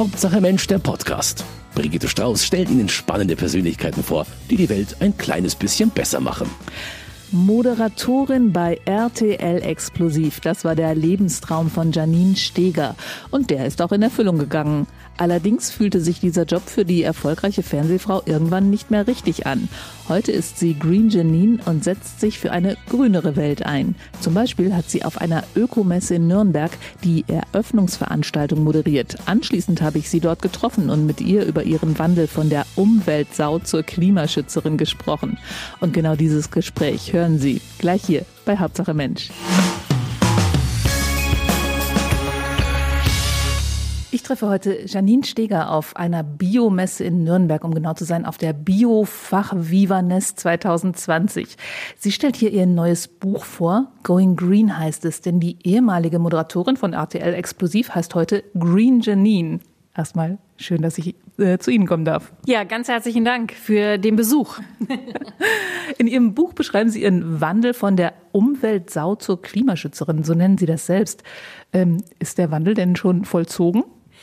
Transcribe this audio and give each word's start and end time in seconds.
Hauptsache 0.00 0.40
Mensch, 0.40 0.66
der 0.66 0.78
Podcast. 0.78 1.44
Brigitte 1.74 2.08
Strauß 2.08 2.42
stellt 2.42 2.70
Ihnen 2.70 2.88
spannende 2.88 3.36
Persönlichkeiten 3.36 4.02
vor, 4.02 4.26
die 4.48 4.56
die 4.56 4.70
Welt 4.70 4.96
ein 5.00 5.14
kleines 5.18 5.54
bisschen 5.54 5.90
besser 5.90 6.20
machen. 6.20 6.48
Moderatorin 7.32 8.50
bei 8.50 8.80
RTL 8.86 9.60
Explosiv. 9.60 10.40
Das 10.40 10.64
war 10.64 10.74
der 10.74 10.94
Lebenstraum 10.94 11.68
von 11.68 11.92
Janine 11.92 12.34
Steger. 12.34 12.96
Und 13.30 13.50
der 13.50 13.66
ist 13.66 13.82
auch 13.82 13.92
in 13.92 14.00
Erfüllung 14.00 14.38
gegangen. 14.38 14.86
Allerdings 15.16 15.70
fühlte 15.70 16.00
sich 16.00 16.20
dieser 16.20 16.44
Job 16.44 16.62
für 16.66 16.84
die 16.84 17.02
erfolgreiche 17.02 17.62
Fernsehfrau 17.62 18.22
irgendwann 18.24 18.70
nicht 18.70 18.90
mehr 18.90 19.06
richtig 19.06 19.46
an. 19.46 19.68
Heute 20.08 20.32
ist 20.32 20.58
sie 20.58 20.78
Green 20.78 21.10
Janine 21.10 21.58
und 21.66 21.84
setzt 21.84 22.20
sich 22.20 22.38
für 22.38 22.52
eine 22.52 22.76
grünere 22.88 23.36
Welt 23.36 23.66
ein. 23.66 23.94
Zum 24.20 24.34
Beispiel 24.34 24.74
hat 24.74 24.88
sie 24.88 25.04
auf 25.04 25.20
einer 25.20 25.44
Ökomesse 25.54 26.14
in 26.14 26.26
Nürnberg 26.26 26.70
die 27.04 27.24
Eröffnungsveranstaltung 27.28 28.64
moderiert. 28.64 29.18
Anschließend 29.26 29.82
habe 29.82 29.98
ich 29.98 30.08
sie 30.08 30.20
dort 30.20 30.42
getroffen 30.42 30.90
und 30.90 31.06
mit 31.06 31.20
ihr 31.20 31.44
über 31.44 31.64
ihren 31.64 31.98
Wandel 31.98 32.26
von 32.26 32.48
der 32.48 32.64
Umweltsau 32.74 33.58
zur 33.58 33.82
Klimaschützerin 33.82 34.78
gesprochen. 34.78 35.38
Und 35.80 35.92
genau 35.92 36.16
dieses 36.16 36.50
Gespräch 36.50 37.12
hören 37.12 37.38
Sie 37.38 37.60
gleich 37.78 38.02
hier 38.04 38.24
bei 38.44 38.58
Hauptsache 38.58 38.94
Mensch. 38.94 39.30
Ich 44.12 44.24
treffe 44.24 44.48
heute 44.48 44.86
Janine 44.86 45.22
Steger 45.22 45.70
auf 45.70 45.94
einer 45.94 46.24
Biomesse 46.24 47.04
in 47.04 47.22
Nürnberg, 47.22 47.62
um 47.62 47.72
genau 47.72 47.94
zu 47.94 48.04
sein, 48.04 48.26
auf 48.26 48.38
der 48.38 48.52
Biofach 48.52 49.52
Vivaness 49.54 50.34
2020. 50.34 51.56
Sie 51.96 52.10
stellt 52.10 52.34
hier 52.34 52.50
ihr 52.50 52.66
neues 52.66 53.06
Buch 53.06 53.44
vor. 53.44 53.92
Going 54.02 54.34
Green 54.34 54.76
heißt 54.76 55.04
es, 55.04 55.20
denn 55.20 55.38
die 55.38 55.58
ehemalige 55.62 56.18
Moderatorin 56.18 56.76
von 56.76 56.92
RTL 56.92 57.34
Explosiv 57.34 57.94
heißt 57.94 58.16
heute 58.16 58.42
Green 58.58 59.00
Janine. 59.00 59.60
Erstmal 59.96 60.38
schön, 60.56 60.82
dass 60.82 60.98
ich 60.98 61.14
äh, 61.38 61.58
zu 61.58 61.70
Ihnen 61.70 61.86
kommen 61.86 62.04
darf. 62.04 62.32
Ja, 62.46 62.64
ganz 62.64 62.88
herzlichen 62.88 63.24
Dank 63.24 63.52
für 63.52 63.96
den 63.96 64.16
Besuch. 64.16 64.58
In 65.98 66.08
Ihrem 66.08 66.34
Buch 66.34 66.52
beschreiben 66.52 66.90
Sie 66.90 67.02
Ihren 67.02 67.40
Wandel 67.40 67.74
von 67.74 67.96
der 67.96 68.14
Umweltsau 68.32 69.14
zur 69.14 69.40
Klimaschützerin, 69.40 70.24
so 70.24 70.34
nennen 70.34 70.58
Sie 70.58 70.66
das 70.66 70.86
selbst. 70.86 71.22
Ähm, 71.72 71.98
ist 72.18 72.38
der 72.38 72.50
Wandel 72.50 72.74
denn 72.74 72.96
schon 72.96 73.24
vollzogen? 73.24 73.84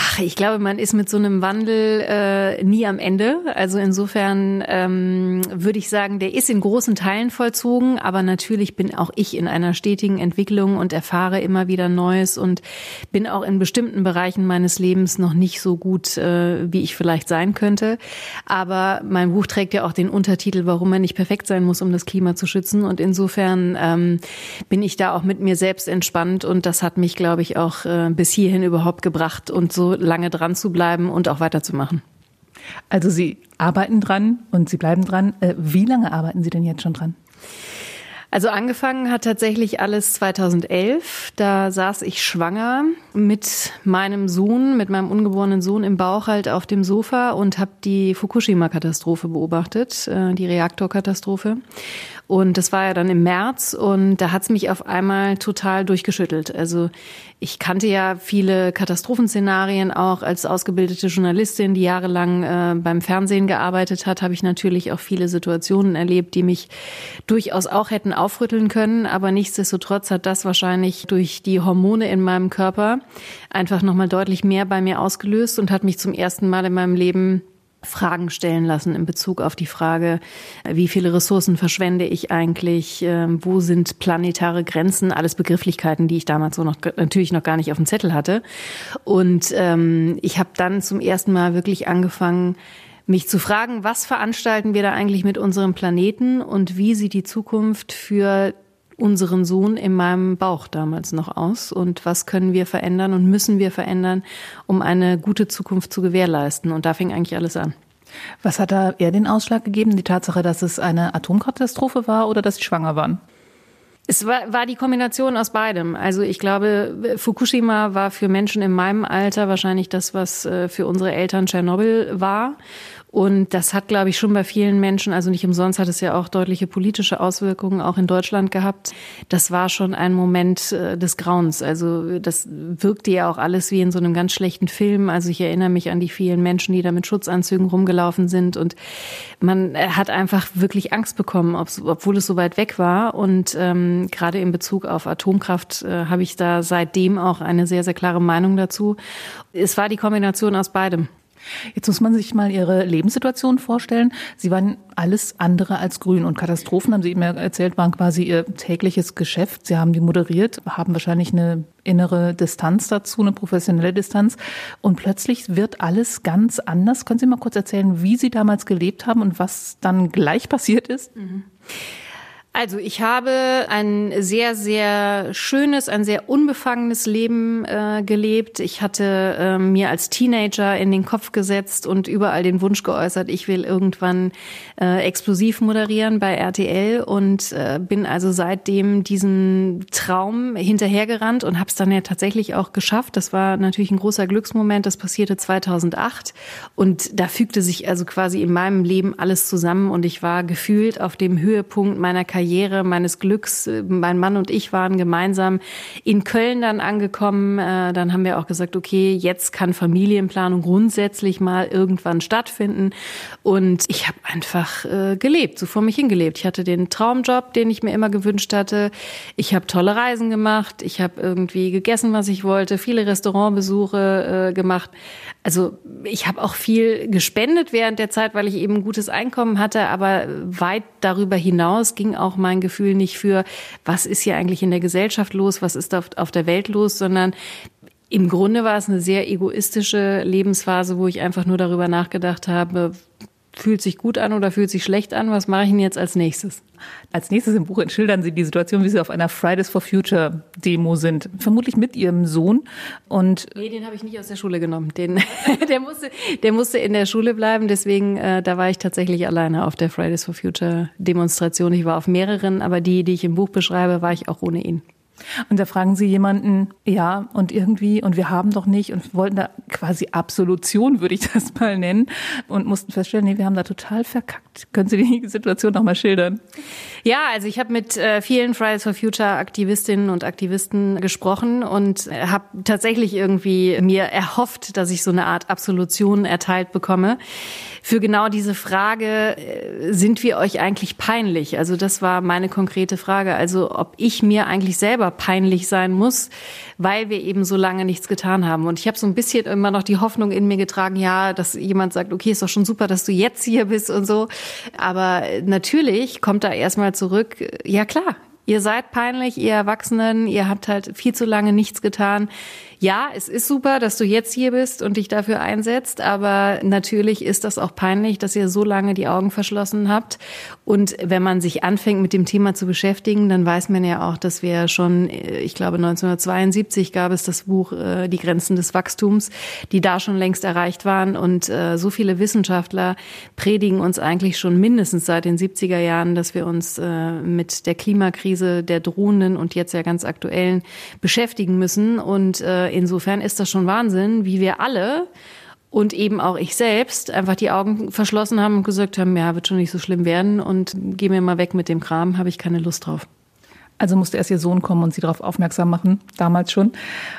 Ach, 0.00 0.20
ich 0.20 0.36
glaube, 0.36 0.60
man 0.60 0.78
ist 0.78 0.92
mit 0.92 1.08
so 1.08 1.16
einem 1.16 1.42
Wandel 1.42 2.04
äh, 2.06 2.62
nie 2.62 2.86
am 2.86 3.00
Ende. 3.00 3.40
Also 3.56 3.78
insofern 3.78 4.62
ähm, 4.68 5.40
würde 5.50 5.80
ich 5.80 5.88
sagen, 5.88 6.20
der 6.20 6.34
ist 6.34 6.48
in 6.48 6.60
großen 6.60 6.94
Teilen 6.94 7.30
vollzogen, 7.30 7.98
aber 7.98 8.22
natürlich 8.22 8.76
bin 8.76 8.94
auch 8.94 9.10
ich 9.16 9.36
in 9.36 9.48
einer 9.48 9.74
stetigen 9.74 10.18
Entwicklung 10.18 10.76
und 10.76 10.92
erfahre 10.92 11.40
immer 11.40 11.66
wieder 11.66 11.88
Neues 11.88 12.38
und 12.38 12.62
bin 13.10 13.26
auch 13.26 13.42
in 13.42 13.58
bestimmten 13.58 14.04
Bereichen 14.04 14.46
meines 14.46 14.78
Lebens 14.78 15.18
noch 15.18 15.34
nicht 15.34 15.60
so 15.60 15.76
gut, 15.76 16.16
äh, 16.16 16.72
wie 16.72 16.82
ich 16.82 16.94
vielleicht 16.94 17.26
sein 17.26 17.52
könnte. 17.54 17.98
Aber 18.46 19.00
mein 19.02 19.32
Buch 19.32 19.48
trägt 19.48 19.74
ja 19.74 19.84
auch 19.84 19.92
den 19.92 20.10
Untertitel, 20.10 20.64
warum 20.64 20.90
man 20.90 21.02
nicht 21.02 21.16
perfekt 21.16 21.48
sein 21.48 21.64
muss, 21.64 21.82
um 21.82 21.90
das 21.90 22.06
Klima 22.06 22.36
zu 22.36 22.46
schützen. 22.46 22.84
Und 22.84 23.00
insofern 23.00 23.76
ähm, 23.76 24.20
bin 24.68 24.84
ich 24.84 24.96
da 24.96 25.12
auch 25.16 25.24
mit 25.24 25.40
mir 25.40 25.56
selbst 25.56 25.88
entspannt 25.88 26.44
und 26.44 26.66
das 26.66 26.84
hat 26.84 26.98
mich, 26.98 27.16
glaube 27.16 27.42
ich, 27.42 27.56
auch 27.56 27.84
äh, 27.84 28.10
bis 28.10 28.30
hierhin 28.30 28.62
überhaupt 28.62 29.02
gebracht 29.02 29.50
und 29.50 29.72
so 29.72 29.87
lange 29.94 30.30
dran 30.30 30.54
zu 30.54 30.72
bleiben 30.72 31.10
und 31.10 31.28
auch 31.28 31.40
weiterzumachen. 31.40 32.02
Also 32.88 33.10
Sie 33.10 33.38
arbeiten 33.56 34.00
dran 34.00 34.40
und 34.50 34.68
Sie 34.68 34.76
bleiben 34.76 35.04
dran. 35.04 35.34
Äh, 35.40 35.54
wie 35.58 35.84
lange 35.84 36.12
arbeiten 36.12 36.42
Sie 36.42 36.50
denn 36.50 36.64
jetzt 36.64 36.82
schon 36.82 36.92
dran? 36.92 37.14
Also 38.30 38.50
angefangen 38.50 39.10
hat 39.10 39.24
tatsächlich 39.24 39.80
alles 39.80 40.12
2011. 40.14 41.32
Da 41.36 41.70
saß 41.70 42.02
ich 42.02 42.22
schwanger 42.22 42.84
mit 43.14 43.72
meinem 43.84 44.28
Sohn, 44.28 44.76
mit 44.76 44.90
meinem 44.90 45.10
ungeborenen 45.10 45.62
Sohn 45.62 45.82
im 45.82 45.96
Bauch 45.96 46.26
halt 46.26 46.46
auf 46.46 46.66
dem 46.66 46.84
Sofa 46.84 47.30
und 47.30 47.58
habe 47.58 47.70
die 47.84 48.14
Fukushima-Katastrophe 48.14 49.28
beobachtet, 49.28 50.08
äh, 50.08 50.34
die 50.34 50.46
Reaktorkatastrophe. 50.46 51.56
Und 52.28 52.58
das 52.58 52.72
war 52.72 52.84
ja 52.84 52.92
dann 52.92 53.08
im 53.08 53.22
März 53.22 53.72
und 53.72 54.18
da 54.18 54.32
hat's 54.32 54.50
mich 54.50 54.68
auf 54.68 54.86
einmal 54.86 55.38
total 55.38 55.86
durchgeschüttelt. 55.86 56.54
Also 56.54 56.90
ich 57.40 57.58
kannte 57.58 57.86
ja 57.86 58.16
viele 58.16 58.70
Katastrophenszenarien 58.70 59.90
auch 59.90 60.22
als 60.22 60.44
ausgebildete 60.44 61.06
Journalistin, 61.06 61.72
die 61.72 61.80
jahrelang 61.80 62.42
äh, 62.42 62.74
beim 62.74 63.00
Fernsehen 63.00 63.46
gearbeitet 63.46 64.04
hat, 64.04 64.20
habe 64.20 64.34
ich 64.34 64.42
natürlich 64.42 64.92
auch 64.92 64.98
viele 64.98 65.26
Situationen 65.26 65.96
erlebt, 65.96 66.34
die 66.34 66.42
mich 66.42 66.68
durchaus 67.26 67.66
auch 67.66 67.90
hätten 67.90 68.12
aufrütteln 68.12 68.68
können. 68.68 69.06
Aber 69.06 69.32
nichtsdestotrotz 69.32 70.10
hat 70.10 70.26
das 70.26 70.44
wahrscheinlich 70.44 71.06
durch 71.06 71.42
die 71.42 71.60
Hormone 71.60 72.10
in 72.10 72.20
meinem 72.20 72.50
Körper 72.50 72.98
einfach 73.48 73.80
nochmal 73.80 74.08
deutlich 74.08 74.44
mehr 74.44 74.66
bei 74.66 74.82
mir 74.82 75.00
ausgelöst 75.00 75.58
und 75.58 75.70
hat 75.70 75.82
mich 75.82 75.98
zum 75.98 76.12
ersten 76.12 76.50
Mal 76.50 76.66
in 76.66 76.74
meinem 76.74 76.94
Leben 76.94 77.42
Fragen 77.82 78.28
stellen 78.30 78.64
lassen 78.64 78.94
in 78.94 79.06
Bezug 79.06 79.40
auf 79.40 79.54
die 79.54 79.66
Frage, 79.66 80.18
wie 80.68 80.88
viele 80.88 81.12
Ressourcen 81.14 81.56
verschwende 81.56 82.04
ich 82.06 82.30
eigentlich, 82.30 83.02
ähm, 83.02 83.44
wo 83.44 83.60
sind 83.60 84.00
planetare 84.00 84.64
Grenzen, 84.64 85.12
alles 85.12 85.36
Begrifflichkeiten, 85.36 86.08
die 86.08 86.16
ich 86.16 86.24
damals 86.24 86.56
so 86.56 86.64
noch 86.64 86.76
natürlich 86.96 87.32
noch 87.32 87.42
gar 87.42 87.56
nicht 87.56 87.70
auf 87.70 87.78
dem 87.78 87.86
Zettel 87.86 88.12
hatte. 88.12 88.42
Und 89.04 89.52
ähm, 89.54 90.18
ich 90.22 90.38
habe 90.38 90.50
dann 90.56 90.82
zum 90.82 91.00
ersten 91.00 91.32
Mal 91.32 91.54
wirklich 91.54 91.86
angefangen, 91.86 92.56
mich 93.06 93.28
zu 93.28 93.38
fragen, 93.38 93.84
was 93.84 94.04
veranstalten 94.04 94.74
wir 94.74 94.82
da 94.82 94.92
eigentlich 94.92 95.24
mit 95.24 95.38
unserem 95.38 95.72
Planeten 95.72 96.42
und 96.42 96.76
wie 96.76 96.94
sieht 96.94 97.14
die 97.14 97.22
Zukunft 97.22 97.92
für 97.92 98.54
unseren 98.98 99.44
Sohn 99.44 99.76
in 99.76 99.94
meinem 99.94 100.36
Bauch 100.36 100.66
damals 100.66 101.12
noch 101.12 101.36
aus 101.36 101.72
und 101.72 102.04
was 102.04 102.26
können 102.26 102.52
wir 102.52 102.66
verändern 102.66 103.14
und 103.14 103.24
müssen 103.24 103.58
wir 103.58 103.70
verändern, 103.70 104.24
um 104.66 104.82
eine 104.82 105.18
gute 105.18 105.48
Zukunft 105.48 105.92
zu 105.92 106.02
gewährleisten. 106.02 106.72
Und 106.72 106.84
da 106.84 106.94
fing 106.94 107.12
eigentlich 107.12 107.36
alles 107.36 107.56
an. 107.56 107.74
Was 108.42 108.58
hat 108.58 108.72
da 108.72 108.94
eher 108.98 109.12
den 109.12 109.26
Ausschlag 109.26 109.64
gegeben? 109.64 109.96
Die 109.96 110.02
Tatsache, 110.02 110.42
dass 110.42 110.62
es 110.62 110.78
eine 110.78 111.14
Atomkatastrophe 111.14 112.06
war 112.06 112.28
oder 112.28 112.42
dass 112.42 112.56
Sie 112.56 112.64
schwanger 112.64 112.96
waren? 112.96 113.20
Es 114.10 114.26
war, 114.26 114.52
war 114.52 114.64
die 114.64 114.74
Kombination 114.74 115.36
aus 115.36 115.50
beidem. 115.50 115.94
Also 115.94 116.22
ich 116.22 116.38
glaube, 116.38 117.16
Fukushima 117.18 117.92
war 117.92 118.10
für 118.10 118.28
Menschen 118.28 118.62
in 118.62 118.72
meinem 118.72 119.04
Alter 119.04 119.48
wahrscheinlich 119.48 119.90
das, 119.90 120.14
was 120.14 120.46
äh, 120.46 120.70
für 120.70 120.86
unsere 120.86 121.12
Eltern 121.12 121.44
Tschernobyl 121.44 122.18
war. 122.18 122.54
Und 123.10 123.54
das 123.54 123.72
hat, 123.72 123.88
glaube 123.88 124.10
ich, 124.10 124.18
schon 124.18 124.34
bei 124.34 124.44
vielen 124.44 124.80
Menschen, 124.80 125.14
also 125.14 125.30
nicht 125.30 125.44
umsonst 125.46 125.78
hat 125.78 125.88
es 125.88 126.02
ja 126.02 126.14
auch 126.14 126.28
deutliche 126.28 126.66
politische 126.66 127.20
Auswirkungen 127.20 127.80
auch 127.80 127.96
in 127.96 128.06
Deutschland 128.06 128.50
gehabt. 128.50 128.92
Das 129.30 129.50
war 129.50 129.70
schon 129.70 129.94
ein 129.94 130.12
Moment 130.12 130.72
äh, 130.72 130.98
des 130.98 131.16
Grauens. 131.16 131.62
Also 131.62 132.18
das 132.18 132.46
wirkte 132.50 133.10
ja 133.10 133.30
auch 133.30 133.38
alles 133.38 133.70
wie 133.70 133.80
in 133.80 133.92
so 133.92 133.98
einem 133.98 134.12
ganz 134.12 134.32
schlechten 134.34 134.68
Film. 134.68 135.08
Also 135.08 135.30
ich 135.30 135.40
erinnere 135.40 135.70
mich 135.70 135.90
an 135.90 136.00
die 136.00 136.10
vielen 136.10 136.42
Menschen, 136.42 136.74
die 136.74 136.82
da 136.82 136.92
mit 136.92 137.06
Schutzanzügen 137.06 137.68
rumgelaufen 137.68 138.28
sind. 138.28 138.58
Und 138.58 138.76
man 139.40 139.74
äh, 139.74 139.88
hat 139.88 140.10
einfach 140.10 140.46
wirklich 140.52 140.92
Angst 140.92 141.16
bekommen, 141.16 141.54
obwohl 141.56 142.18
es 142.18 142.26
so 142.26 142.36
weit 142.36 142.58
weg 142.58 142.78
war. 142.78 143.14
Und 143.14 143.56
ähm, 143.58 144.08
gerade 144.10 144.38
in 144.38 144.52
Bezug 144.52 144.84
auf 144.84 145.06
Atomkraft 145.06 145.82
äh, 145.82 146.04
habe 146.04 146.22
ich 146.22 146.36
da 146.36 146.62
seitdem 146.62 147.16
auch 147.16 147.40
eine 147.40 147.66
sehr, 147.66 147.84
sehr 147.84 147.94
klare 147.94 148.20
Meinung 148.20 148.58
dazu. 148.58 148.96
Es 149.54 149.78
war 149.78 149.88
die 149.88 149.96
Kombination 149.96 150.54
aus 150.54 150.68
beidem. 150.68 151.08
Jetzt 151.74 151.86
muss 151.86 152.00
man 152.00 152.14
sich 152.14 152.34
mal 152.34 152.50
Ihre 152.50 152.84
Lebenssituation 152.84 153.58
vorstellen. 153.58 154.12
Sie 154.36 154.50
waren 154.50 154.76
alles 154.96 155.38
andere 155.38 155.78
als 155.78 156.00
grün 156.00 156.24
und 156.24 156.36
Katastrophen, 156.36 156.92
haben 156.92 157.02
Sie 157.02 157.10
eben 157.10 157.22
erzählt, 157.22 157.76
waren 157.76 157.92
quasi 157.92 158.24
Ihr 158.24 158.44
tägliches 158.46 159.14
Geschäft. 159.14 159.66
Sie 159.66 159.76
haben 159.76 159.92
die 159.92 160.00
moderiert, 160.00 160.60
haben 160.66 160.92
wahrscheinlich 160.92 161.32
eine 161.32 161.64
innere 161.84 162.34
Distanz 162.34 162.88
dazu, 162.88 163.22
eine 163.22 163.32
professionelle 163.32 163.92
Distanz. 163.92 164.36
Und 164.80 164.96
plötzlich 164.96 165.56
wird 165.56 165.80
alles 165.80 166.22
ganz 166.22 166.58
anders. 166.58 167.04
Können 167.04 167.18
Sie 167.18 167.26
mal 167.26 167.36
kurz 167.36 167.56
erzählen, 167.56 168.02
wie 168.02 168.16
Sie 168.16 168.30
damals 168.30 168.66
gelebt 168.66 169.06
haben 169.06 169.22
und 169.22 169.38
was 169.38 169.78
dann 169.80 170.10
gleich 170.10 170.48
passiert 170.48 170.88
ist? 170.88 171.14
Mhm. 171.16 171.44
Also 172.58 172.78
ich 172.78 173.00
habe 173.00 173.66
ein 173.68 174.12
sehr, 174.18 174.56
sehr 174.56 175.32
schönes, 175.32 175.88
ein 175.88 176.02
sehr 176.02 176.28
unbefangenes 176.28 177.06
Leben 177.06 177.64
äh, 177.64 178.02
gelebt. 178.04 178.58
Ich 178.58 178.82
hatte 178.82 179.36
äh, 179.38 179.58
mir 179.58 179.90
als 179.90 180.10
Teenager 180.10 180.76
in 180.76 180.90
den 180.90 181.04
Kopf 181.04 181.30
gesetzt 181.30 181.86
und 181.86 182.08
überall 182.08 182.42
den 182.42 182.60
Wunsch 182.60 182.82
geäußert, 182.82 183.28
ich 183.28 183.46
will 183.46 183.62
irgendwann 183.62 184.32
äh, 184.80 185.06
explosiv 185.06 185.60
moderieren 185.60 186.18
bei 186.18 186.34
RTL 186.34 187.02
und 187.02 187.52
äh, 187.52 187.78
bin 187.78 188.06
also 188.06 188.32
seitdem 188.32 189.04
diesem 189.04 189.86
Traum 189.92 190.56
hinterhergerannt 190.56 191.44
und 191.44 191.60
habe 191.60 191.68
es 191.68 191.76
dann 191.76 191.92
ja 191.92 192.00
tatsächlich 192.00 192.56
auch 192.56 192.72
geschafft. 192.72 193.16
Das 193.16 193.32
war 193.32 193.56
natürlich 193.56 193.92
ein 193.92 194.00
großer 194.00 194.26
Glücksmoment. 194.26 194.84
Das 194.84 194.96
passierte 194.96 195.36
2008 195.36 196.34
und 196.74 197.20
da 197.20 197.28
fügte 197.28 197.62
sich 197.62 197.88
also 197.88 198.04
quasi 198.04 198.42
in 198.42 198.50
meinem 198.50 198.82
Leben 198.82 199.16
alles 199.16 199.46
zusammen 199.46 199.92
und 199.92 200.04
ich 200.04 200.24
war 200.24 200.42
gefühlt 200.42 201.00
auf 201.00 201.14
dem 201.14 201.38
Höhepunkt 201.38 202.00
meiner 202.00 202.24
Karriere 202.24 202.47
Karriere, 202.48 202.82
meines 202.82 203.18
Glücks. 203.18 203.68
Mein 203.88 204.18
Mann 204.18 204.38
und 204.38 204.50
ich 204.50 204.72
waren 204.72 204.96
gemeinsam 204.96 205.60
in 206.02 206.24
Köln 206.24 206.62
dann 206.62 206.80
angekommen. 206.80 207.58
Äh, 207.58 207.92
dann 207.92 208.14
haben 208.14 208.24
wir 208.24 208.38
auch 208.38 208.46
gesagt, 208.46 208.74
okay, 208.74 209.12
jetzt 209.12 209.52
kann 209.52 209.74
Familienplanung 209.74 210.62
grundsätzlich 210.62 211.40
mal 211.40 211.66
irgendwann 211.66 212.22
stattfinden. 212.22 212.90
Und 213.42 213.84
ich 213.88 214.08
habe 214.08 214.16
einfach 214.22 214.86
äh, 214.86 215.16
gelebt, 215.16 215.58
so 215.58 215.66
vor 215.66 215.82
mich 215.82 215.96
hingelebt. 215.96 216.38
Ich 216.38 216.46
hatte 216.46 216.64
den 216.64 216.88
Traumjob, 216.88 217.52
den 217.52 217.68
ich 217.68 217.82
mir 217.82 217.92
immer 217.92 218.08
gewünscht 218.08 218.54
hatte. 218.54 218.92
Ich 219.36 219.54
habe 219.54 219.66
tolle 219.66 219.94
Reisen 219.94 220.30
gemacht. 220.30 220.80
Ich 220.80 221.02
habe 221.02 221.20
irgendwie 221.20 221.70
gegessen, 221.70 222.14
was 222.14 222.28
ich 222.28 222.44
wollte, 222.44 222.78
viele 222.78 223.06
Restaurantbesuche 223.06 224.48
äh, 224.48 224.52
gemacht. 224.54 224.90
Also 225.48 225.78
ich 226.04 226.26
habe 226.26 226.42
auch 226.42 226.52
viel 226.52 227.08
gespendet 227.08 227.72
während 227.72 227.98
der 227.98 228.10
Zeit, 228.10 228.34
weil 228.34 228.46
ich 228.46 228.56
eben 228.56 228.74
ein 228.74 228.84
gutes 228.84 229.08
Einkommen 229.08 229.58
hatte, 229.58 229.86
aber 229.86 230.26
weit 230.44 230.82
darüber 231.00 231.36
hinaus 231.36 231.94
ging 231.94 232.14
auch 232.14 232.36
mein 232.36 232.60
Gefühl 232.60 232.94
nicht 232.94 233.16
für, 233.16 233.44
was 233.82 234.04
ist 234.04 234.20
hier 234.20 234.36
eigentlich 234.36 234.62
in 234.62 234.70
der 234.70 234.80
Gesellschaft 234.80 235.32
los, 235.32 235.62
was 235.62 235.74
ist 235.74 235.94
auf, 235.94 236.10
auf 236.18 236.30
der 236.30 236.44
Welt 236.44 236.68
los, 236.68 236.98
sondern 236.98 237.32
im 238.10 238.28
Grunde 238.28 238.62
war 238.62 238.76
es 238.76 238.90
eine 238.90 239.00
sehr 239.00 239.26
egoistische 239.30 240.22
Lebensphase, 240.22 240.98
wo 240.98 241.08
ich 241.08 241.22
einfach 241.22 241.46
nur 241.46 241.56
darüber 241.56 241.88
nachgedacht 241.88 242.46
habe, 242.46 242.92
fühlt 243.58 243.82
sich 243.82 243.98
gut 243.98 244.18
an 244.18 244.32
oder 244.32 244.50
fühlt 244.50 244.70
sich 244.70 244.84
schlecht 244.84 245.12
an, 245.14 245.30
was 245.30 245.48
mache 245.48 245.64
ich 245.64 245.70
denn 245.70 245.78
jetzt 245.78 245.98
als 245.98 246.14
nächstes? 246.14 246.62
Als 247.12 247.30
nächstes 247.30 247.54
im 247.54 247.64
Buch 247.64 247.82
schildern 247.88 248.22
Sie 248.22 248.32
die 248.32 248.44
Situation, 248.44 248.84
wie 248.84 248.88
Sie 248.88 249.00
auf 249.00 249.10
einer 249.10 249.28
Fridays 249.28 249.68
for 249.68 249.80
Future 249.80 250.44
Demo 250.56 250.94
sind, 250.94 251.28
vermutlich 251.38 251.76
mit 251.76 251.96
Ihrem 251.96 252.24
Sohn. 252.24 252.62
Und 253.08 253.46
nee, 253.56 253.68
den 253.68 253.84
habe 253.84 253.96
ich 253.96 254.04
nicht 254.04 254.18
aus 254.18 254.28
der 254.28 254.36
Schule 254.36 254.60
genommen. 254.60 254.92
Den, 254.96 255.20
der 255.68 255.80
musste, 255.80 256.10
der 256.42 256.52
musste 256.52 256.78
in 256.78 256.92
der 256.92 257.06
Schule 257.06 257.34
bleiben. 257.34 257.68
Deswegen, 257.68 258.16
äh, 258.16 258.42
da 258.42 258.56
war 258.56 258.70
ich 258.70 258.78
tatsächlich 258.78 259.26
alleine 259.26 259.66
auf 259.66 259.74
der 259.74 259.90
Fridays 259.90 260.24
for 260.24 260.34
Future 260.34 260.90
Demonstration. 260.98 261.72
Ich 261.72 261.84
war 261.84 261.96
auf 261.96 262.06
mehreren, 262.06 262.62
aber 262.62 262.80
die, 262.80 263.02
die 263.02 263.14
ich 263.14 263.24
im 263.24 263.34
Buch 263.34 263.48
beschreibe, 263.48 264.02
war 264.02 264.12
ich 264.12 264.28
auch 264.28 264.42
ohne 264.42 264.62
ihn. 264.62 264.82
Und 265.50 265.58
da 265.58 265.64
fragen 265.64 265.96
Sie 265.96 266.06
jemanden, 266.06 266.68
ja, 266.84 267.28
und 267.32 267.52
irgendwie, 267.52 268.02
und 268.02 268.16
wir 268.16 268.30
haben 268.30 268.50
doch 268.50 268.66
nicht, 268.66 268.92
und 268.92 269.14
wollten 269.14 269.36
da 269.36 269.50
quasi 269.68 270.08
Absolution, 270.12 271.00
würde 271.00 271.14
ich 271.14 271.28
das 271.32 271.54
mal 271.54 271.78
nennen, 271.78 272.06
und 272.48 272.66
mussten 272.66 272.92
feststellen, 272.92 273.24
nee, 273.24 273.38
wir 273.38 273.44
haben 273.44 273.54
da 273.54 273.62
total 273.62 274.04
verkackt. 274.04 274.72
Können 274.72 274.88
Sie 274.88 274.96
die 274.96 275.22
Situation 275.28 275.72
nochmal 275.72 275.94
schildern? 275.94 276.40
Ja, 277.04 277.18
also 277.32 277.46
ich 277.46 277.58
habe 277.58 277.72
mit 277.72 277.96
äh, 277.96 278.20
vielen 278.22 278.54
Fridays 278.54 278.82
for 278.82 278.94
Future 278.94 279.30
Aktivistinnen 279.30 280.10
und 280.10 280.24
Aktivisten 280.24 281.00
gesprochen 281.00 281.62
und 281.62 282.06
äh, 282.06 282.26
habe 282.26 282.44
tatsächlich 282.64 283.14
irgendwie 283.14 283.78
mir 283.80 284.04
erhofft, 284.04 284.76
dass 284.76 284.90
ich 284.90 285.02
so 285.02 285.10
eine 285.10 285.26
Art 285.26 285.50
Absolution 285.50 286.24
erteilt 286.24 286.72
bekomme. 286.72 287.18
Für 287.88 288.00
genau 288.00 288.28
diese 288.28 288.54
Frage, 288.54 289.38
äh, 289.38 289.94
sind 289.94 290.22
wir 290.22 290.36
euch 290.36 290.60
eigentlich 290.60 290.98
peinlich? 290.98 291.56
Also 291.56 291.74
das 291.74 292.02
war 292.02 292.20
meine 292.20 292.50
konkrete 292.50 292.98
Frage. 292.98 293.34
Also 293.34 293.70
ob 293.70 293.94
ich 293.96 294.22
mir 294.22 294.46
eigentlich 294.46 294.76
selber 294.76 295.10
peinlich 295.10 295.68
sein 295.68 295.92
muss, 295.92 296.28
weil 296.76 297.08
wir 297.08 297.18
eben 297.18 297.46
so 297.46 297.56
lange 297.56 297.86
nichts 297.86 298.06
getan 298.06 298.46
haben. 298.46 298.66
Und 298.66 298.78
ich 298.78 298.88
habe 298.88 298.98
so 298.98 299.06
ein 299.06 299.14
bisschen 299.14 299.46
immer 299.46 299.70
noch 299.70 299.82
die 299.82 299.96
Hoffnung 299.96 300.32
in 300.32 300.46
mir 300.46 300.58
getragen, 300.58 300.96
ja, 300.96 301.32
dass 301.32 301.54
jemand 301.54 301.94
sagt, 301.94 302.12
okay, 302.12 302.32
ist 302.32 302.42
doch 302.42 302.48
schon 302.50 302.66
super, 302.66 302.88
dass 302.88 303.06
du 303.06 303.12
jetzt 303.12 303.42
hier 303.42 303.64
bist 303.64 303.88
und 303.88 304.04
so. 304.04 304.28
Aber 304.76 305.22
natürlich 305.46 306.20
kommt 306.20 306.44
da 306.44 306.52
erstmal 306.52 306.94
zurück, 306.94 307.36
ja 307.64 307.86
klar, 307.86 308.16
ihr 308.44 308.60
seid 308.60 308.90
peinlich, 308.90 309.38
ihr 309.38 309.54
Erwachsenen, 309.54 310.26
ihr 310.26 310.46
habt 310.46 310.68
halt 310.68 310.94
viel 310.94 311.14
zu 311.14 311.24
lange 311.24 311.54
nichts 311.54 311.80
getan 311.80 312.28
ja, 312.80 313.08
es 313.12 313.28
ist 313.28 313.48
super, 313.48 313.80
dass 313.80 313.96
du 313.96 314.04
jetzt 314.04 314.32
hier 314.32 314.52
bist 314.52 314.82
und 314.82 314.96
dich 314.96 315.08
dafür 315.08 315.40
einsetzt, 315.40 316.00
aber 316.00 316.60
natürlich 316.62 317.24
ist 317.24 317.42
das 317.42 317.58
auch 317.58 317.74
peinlich, 317.74 318.18
dass 318.18 318.36
ihr 318.36 318.48
so 318.48 318.62
lange 318.62 318.94
die 318.94 319.08
Augen 319.08 319.32
verschlossen 319.32 319.88
habt. 319.88 320.18
Und 320.64 320.96
wenn 321.02 321.22
man 321.22 321.40
sich 321.40 321.64
anfängt, 321.64 322.00
mit 322.00 322.12
dem 322.12 322.24
Thema 322.24 322.54
zu 322.54 322.66
beschäftigen, 322.66 323.28
dann 323.28 323.44
weiß 323.44 323.68
man 323.68 323.82
ja 323.82 324.08
auch, 324.08 324.16
dass 324.16 324.42
wir 324.42 324.68
schon, 324.68 325.10
äh, 325.10 325.40
ich 325.40 325.56
glaube 325.56 325.76
1972 325.76 326.92
gab 326.92 327.10
es 327.10 327.24
das 327.24 327.44
Buch 327.44 327.72
äh, 327.72 328.06
Die 328.06 328.18
Grenzen 328.18 328.54
des 328.54 328.74
Wachstums, 328.74 329.30
die 329.72 329.80
da 329.80 329.98
schon 329.98 330.16
längst 330.16 330.44
erreicht 330.44 330.84
waren. 330.84 331.16
Und 331.16 331.48
äh, 331.48 331.78
so 331.78 331.90
viele 331.90 332.20
Wissenschaftler 332.20 332.94
predigen 333.34 333.80
uns 333.80 333.98
eigentlich 333.98 334.38
schon 334.38 334.60
mindestens 334.60 335.04
seit 335.06 335.24
den 335.24 335.36
70er 335.36 335.80
Jahren, 335.80 336.14
dass 336.14 336.34
wir 336.34 336.46
uns 336.46 336.78
mit 336.78 337.66
der 337.66 337.74
Klimakrise, 337.74 338.62
der 338.62 338.80
drohenden 338.80 339.36
und 339.36 339.54
jetzt 339.54 339.72
ja 339.72 339.82
ganz 339.82 340.04
aktuellen 340.04 340.62
beschäftigen 341.00 341.58
müssen. 341.58 341.98
Und 341.98 342.42
insofern 342.70 343.20
ist 343.20 343.40
das 343.40 343.50
schon 343.50 343.66
Wahnsinn, 343.66 344.24
wie 344.24 344.40
wir 344.40 344.60
alle 344.60 345.06
und 345.70 345.92
eben 345.92 346.20
auch 346.20 346.36
ich 346.36 346.56
selbst 346.56 347.10
einfach 347.10 347.36
die 347.36 347.50
Augen 347.50 347.90
verschlossen 347.92 348.40
haben 348.40 348.58
und 348.58 348.62
gesagt 348.62 348.98
haben, 348.98 349.16
ja, 349.16 349.34
wird 349.34 349.48
schon 349.48 349.58
nicht 349.58 349.70
so 349.70 349.78
schlimm 349.78 350.04
werden 350.04 350.40
und 350.40 350.72
geh 350.74 351.08
mir 351.08 351.20
mal 351.20 351.38
weg 351.38 351.54
mit 351.54 351.68
dem 351.68 351.80
Kram, 351.80 352.18
habe 352.18 352.28
ich 352.28 352.38
keine 352.38 352.58
Lust 352.58 352.86
drauf. 352.86 353.06
Also 353.78 353.94
musste 353.94 354.16
erst 354.16 354.30
ihr 354.30 354.40
Sohn 354.40 354.60
kommen 354.60 354.82
und 354.82 354.92
sie 354.92 355.00
darauf 355.00 355.20
aufmerksam 355.20 355.70
machen, 355.70 356.00
damals 356.16 356.50
schon. 356.50 356.72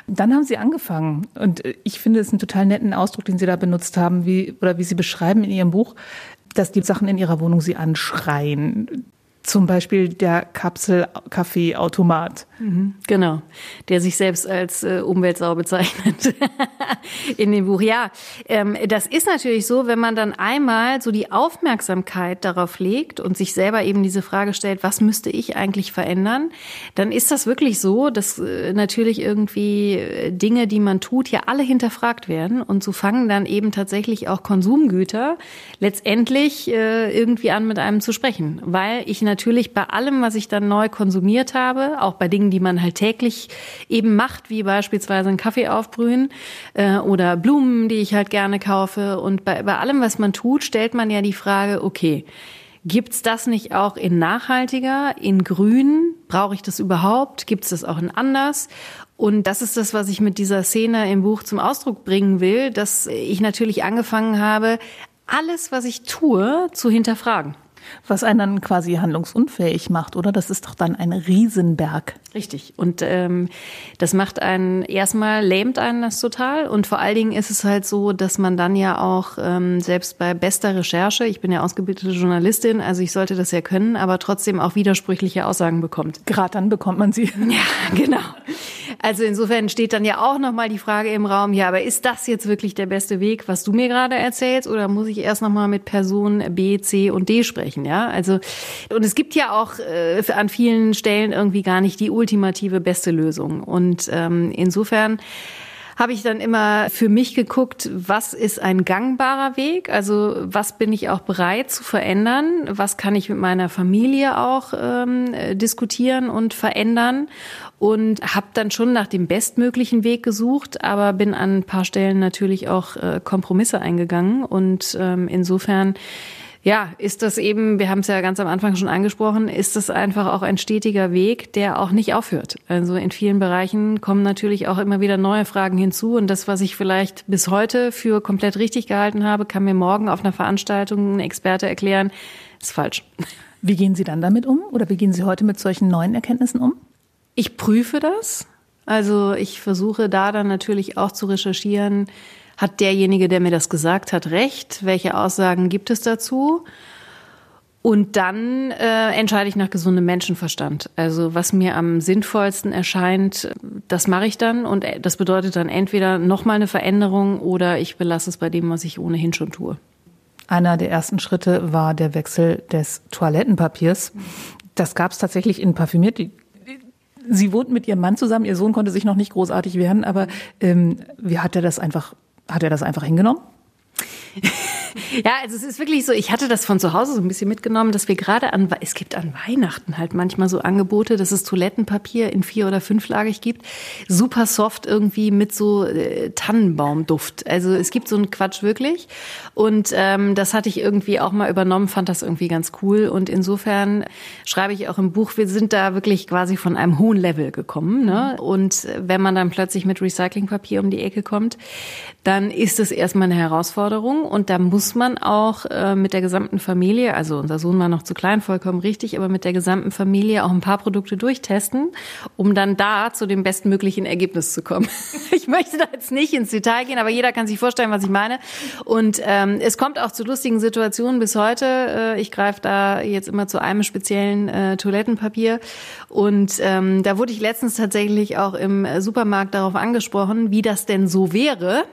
Dann 0.06 0.34
haben 0.34 0.44
sie 0.44 0.58
angefangen. 0.58 1.26
Und 1.34 1.62
ich 1.84 1.98
finde 1.98 2.20
es 2.20 2.30
einen 2.30 2.38
total 2.38 2.66
netten 2.66 2.92
Ausdruck, 2.92 3.24
den 3.24 3.38
sie 3.38 3.46
da 3.46 3.56
benutzt 3.56 3.96
haben, 3.96 4.26
wie, 4.26 4.54
oder 4.60 4.76
wie 4.76 4.84
sie 4.84 4.94
beschreiben 4.94 5.42
in 5.42 5.50
ihrem 5.50 5.70
Buch, 5.70 5.94
dass 6.54 6.70
die 6.70 6.82
Sachen 6.82 7.08
in 7.08 7.16
ihrer 7.16 7.40
Wohnung 7.40 7.62
sie 7.62 7.76
anschreien. 7.76 9.06
Zum 9.42 9.66
Beispiel 9.66 10.10
der 10.10 10.42
Kapsel-Kaffeeautomat. 10.42 12.46
Mhm, 12.58 12.96
genau, 13.06 13.40
der 13.88 14.02
sich 14.02 14.18
selbst 14.18 14.46
als 14.46 14.84
äh, 14.84 15.00
Umweltsau 15.00 15.54
bezeichnet 15.54 16.34
in 17.38 17.50
dem 17.50 17.64
Buch. 17.64 17.80
Ja, 17.80 18.10
ähm, 18.48 18.76
das 18.86 19.06
ist 19.06 19.26
natürlich 19.26 19.66
so, 19.66 19.86
wenn 19.86 19.98
man 19.98 20.14
dann 20.14 20.34
einmal 20.34 21.00
so 21.00 21.10
die 21.10 21.32
Aufmerksamkeit 21.32 22.44
darauf 22.44 22.80
legt 22.80 23.18
und 23.18 23.34
sich 23.34 23.54
selber 23.54 23.82
eben 23.82 24.02
diese 24.02 24.20
Frage 24.20 24.52
stellt, 24.52 24.82
was 24.82 25.00
müsste 25.00 25.30
ich 25.30 25.56
eigentlich 25.56 25.90
verändern, 25.90 26.50
dann 26.94 27.10
ist 27.10 27.30
das 27.30 27.46
wirklich 27.46 27.80
so, 27.80 28.10
dass 28.10 28.38
äh, 28.38 28.74
natürlich 28.74 29.22
irgendwie 29.22 29.94
äh, 29.94 30.32
Dinge, 30.32 30.66
die 30.66 30.80
man 30.80 31.00
tut, 31.00 31.30
ja 31.30 31.44
alle 31.46 31.62
hinterfragt 31.62 32.28
werden 32.28 32.60
und 32.60 32.84
so 32.84 32.92
fangen 32.92 33.30
dann 33.30 33.46
eben 33.46 33.72
tatsächlich 33.72 34.28
auch 34.28 34.42
Konsumgüter 34.42 35.38
letztendlich 35.78 36.68
äh, 36.68 37.18
irgendwie 37.18 37.52
an 37.52 37.66
mit 37.66 37.78
einem 37.78 38.02
zu 38.02 38.12
sprechen, 38.12 38.60
weil 38.64 39.02
ich 39.06 39.29
natürlich 39.30 39.72
bei 39.72 39.84
allem, 39.84 40.22
was 40.22 40.34
ich 40.34 40.48
dann 40.48 40.68
neu 40.68 40.88
konsumiert 40.88 41.54
habe, 41.54 42.02
auch 42.02 42.14
bei 42.14 42.28
Dingen, 42.28 42.50
die 42.50 42.60
man 42.60 42.82
halt 42.82 42.96
täglich 42.96 43.48
eben 43.88 44.16
macht, 44.16 44.50
wie 44.50 44.64
beispielsweise 44.64 45.28
einen 45.28 45.38
Kaffee 45.38 45.68
aufbrühen 45.68 46.30
äh, 46.74 46.98
oder 46.98 47.36
Blumen, 47.36 47.88
die 47.88 47.96
ich 47.96 48.12
halt 48.12 48.30
gerne 48.30 48.58
kaufe. 48.58 49.20
Und 49.20 49.44
bei, 49.44 49.62
bei 49.62 49.78
allem, 49.78 50.00
was 50.00 50.18
man 50.18 50.32
tut, 50.32 50.64
stellt 50.64 50.94
man 50.94 51.10
ja 51.10 51.22
die 51.22 51.32
Frage, 51.32 51.82
okay, 51.84 52.24
Gibt's 52.86 53.20
das 53.20 53.46
nicht 53.46 53.74
auch 53.74 53.98
in 53.98 54.18
nachhaltiger, 54.18 55.14
in 55.20 55.44
grün? 55.44 56.14
Brauche 56.28 56.54
ich 56.54 56.62
das 56.62 56.80
überhaupt? 56.80 57.46
Gibt's 57.46 57.68
das 57.68 57.84
auch 57.84 57.98
in 57.98 58.10
anders? 58.10 58.68
Und 59.18 59.42
das 59.42 59.60
ist 59.60 59.76
das, 59.76 59.92
was 59.92 60.08
ich 60.08 60.22
mit 60.22 60.38
dieser 60.38 60.62
Szene 60.62 61.12
im 61.12 61.20
Buch 61.20 61.42
zum 61.42 61.58
Ausdruck 61.58 62.06
bringen 62.06 62.40
will, 62.40 62.70
dass 62.70 63.06
ich 63.06 63.42
natürlich 63.42 63.84
angefangen 63.84 64.40
habe, 64.40 64.78
alles, 65.26 65.70
was 65.72 65.84
ich 65.84 66.02
tue, 66.02 66.68
zu 66.72 66.88
hinterfragen. 66.88 67.54
Was 68.06 68.24
einen 68.24 68.38
dann 68.38 68.60
quasi 68.60 68.94
handlungsunfähig 68.94 69.90
macht, 69.90 70.16
oder? 70.16 70.32
Das 70.32 70.50
ist 70.50 70.66
doch 70.66 70.74
dann 70.74 70.96
ein 70.96 71.12
Riesenberg. 71.12 72.14
Richtig. 72.34 72.74
Und 72.76 73.02
ähm, 73.02 73.48
das 73.98 74.14
macht 74.14 74.40
einen 74.40 74.82
erstmal 74.82 75.44
lähmt 75.44 75.78
einen 75.78 76.02
das 76.02 76.20
total. 76.20 76.68
Und 76.68 76.86
vor 76.86 76.98
allen 76.98 77.14
Dingen 77.14 77.32
ist 77.32 77.50
es 77.50 77.64
halt 77.64 77.84
so, 77.84 78.12
dass 78.12 78.38
man 78.38 78.56
dann 78.56 78.76
ja 78.76 79.00
auch 79.00 79.38
ähm, 79.40 79.80
selbst 79.80 80.18
bei 80.18 80.34
bester 80.34 80.76
Recherche, 80.76 81.24
ich 81.24 81.40
bin 81.40 81.50
ja 81.50 81.62
ausgebildete 81.62 82.10
Journalistin, 82.10 82.80
also 82.80 83.02
ich 83.02 83.12
sollte 83.12 83.34
das 83.34 83.50
ja 83.50 83.60
können, 83.60 83.96
aber 83.96 84.18
trotzdem 84.18 84.60
auch 84.60 84.74
widersprüchliche 84.74 85.46
Aussagen 85.46 85.80
bekommt. 85.80 86.26
Gerade 86.26 86.52
dann 86.52 86.68
bekommt 86.68 86.98
man 86.98 87.12
sie. 87.12 87.30
Ja, 87.50 87.96
genau. 87.96 88.20
Also 89.02 89.24
insofern 89.24 89.68
steht 89.68 89.92
dann 89.92 90.04
ja 90.04 90.20
auch 90.20 90.38
nochmal 90.38 90.68
die 90.68 90.78
Frage 90.78 91.10
im 91.10 91.24
Raum, 91.24 91.54
ja, 91.54 91.68
aber 91.68 91.82
ist 91.82 92.04
das 92.04 92.26
jetzt 92.26 92.46
wirklich 92.46 92.74
der 92.74 92.86
beste 92.86 93.18
Weg, 93.18 93.48
was 93.48 93.64
du 93.64 93.72
mir 93.72 93.88
gerade 93.88 94.14
erzählst, 94.14 94.68
oder 94.68 94.88
muss 94.88 95.06
ich 95.06 95.18
erst 95.18 95.40
nochmal 95.40 95.68
mit 95.68 95.86
Person 95.86 96.44
B, 96.50 96.78
C 96.80 97.10
und 97.10 97.28
D 97.28 97.42
sprechen, 97.42 97.69
ja? 97.76 98.08
Also, 98.08 98.40
und 98.94 99.04
es 99.04 99.14
gibt 99.14 99.34
ja 99.34 99.52
auch 99.52 99.78
äh, 99.78 100.22
an 100.32 100.48
vielen 100.48 100.94
Stellen 100.94 101.32
irgendwie 101.32 101.62
gar 101.62 101.80
nicht 101.80 102.00
die 102.00 102.10
ultimative 102.10 102.80
beste 102.80 103.10
Lösung. 103.10 103.62
Und 103.62 104.08
ähm, 104.12 104.52
insofern 104.52 105.18
habe 106.00 106.14
ich 106.14 106.22
dann 106.22 106.40
immer 106.40 106.88
für 106.88 107.10
mich 107.10 107.34
geguckt, 107.34 107.90
was 107.92 108.32
ist 108.32 108.58
ein 108.58 108.86
gangbarer 108.86 109.58
Weg? 109.58 109.90
Also 109.90 110.34
was 110.40 110.78
bin 110.78 110.94
ich 110.94 111.10
auch 111.10 111.20
bereit 111.20 111.70
zu 111.70 111.84
verändern? 111.84 112.70
Was 112.70 112.96
kann 112.96 113.14
ich 113.14 113.28
mit 113.28 113.36
meiner 113.36 113.68
Familie 113.68 114.38
auch 114.38 114.72
ähm, 114.74 115.34
diskutieren 115.52 116.30
und 116.30 116.54
verändern? 116.54 117.28
Und 117.78 118.34
habe 118.34 118.46
dann 118.54 118.70
schon 118.70 118.94
nach 118.94 119.08
dem 119.08 119.26
bestmöglichen 119.26 120.02
Weg 120.02 120.22
gesucht, 120.22 120.82
aber 120.82 121.12
bin 121.12 121.34
an 121.34 121.58
ein 121.58 121.64
paar 121.64 121.84
Stellen 121.84 122.18
natürlich 122.18 122.68
auch 122.68 122.96
äh, 122.96 123.20
Kompromisse 123.22 123.82
eingegangen. 123.82 124.42
Und 124.42 124.96
ähm, 124.98 125.28
insofern 125.28 125.96
ja, 126.62 126.92
ist 126.98 127.22
das 127.22 127.38
eben, 127.38 127.78
wir 127.78 127.88
haben 127.88 128.00
es 128.00 128.06
ja 128.08 128.20
ganz 128.20 128.38
am 128.38 128.46
Anfang 128.46 128.76
schon 128.76 128.88
angesprochen, 128.88 129.48
ist 129.48 129.76
das 129.76 129.88
einfach 129.88 130.26
auch 130.32 130.42
ein 130.42 130.58
stetiger 130.58 131.10
Weg, 131.10 131.54
der 131.54 131.78
auch 131.78 131.90
nicht 131.90 132.12
aufhört. 132.12 132.56
Also 132.68 132.96
in 132.96 133.10
vielen 133.10 133.38
Bereichen 133.38 134.02
kommen 134.02 134.22
natürlich 134.22 134.68
auch 134.68 134.76
immer 134.76 135.00
wieder 135.00 135.16
neue 135.16 135.46
Fragen 135.46 135.78
hinzu 135.78 136.16
und 136.16 136.26
das, 136.26 136.48
was 136.48 136.60
ich 136.60 136.76
vielleicht 136.76 137.24
bis 137.26 137.48
heute 137.48 137.92
für 137.92 138.20
komplett 138.20 138.58
richtig 138.58 138.86
gehalten 138.86 139.24
habe, 139.24 139.46
kann 139.46 139.64
mir 139.64 139.74
morgen 139.74 140.10
auf 140.10 140.20
einer 140.20 140.32
Veranstaltung 140.32 141.16
ein 141.16 141.20
Experte 141.20 141.66
erklären, 141.66 142.10
ist 142.60 142.72
falsch. 142.72 143.04
Wie 143.62 143.76
gehen 143.76 143.94
Sie 143.94 144.04
dann 144.04 144.20
damit 144.20 144.44
um? 144.46 144.60
Oder 144.70 144.88
wie 144.90 144.96
gehen 144.96 145.12
Sie 145.12 145.22
heute 145.22 145.44
mit 145.44 145.58
solchen 145.58 145.88
neuen 145.88 146.14
Erkenntnissen 146.14 146.60
um? 146.60 146.74
Ich 147.34 147.56
prüfe 147.56 148.00
das. 148.00 148.46
Also 148.84 149.32
ich 149.32 149.60
versuche 149.60 150.08
da 150.08 150.32
dann 150.32 150.48
natürlich 150.48 150.98
auch 150.98 151.12
zu 151.12 151.26
recherchieren, 151.26 152.06
hat 152.60 152.80
derjenige, 152.80 153.28
der 153.28 153.40
mir 153.40 153.50
das 153.50 153.70
gesagt 153.70 154.12
hat, 154.12 154.30
recht? 154.30 154.84
Welche 154.84 155.16
Aussagen 155.16 155.70
gibt 155.70 155.88
es 155.88 156.02
dazu? 156.02 156.64
Und 157.80 158.16
dann 158.16 158.70
äh, 158.72 159.12
entscheide 159.12 159.48
ich 159.48 159.56
nach 159.56 159.70
gesundem 159.70 160.04
Menschenverstand. 160.04 160.90
Also 160.94 161.34
was 161.34 161.54
mir 161.54 161.74
am 161.74 162.02
sinnvollsten 162.02 162.74
erscheint, 162.74 163.50
das 163.88 164.06
mache 164.06 164.26
ich 164.26 164.36
dann. 164.36 164.66
Und 164.66 164.84
äh, 164.84 165.00
das 165.00 165.16
bedeutet 165.16 165.56
dann 165.56 165.70
entweder 165.70 166.18
nochmal 166.18 166.56
eine 166.56 166.66
Veränderung 166.66 167.40
oder 167.40 167.78
ich 167.78 167.96
belasse 167.96 168.28
es 168.28 168.36
bei 168.36 168.50
dem, 168.50 168.68
was 168.68 168.84
ich 168.84 168.98
ohnehin 168.98 169.32
schon 169.32 169.50
tue. 169.50 169.78
Einer 170.46 170.76
der 170.76 170.90
ersten 170.90 171.18
Schritte 171.18 171.72
war 171.72 171.94
der 171.94 172.12
Wechsel 172.12 172.62
des 172.70 173.00
Toilettenpapiers. 173.10 174.12
Das 174.74 174.94
gab 174.94 175.12
es 175.12 175.18
tatsächlich 175.18 175.62
in 175.62 175.72
parfümiert. 175.72 176.20
Sie 177.30 177.52
wohnt 177.52 177.70
mit 177.70 177.88
ihrem 177.88 178.00
Mann 178.00 178.18
zusammen. 178.18 178.44
Ihr 178.44 178.56
Sohn 178.56 178.74
konnte 178.74 178.90
sich 178.90 179.06
noch 179.06 179.16
nicht 179.16 179.32
großartig 179.32 179.78
wehren, 179.78 180.04
aber 180.04 180.26
ähm, 180.60 180.96
wie 181.16 181.38
hat 181.38 181.56
er 181.56 181.62
das 181.62 181.78
einfach? 181.78 182.14
Hat 182.50 182.62
er 182.62 182.70
das 182.70 182.82
einfach 182.82 183.04
hingenommen? 183.04 183.40
Ja, 185.24 185.32
also 185.42 185.56
es 185.56 185.62
ist 185.62 185.78
wirklich 185.78 186.06
so, 186.06 186.12
ich 186.12 186.30
hatte 186.30 186.48
das 186.48 186.64
von 186.64 186.80
zu 186.80 186.92
Hause 186.92 187.14
so 187.14 187.20
ein 187.20 187.28
bisschen 187.28 187.48
mitgenommen, 187.48 187.92
dass 187.92 188.08
wir 188.08 188.14
gerade 188.14 188.52
an, 188.52 188.68
es 188.80 188.94
gibt 188.94 189.14
an 189.16 189.34
Weihnachten 189.46 189.98
halt 189.98 190.14
manchmal 190.14 190.48
so 190.48 190.60
Angebote, 190.60 191.16
dass 191.16 191.32
es 191.32 191.42
Toilettenpapier 191.42 192.32
in 192.32 192.42
vier- 192.42 192.66
oder 192.66 192.80
fünflagig 192.80 193.40
gibt. 193.40 193.66
Super 194.08 194.46
soft 194.46 194.86
irgendwie 194.86 195.30
mit 195.30 195.54
so 195.54 195.84
äh, 195.84 196.30
Tannenbaumduft. 196.30 197.46
Also 197.46 197.72
es 197.72 197.90
gibt 197.90 198.08
so 198.08 198.16
einen 198.16 198.30
Quatsch 198.30 198.62
wirklich. 198.62 199.08
Und 199.54 199.92
ähm, 199.94 200.34
das 200.34 200.54
hatte 200.54 200.68
ich 200.68 200.80
irgendwie 200.80 201.20
auch 201.20 201.32
mal 201.32 201.50
übernommen, 201.50 201.88
fand 201.88 202.08
das 202.08 202.22
irgendwie 202.22 202.48
ganz 202.48 202.72
cool. 202.82 203.08
Und 203.08 203.28
insofern 203.28 204.04
schreibe 204.44 204.72
ich 204.72 204.88
auch 204.88 204.98
im 204.98 205.12
Buch, 205.12 205.36
wir 205.36 205.48
sind 205.48 205.72
da 205.72 205.94
wirklich 205.94 206.26
quasi 206.26 206.56
von 206.56 206.76
einem 206.76 206.98
hohen 206.98 207.18
Level 207.18 207.50
gekommen. 207.50 208.04
Ne? 208.04 208.36
Und 208.40 208.86
wenn 208.98 209.20
man 209.20 209.34
dann 209.34 209.50
plötzlich 209.50 209.84
mit 209.84 210.00
Recyclingpapier 210.00 210.80
um 210.80 210.90
die 210.90 211.02
Ecke 211.02 211.22
kommt, 211.22 211.58
dann 212.24 212.50
ist 212.50 212.80
es 212.80 212.90
erstmal 212.90 213.30
eine 213.30 213.40
Herausforderung 213.40 214.24
und 214.24 214.50
da 214.50 214.58
muss 214.58 214.79
man 214.94 215.18
auch 215.18 215.66
äh, 215.66 215.94
mit 215.94 216.12
der 216.12 216.20
gesamten 216.20 216.58
Familie, 216.58 217.14
also 217.14 217.38
unser 217.38 217.58
Sohn 217.58 217.78
war 217.78 217.88
noch 217.88 218.02
zu 218.02 218.14
klein, 218.14 218.40
vollkommen 218.40 218.80
richtig, 218.80 219.16
aber 219.16 219.28
mit 219.28 219.44
der 219.44 219.52
gesamten 219.52 219.90
Familie 219.90 220.44
auch 220.44 220.50
ein 220.50 220.60
paar 220.60 220.78
Produkte 220.78 221.16
durchtesten, 221.16 221.90
um 222.36 222.54
dann 222.54 222.76
da 222.76 223.12
zu 223.12 223.26
dem 223.26 223.42
bestmöglichen 223.42 224.06
Ergebnis 224.06 224.52
zu 224.52 224.62
kommen. 224.62 224.88
ich 225.32 225.48
möchte 225.48 225.78
da 225.78 225.84
jetzt 225.92 226.12
nicht 226.12 226.32
ins 226.32 226.50
Detail 226.50 226.84
gehen, 226.84 226.98
aber 226.98 227.10
jeder 227.10 227.32
kann 227.32 227.46
sich 227.46 227.58
vorstellen, 227.58 227.90
was 227.90 228.02
ich 228.02 228.10
meine. 228.10 228.38
Und 228.84 229.20
ähm, 229.24 229.58
es 229.60 229.78
kommt 229.78 229.98
auch 229.98 230.10
zu 230.10 230.24
lustigen 230.24 230.60
Situationen 230.60 231.20
bis 231.20 231.36
heute. 231.36 231.66
Äh, 231.66 232.20
ich 232.20 232.30
greife 232.30 232.60
da 232.60 233.00
jetzt 233.00 233.28
immer 233.28 233.46
zu 233.46 233.60
einem 233.60 233.82
speziellen 233.82 234.48
äh, 234.48 234.76
Toilettenpapier 234.76 235.60
und 236.08 236.54
ähm, 236.60 237.02
da 237.02 237.18
wurde 237.18 237.32
ich 237.32 237.40
letztens 237.40 237.74
tatsächlich 237.74 238.38
auch 238.38 238.54
im 238.54 238.86
Supermarkt 239.00 239.54
darauf 239.54 239.74
angesprochen, 239.74 240.50
wie 240.50 240.62
das 240.62 240.86
denn 240.86 241.06
so 241.06 241.32
wäre 241.32 241.84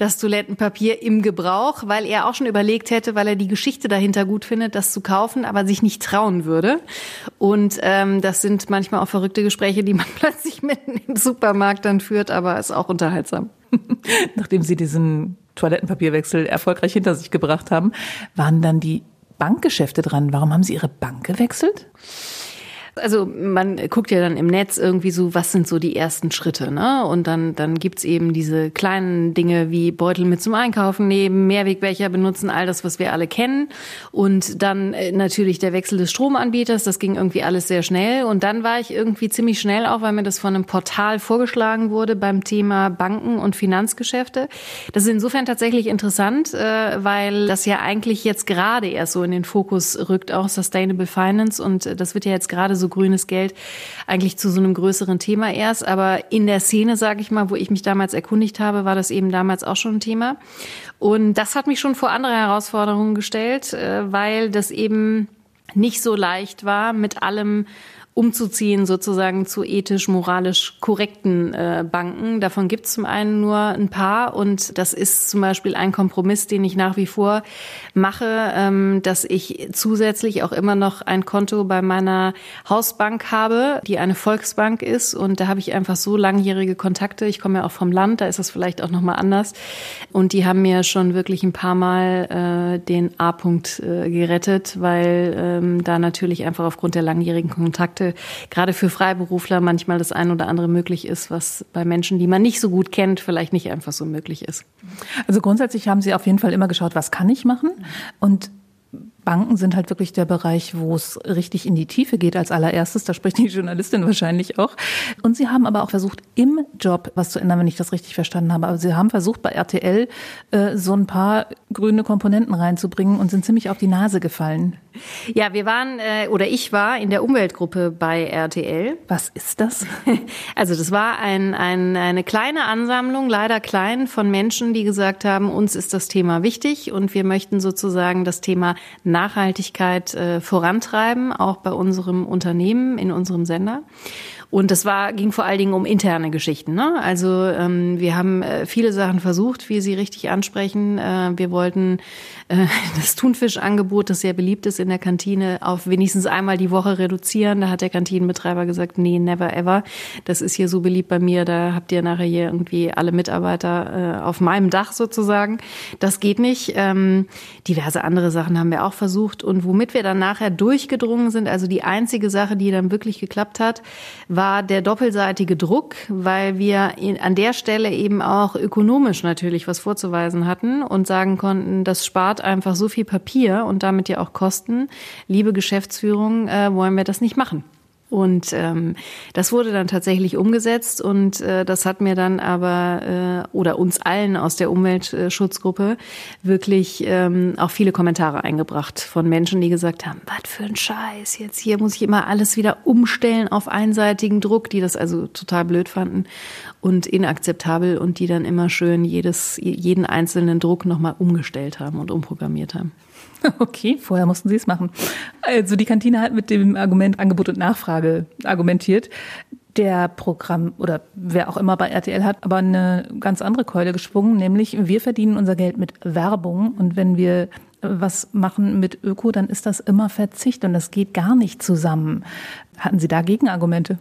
das 0.00 0.16
Toilettenpapier 0.16 1.02
im 1.02 1.20
Gebrauch, 1.20 1.82
weil 1.86 2.06
er 2.06 2.26
auch 2.26 2.34
schon 2.34 2.46
überlegt 2.46 2.90
hätte, 2.90 3.14
weil 3.14 3.28
er 3.28 3.36
die 3.36 3.48
Geschichte 3.48 3.86
dahinter 3.86 4.24
gut 4.24 4.46
findet, 4.46 4.74
das 4.74 4.92
zu 4.92 5.02
kaufen, 5.02 5.44
aber 5.44 5.66
sich 5.66 5.82
nicht 5.82 6.02
trauen 6.02 6.46
würde. 6.46 6.80
Und 7.38 7.78
ähm, 7.82 8.22
das 8.22 8.40
sind 8.40 8.70
manchmal 8.70 9.02
auch 9.02 9.08
verrückte 9.08 9.42
Gespräche, 9.42 9.84
die 9.84 9.92
man 9.92 10.06
plötzlich 10.16 10.62
mitten 10.62 11.00
im 11.06 11.16
Supermarkt 11.16 11.84
dann 11.84 12.00
führt, 12.00 12.30
aber 12.30 12.58
ist 12.58 12.70
auch 12.70 12.88
unterhaltsam. 12.88 13.50
Nachdem 14.36 14.62
Sie 14.62 14.74
diesen 14.74 15.36
Toilettenpapierwechsel 15.54 16.46
erfolgreich 16.46 16.94
hinter 16.94 17.14
sich 17.14 17.30
gebracht 17.30 17.70
haben, 17.70 17.92
waren 18.34 18.62
dann 18.62 18.80
die 18.80 19.02
Bankgeschäfte 19.38 20.00
dran. 20.00 20.32
Warum 20.32 20.52
haben 20.52 20.62
Sie 20.62 20.74
Ihre 20.74 20.88
Bank 20.88 21.24
gewechselt? 21.24 21.88
Also 22.96 23.26
man 23.26 23.76
guckt 23.88 24.10
ja 24.10 24.20
dann 24.20 24.36
im 24.36 24.46
Netz 24.46 24.78
irgendwie 24.78 25.10
so, 25.10 25.34
was 25.34 25.52
sind 25.52 25.68
so 25.68 25.78
die 25.78 25.96
ersten 25.96 26.30
Schritte, 26.30 26.70
ne? 26.70 27.06
Und 27.06 27.26
dann, 27.26 27.54
dann 27.54 27.76
gibt's 27.76 28.04
eben 28.04 28.32
diese 28.32 28.70
kleinen 28.70 29.34
Dinge 29.34 29.70
wie 29.70 29.92
Beutel 29.92 30.24
mit 30.24 30.42
zum 30.42 30.54
Einkaufen 30.54 31.08
nehmen, 31.08 31.46
Mehrwegbecher 31.46 32.08
benutzen, 32.08 32.50
all 32.50 32.66
das, 32.66 32.84
was 32.84 32.98
wir 32.98 33.12
alle 33.12 33.26
kennen. 33.26 33.68
Und 34.12 34.62
dann 34.62 34.94
äh, 34.94 35.12
natürlich 35.12 35.58
der 35.58 35.72
Wechsel 35.72 35.98
des 35.98 36.10
Stromanbieters, 36.10 36.84
das 36.84 36.98
ging 36.98 37.16
irgendwie 37.16 37.42
alles 37.42 37.68
sehr 37.68 37.82
schnell. 37.82 38.24
Und 38.24 38.42
dann 38.42 38.62
war 38.62 38.80
ich 38.80 38.92
irgendwie 38.92 39.28
ziemlich 39.28 39.60
schnell 39.60 39.86
auch, 39.86 40.00
weil 40.00 40.12
mir 40.12 40.22
das 40.22 40.38
von 40.38 40.54
einem 40.54 40.64
Portal 40.64 41.18
vorgeschlagen 41.18 41.90
wurde 41.90 42.16
beim 42.16 42.44
Thema 42.44 42.88
Banken 42.88 43.38
und 43.38 43.56
Finanzgeschäfte. 43.56 44.48
Das 44.92 45.04
ist 45.04 45.10
insofern 45.10 45.46
tatsächlich 45.46 45.86
interessant, 45.86 46.54
äh, 46.54 47.04
weil 47.04 47.46
das 47.46 47.66
ja 47.66 47.80
eigentlich 47.80 48.24
jetzt 48.24 48.46
gerade 48.46 48.88
erst 48.88 49.12
so 49.12 49.22
in 49.22 49.30
den 49.30 49.44
Fokus 49.44 50.08
rückt, 50.08 50.32
auch 50.32 50.48
Sustainable 50.48 51.06
Finance. 51.06 51.62
Und 51.62 52.00
das 52.00 52.14
wird 52.14 52.24
ja 52.24 52.32
jetzt 52.32 52.48
gerade 52.48 52.76
so 52.80 52.88
grünes 52.88 53.28
Geld 53.28 53.54
eigentlich 54.08 54.36
zu 54.36 54.50
so 54.50 54.58
einem 54.58 54.74
größeren 54.74 55.20
Thema 55.20 55.52
erst. 55.52 55.86
Aber 55.86 56.32
in 56.32 56.48
der 56.48 56.58
Szene, 56.58 56.96
sage 56.96 57.20
ich 57.20 57.30
mal, 57.30 57.50
wo 57.50 57.54
ich 57.54 57.70
mich 57.70 57.82
damals 57.82 58.14
erkundigt 58.14 58.58
habe, 58.58 58.84
war 58.84 58.96
das 58.96 59.12
eben 59.12 59.30
damals 59.30 59.62
auch 59.62 59.76
schon 59.76 59.96
ein 59.96 60.00
Thema. 60.00 60.36
Und 60.98 61.34
das 61.34 61.54
hat 61.54 61.68
mich 61.68 61.78
schon 61.78 61.94
vor 61.94 62.10
andere 62.10 62.34
Herausforderungen 62.34 63.14
gestellt, 63.14 63.72
äh, 63.72 64.10
weil 64.10 64.50
das 64.50 64.72
eben 64.72 65.28
nicht 65.74 66.02
so 66.02 66.16
leicht 66.16 66.64
war, 66.64 66.92
mit 66.92 67.22
allem 67.22 67.66
umzuziehen 68.20 68.84
sozusagen 68.84 69.46
zu 69.46 69.64
ethisch, 69.64 70.06
moralisch 70.06 70.76
korrekten 70.80 71.54
äh, 71.54 71.86
Banken. 71.90 72.42
Davon 72.42 72.68
gibt 72.68 72.84
es 72.84 72.92
zum 72.92 73.06
einen 73.06 73.40
nur 73.40 73.56
ein 73.56 73.88
paar 73.88 74.36
und 74.36 74.76
das 74.76 74.92
ist 74.92 75.30
zum 75.30 75.40
Beispiel 75.40 75.74
ein 75.74 75.90
Kompromiss, 75.90 76.46
den 76.46 76.62
ich 76.62 76.76
nach 76.76 76.98
wie 76.98 77.06
vor 77.06 77.42
mache, 77.94 78.52
ähm, 78.54 79.00
dass 79.02 79.24
ich 79.24 79.70
zusätzlich 79.72 80.42
auch 80.42 80.52
immer 80.52 80.74
noch 80.74 81.00
ein 81.00 81.24
Konto 81.24 81.64
bei 81.64 81.80
meiner 81.80 82.34
Hausbank 82.68 83.32
habe, 83.32 83.80
die 83.86 83.98
eine 83.98 84.14
Volksbank 84.14 84.82
ist 84.82 85.14
und 85.14 85.40
da 85.40 85.46
habe 85.46 85.60
ich 85.60 85.72
einfach 85.72 85.96
so 85.96 86.18
langjährige 86.18 86.74
Kontakte. 86.74 87.24
Ich 87.24 87.40
komme 87.40 87.60
ja 87.60 87.64
auch 87.64 87.70
vom 87.70 87.90
Land, 87.90 88.20
da 88.20 88.26
ist 88.26 88.38
das 88.38 88.50
vielleicht 88.50 88.82
auch 88.82 88.90
noch 88.90 89.00
mal 89.00 89.14
anders 89.14 89.54
und 90.12 90.34
die 90.34 90.44
haben 90.44 90.60
mir 90.60 90.82
schon 90.82 91.14
wirklich 91.14 91.42
ein 91.42 91.54
paar 91.54 91.74
Mal 91.74 92.76
äh, 92.76 92.86
den 92.86 93.18
A-Punkt 93.18 93.80
äh, 93.80 94.10
gerettet, 94.10 94.76
weil 94.78 95.34
ähm, 95.38 95.84
da 95.84 95.98
natürlich 95.98 96.44
einfach 96.44 96.66
aufgrund 96.66 96.94
der 96.94 97.02
langjährigen 97.02 97.48
Kontakte 97.48 98.09
Gerade 98.50 98.72
für 98.72 98.90
Freiberufler 98.90 99.60
manchmal 99.60 99.98
das 99.98 100.12
ein 100.12 100.30
oder 100.30 100.48
andere 100.48 100.68
möglich 100.68 101.06
ist, 101.06 101.30
was 101.30 101.64
bei 101.72 101.84
Menschen, 101.84 102.18
die 102.18 102.26
man 102.26 102.42
nicht 102.42 102.60
so 102.60 102.70
gut 102.70 102.92
kennt, 102.92 103.20
vielleicht 103.20 103.52
nicht 103.52 103.70
einfach 103.70 103.92
so 103.92 104.04
möglich 104.04 104.46
ist. 104.46 104.64
Also 105.26 105.40
grundsätzlich 105.40 105.88
haben 105.88 106.02
Sie 106.02 106.14
auf 106.14 106.26
jeden 106.26 106.38
Fall 106.38 106.52
immer 106.52 106.68
geschaut, 106.68 106.94
was 106.94 107.10
kann 107.10 107.28
ich 107.28 107.44
machen? 107.44 107.70
Und 108.18 108.50
Banken 109.24 109.56
sind 109.56 109.76
halt 109.76 109.90
wirklich 109.90 110.12
der 110.12 110.24
Bereich, 110.24 110.76
wo 110.76 110.94
es 110.94 111.18
richtig 111.24 111.66
in 111.66 111.74
die 111.74 111.86
Tiefe 111.86 112.18
geht 112.18 112.36
als 112.36 112.50
allererstes. 112.50 113.04
Da 113.04 113.14
spricht 113.14 113.38
die 113.38 113.46
Journalistin 113.46 114.04
wahrscheinlich 114.04 114.58
auch. 114.58 114.76
Und 115.22 115.36
Sie 115.36 115.48
haben 115.48 115.66
aber 115.66 115.82
auch 115.82 115.90
versucht, 115.90 116.22
im 116.34 116.60
Job 116.78 117.12
was 117.14 117.30
zu 117.30 117.38
ändern, 117.38 117.60
wenn 117.60 117.66
ich 117.66 117.76
das 117.76 117.92
richtig 117.92 118.14
verstanden 118.14 118.52
habe. 118.52 118.66
Aber 118.66 118.78
Sie 118.78 118.94
haben 118.94 119.10
versucht, 119.10 119.42
bei 119.42 119.50
RTL 119.50 120.08
äh, 120.50 120.76
so 120.76 120.94
ein 120.94 121.06
paar 121.06 121.46
grüne 121.72 122.04
Komponenten 122.04 122.54
reinzubringen 122.54 123.18
und 123.18 123.30
sind 123.30 123.44
ziemlich 123.44 123.70
auf 123.70 123.78
die 123.78 123.88
Nase 123.88 124.20
gefallen. 124.20 124.76
Ja, 125.34 125.52
wir 125.52 125.66
waren 125.66 125.98
äh, 125.98 126.28
oder 126.28 126.48
ich 126.48 126.72
war 126.72 126.98
in 126.98 127.10
der 127.10 127.22
Umweltgruppe 127.22 127.90
bei 127.90 128.24
RTL. 128.24 128.98
Was 129.08 129.28
ist 129.28 129.60
das? 129.60 129.86
Also 130.56 130.74
das 130.74 130.90
war 130.90 131.18
ein, 131.18 131.54
ein, 131.54 131.96
eine 131.96 132.24
kleine 132.24 132.64
Ansammlung, 132.64 133.28
leider 133.28 133.60
klein, 133.60 134.06
von 134.06 134.30
Menschen, 134.30 134.74
die 134.74 134.84
gesagt 134.84 135.24
haben, 135.24 135.50
uns 135.50 135.74
ist 135.74 135.94
das 135.94 136.08
Thema 136.08 136.42
wichtig 136.42 136.92
und 136.92 137.14
wir 137.14 137.24
möchten 137.24 137.60
sozusagen 137.60 138.24
das 138.24 138.40
Thema 138.40 138.74
Nachhaltigkeit 139.10 140.14
äh, 140.14 140.40
vorantreiben, 140.40 141.32
auch 141.32 141.58
bei 141.58 141.72
unserem 141.72 142.26
Unternehmen, 142.26 142.98
in 142.98 143.12
unserem 143.12 143.44
Sender. 143.44 143.82
Und 144.50 144.72
das 144.72 144.84
war, 144.84 145.12
ging 145.12 145.30
vor 145.30 145.44
allen 145.44 145.58
Dingen 145.58 145.74
um 145.74 145.86
interne 145.86 146.30
Geschichten. 146.30 146.74
Ne? 146.74 147.00
Also 147.00 147.46
ähm, 147.46 148.00
wir 148.00 148.16
haben 148.16 148.42
äh, 148.42 148.66
viele 148.66 148.92
Sachen 148.92 149.20
versucht, 149.20 149.68
wie 149.68 149.80
Sie 149.80 149.94
richtig 149.94 150.28
ansprechen. 150.28 150.98
Äh, 150.98 151.32
wir 151.36 151.52
wollten 151.52 151.98
äh, 152.50 152.66
das 152.96 153.14
Thunfischangebot, 153.14 154.10
das 154.10 154.20
sehr 154.20 154.32
beliebt 154.32 154.66
ist 154.66 154.80
in 154.80 154.88
der 154.88 154.98
Kantine, 154.98 155.58
auf 155.60 155.86
wenigstens 155.86 156.26
einmal 156.26 156.58
die 156.58 156.70
Woche 156.70 156.98
reduzieren. 156.98 157.60
Da 157.60 157.68
hat 157.68 157.80
der 157.80 157.90
Kantinenbetreiber 157.90 158.66
gesagt, 158.66 158.98
nee, 158.98 159.18
never 159.18 159.56
ever. 159.56 159.84
Das 160.24 160.42
ist 160.42 160.54
hier 160.54 160.68
so 160.68 160.80
beliebt 160.80 161.08
bei 161.08 161.20
mir, 161.20 161.44
da 161.44 161.72
habt 161.74 161.92
ihr 161.92 162.02
nachher 162.02 162.26
hier 162.26 162.46
irgendwie 162.46 162.92
alle 162.92 163.12
Mitarbeiter 163.12 164.18
äh, 164.18 164.22
auf 164.22 164.40
meinem 164.40 164.68
Dach 164.68 164.92
sozusagen. 164.92 165.58
Das 166.00 166.18
geht 166.18 166.40
nicht. 166.40 166.72
Ähm, 166.74 167.26
diverse 167.68 168.02
andere 168.02 168.32
Sachen 168.32 168.58
haben 168.58 168.70
wir 168.70 168.84
auch 168.84 168.94
versucht. 168.94 169.44
Und 169.44 169.64
womit 169.64 169.94
wir 169.94 170.02
dann 170.02 170.18
nachher 170.18 170.50
durchgedrungen 170.50 171.30
sind, 171.30 171.48
also 171.48 171.68
die 171.68 171.84
einzige 171.84 172.30
Sache, 172.30 172.56
die 172.56 172.72
dann 172.72 172.90
wirklich 172.90 173.20
geklappt 173.20 173.60
hat, 173.60 173.82
war 174.28 174.64
der 174.64 174.82
doppelseitige 174.82 175.56
Druck, 175.56 175.94
weil 176.08 176.58
wir 176.58 176.94
an 177.20 177.36
der 177.36 177.52
Stelle 177.52 177.90
eben 177.90 178.22
auch 178.22 178.56
ökonomisch 178.56 179.22
natürlich 179.22 179.68
was 179.68 179.78
vorzuweisen 179.78 180.46
hatten 180.46 180.82
und 180.82 181.06
sagen 181.06 181.38
konnten, 181.38 181.84
das 181.84 182.04
spart 182.04 182.39
einfach 182.40 182.74
so 182.74 182.88
viel 182.88 183.04
Papier 183.04 183.64
und 183.66 183.82
damit 183.82 184.08
ja 184.08 184.18
auch 184.18 184.32
Kosten. 184.32 184.88
Liebe 185.28 185.52
Geschäftsführung, 185.52 186.48
äh, 186.48 186.72
wollen 186.72 186.96
wir 186.96 187.04
das 187.04 187.20
nicht 187.20 187.36
machen. 187.36 187.64
Und 188.10 188.52
ähm, 188.52 188.96
das 189.34 189.52
wurde 189.52 189.70
dann 189.70 189.86
tatsächlich 189.86 190.36
umgesetzt 190.36 191.00
und 191.00 191.40
äh, 191.40 191.64
das 191.64 191.86
hat 191.86 192.00
mir 192.00 192.16
dann 192.16 192.40
aber 192.40 193.46
äh, 193.46 193.56
oder 193.56 193.78
uns 193.78 194.00
allen 194.00 194.36
aus 194.36 194.56
der 194.56 194.68
Umweltschutzgruppe 194.72 195.96
wirklich 196.42 197.04
ähm, 197.06 197.54
auch 197.56 197.70
viele 197.70 197.92
Kommentare 197.92 198.42
eingebracht 198.42 198.98
von 198.98 199.28
Menschen, 199.28 199.60
die 199.60 199.68
gesagt 199.68 200.06
haben, 200.06 200.20
was 200.26 200.50
für 200.50 200.64
ein 200.64 200.74
Scheiß, 200.74 201.38
jetzt 201.38 201.60
hier 201.60 201.78
muss 201.78 201.94
ich 201.94 202.02
immer 202.02 202.26
alles 202.26 202.56
wieder 202.56 202.78
umstellen 202.84 203.46
auf 203.46 203.68
einseitigen 203.68 204.40
Druck, 204.40 204.70
die 204.70 204.80
das 204.80 204.96
also 204.96 205.28
total 205.28 205.64
blöd 205.64 205.88
fanden 205.88 206.24
und 206.80 207.06
inakzeptabel 207.06 207.96
und 207.96 208.18
die 208.18 208.26
dann 208.26 208.44
immer 208.44 208.68
schön 208.70 209.04
jedes, 209.04 209.56
jeden 209.62 210.04
einzelnen 210.04 210.58
Druck 210.58 210.84
nochmal 210.84 211.14
umgestellt 211.16 211.78
haben 211.78 212.00
und 212.00 212.10
umprogrammiert 212.10 212.74
haben. 212.74 212.90
Okay, 213.58 213.98
vorher 213.98 214.26
mussten 214.26 214.48
Sie 214.48 214.56
es 214.56 214.66
machen. 214.66 214.90
Also 215.42 215.76
die 215.76 215.84
Kantine 215.84 216.20
hat 216.20 216.32
mit 216.32 216.50
dem 216.50 216.76
Argument 216.76 217.18
Angebot 217.18 217.48
und 217.48 217.58
Nachfrage 217.58 218.26
argumentiert. 218.44 219.10
Der 219.76 220.08
Programm 220.08 220.72
oder 220.78 221.02
wer 221.14 221.48
auch 221.48 221.56
immer 221.56 221.76
bei 221.76 221.88
RTL 221.88 222.24
hat 222.24 222.38
aber 222.42 222.56
eine 222.56 223.08
ganz 223.20 223.40
andere 223.40 223.64
Keule 223.64 223.92
geschwungen, 223.92 224.36
nämlich 224.36 224.76
wir 224.86 225.00
verdienen 225.00 225.36
unser 225.36 225.54
Geld 225.54 225.78
mit 225.78 225.94
Werbung 226.02 226.72
und 226.76 226.96
wenn 226.96 227.16
wir 227.16 227.48
was 227.82 228.28
machen 228.32 228.80
mit 228.80 229.02
Öko, 229.04 229.30
dann 229.30 229.48
ist 229.48 229.66
das 229.66 229.80
immer 229.80 230.08
Verzicht 230.08 230.64
und 230.64 230.72
das 230.72 230.90
geht 230.90 231.14
gar 231.14 231.34
nicht 231.36 231.62
zusammen. 231.62 232.24
Hatten 232.76 232.98
Sie 232.98 233.08
da 233.08 233.22
Gegenargumente? 233.22 233.98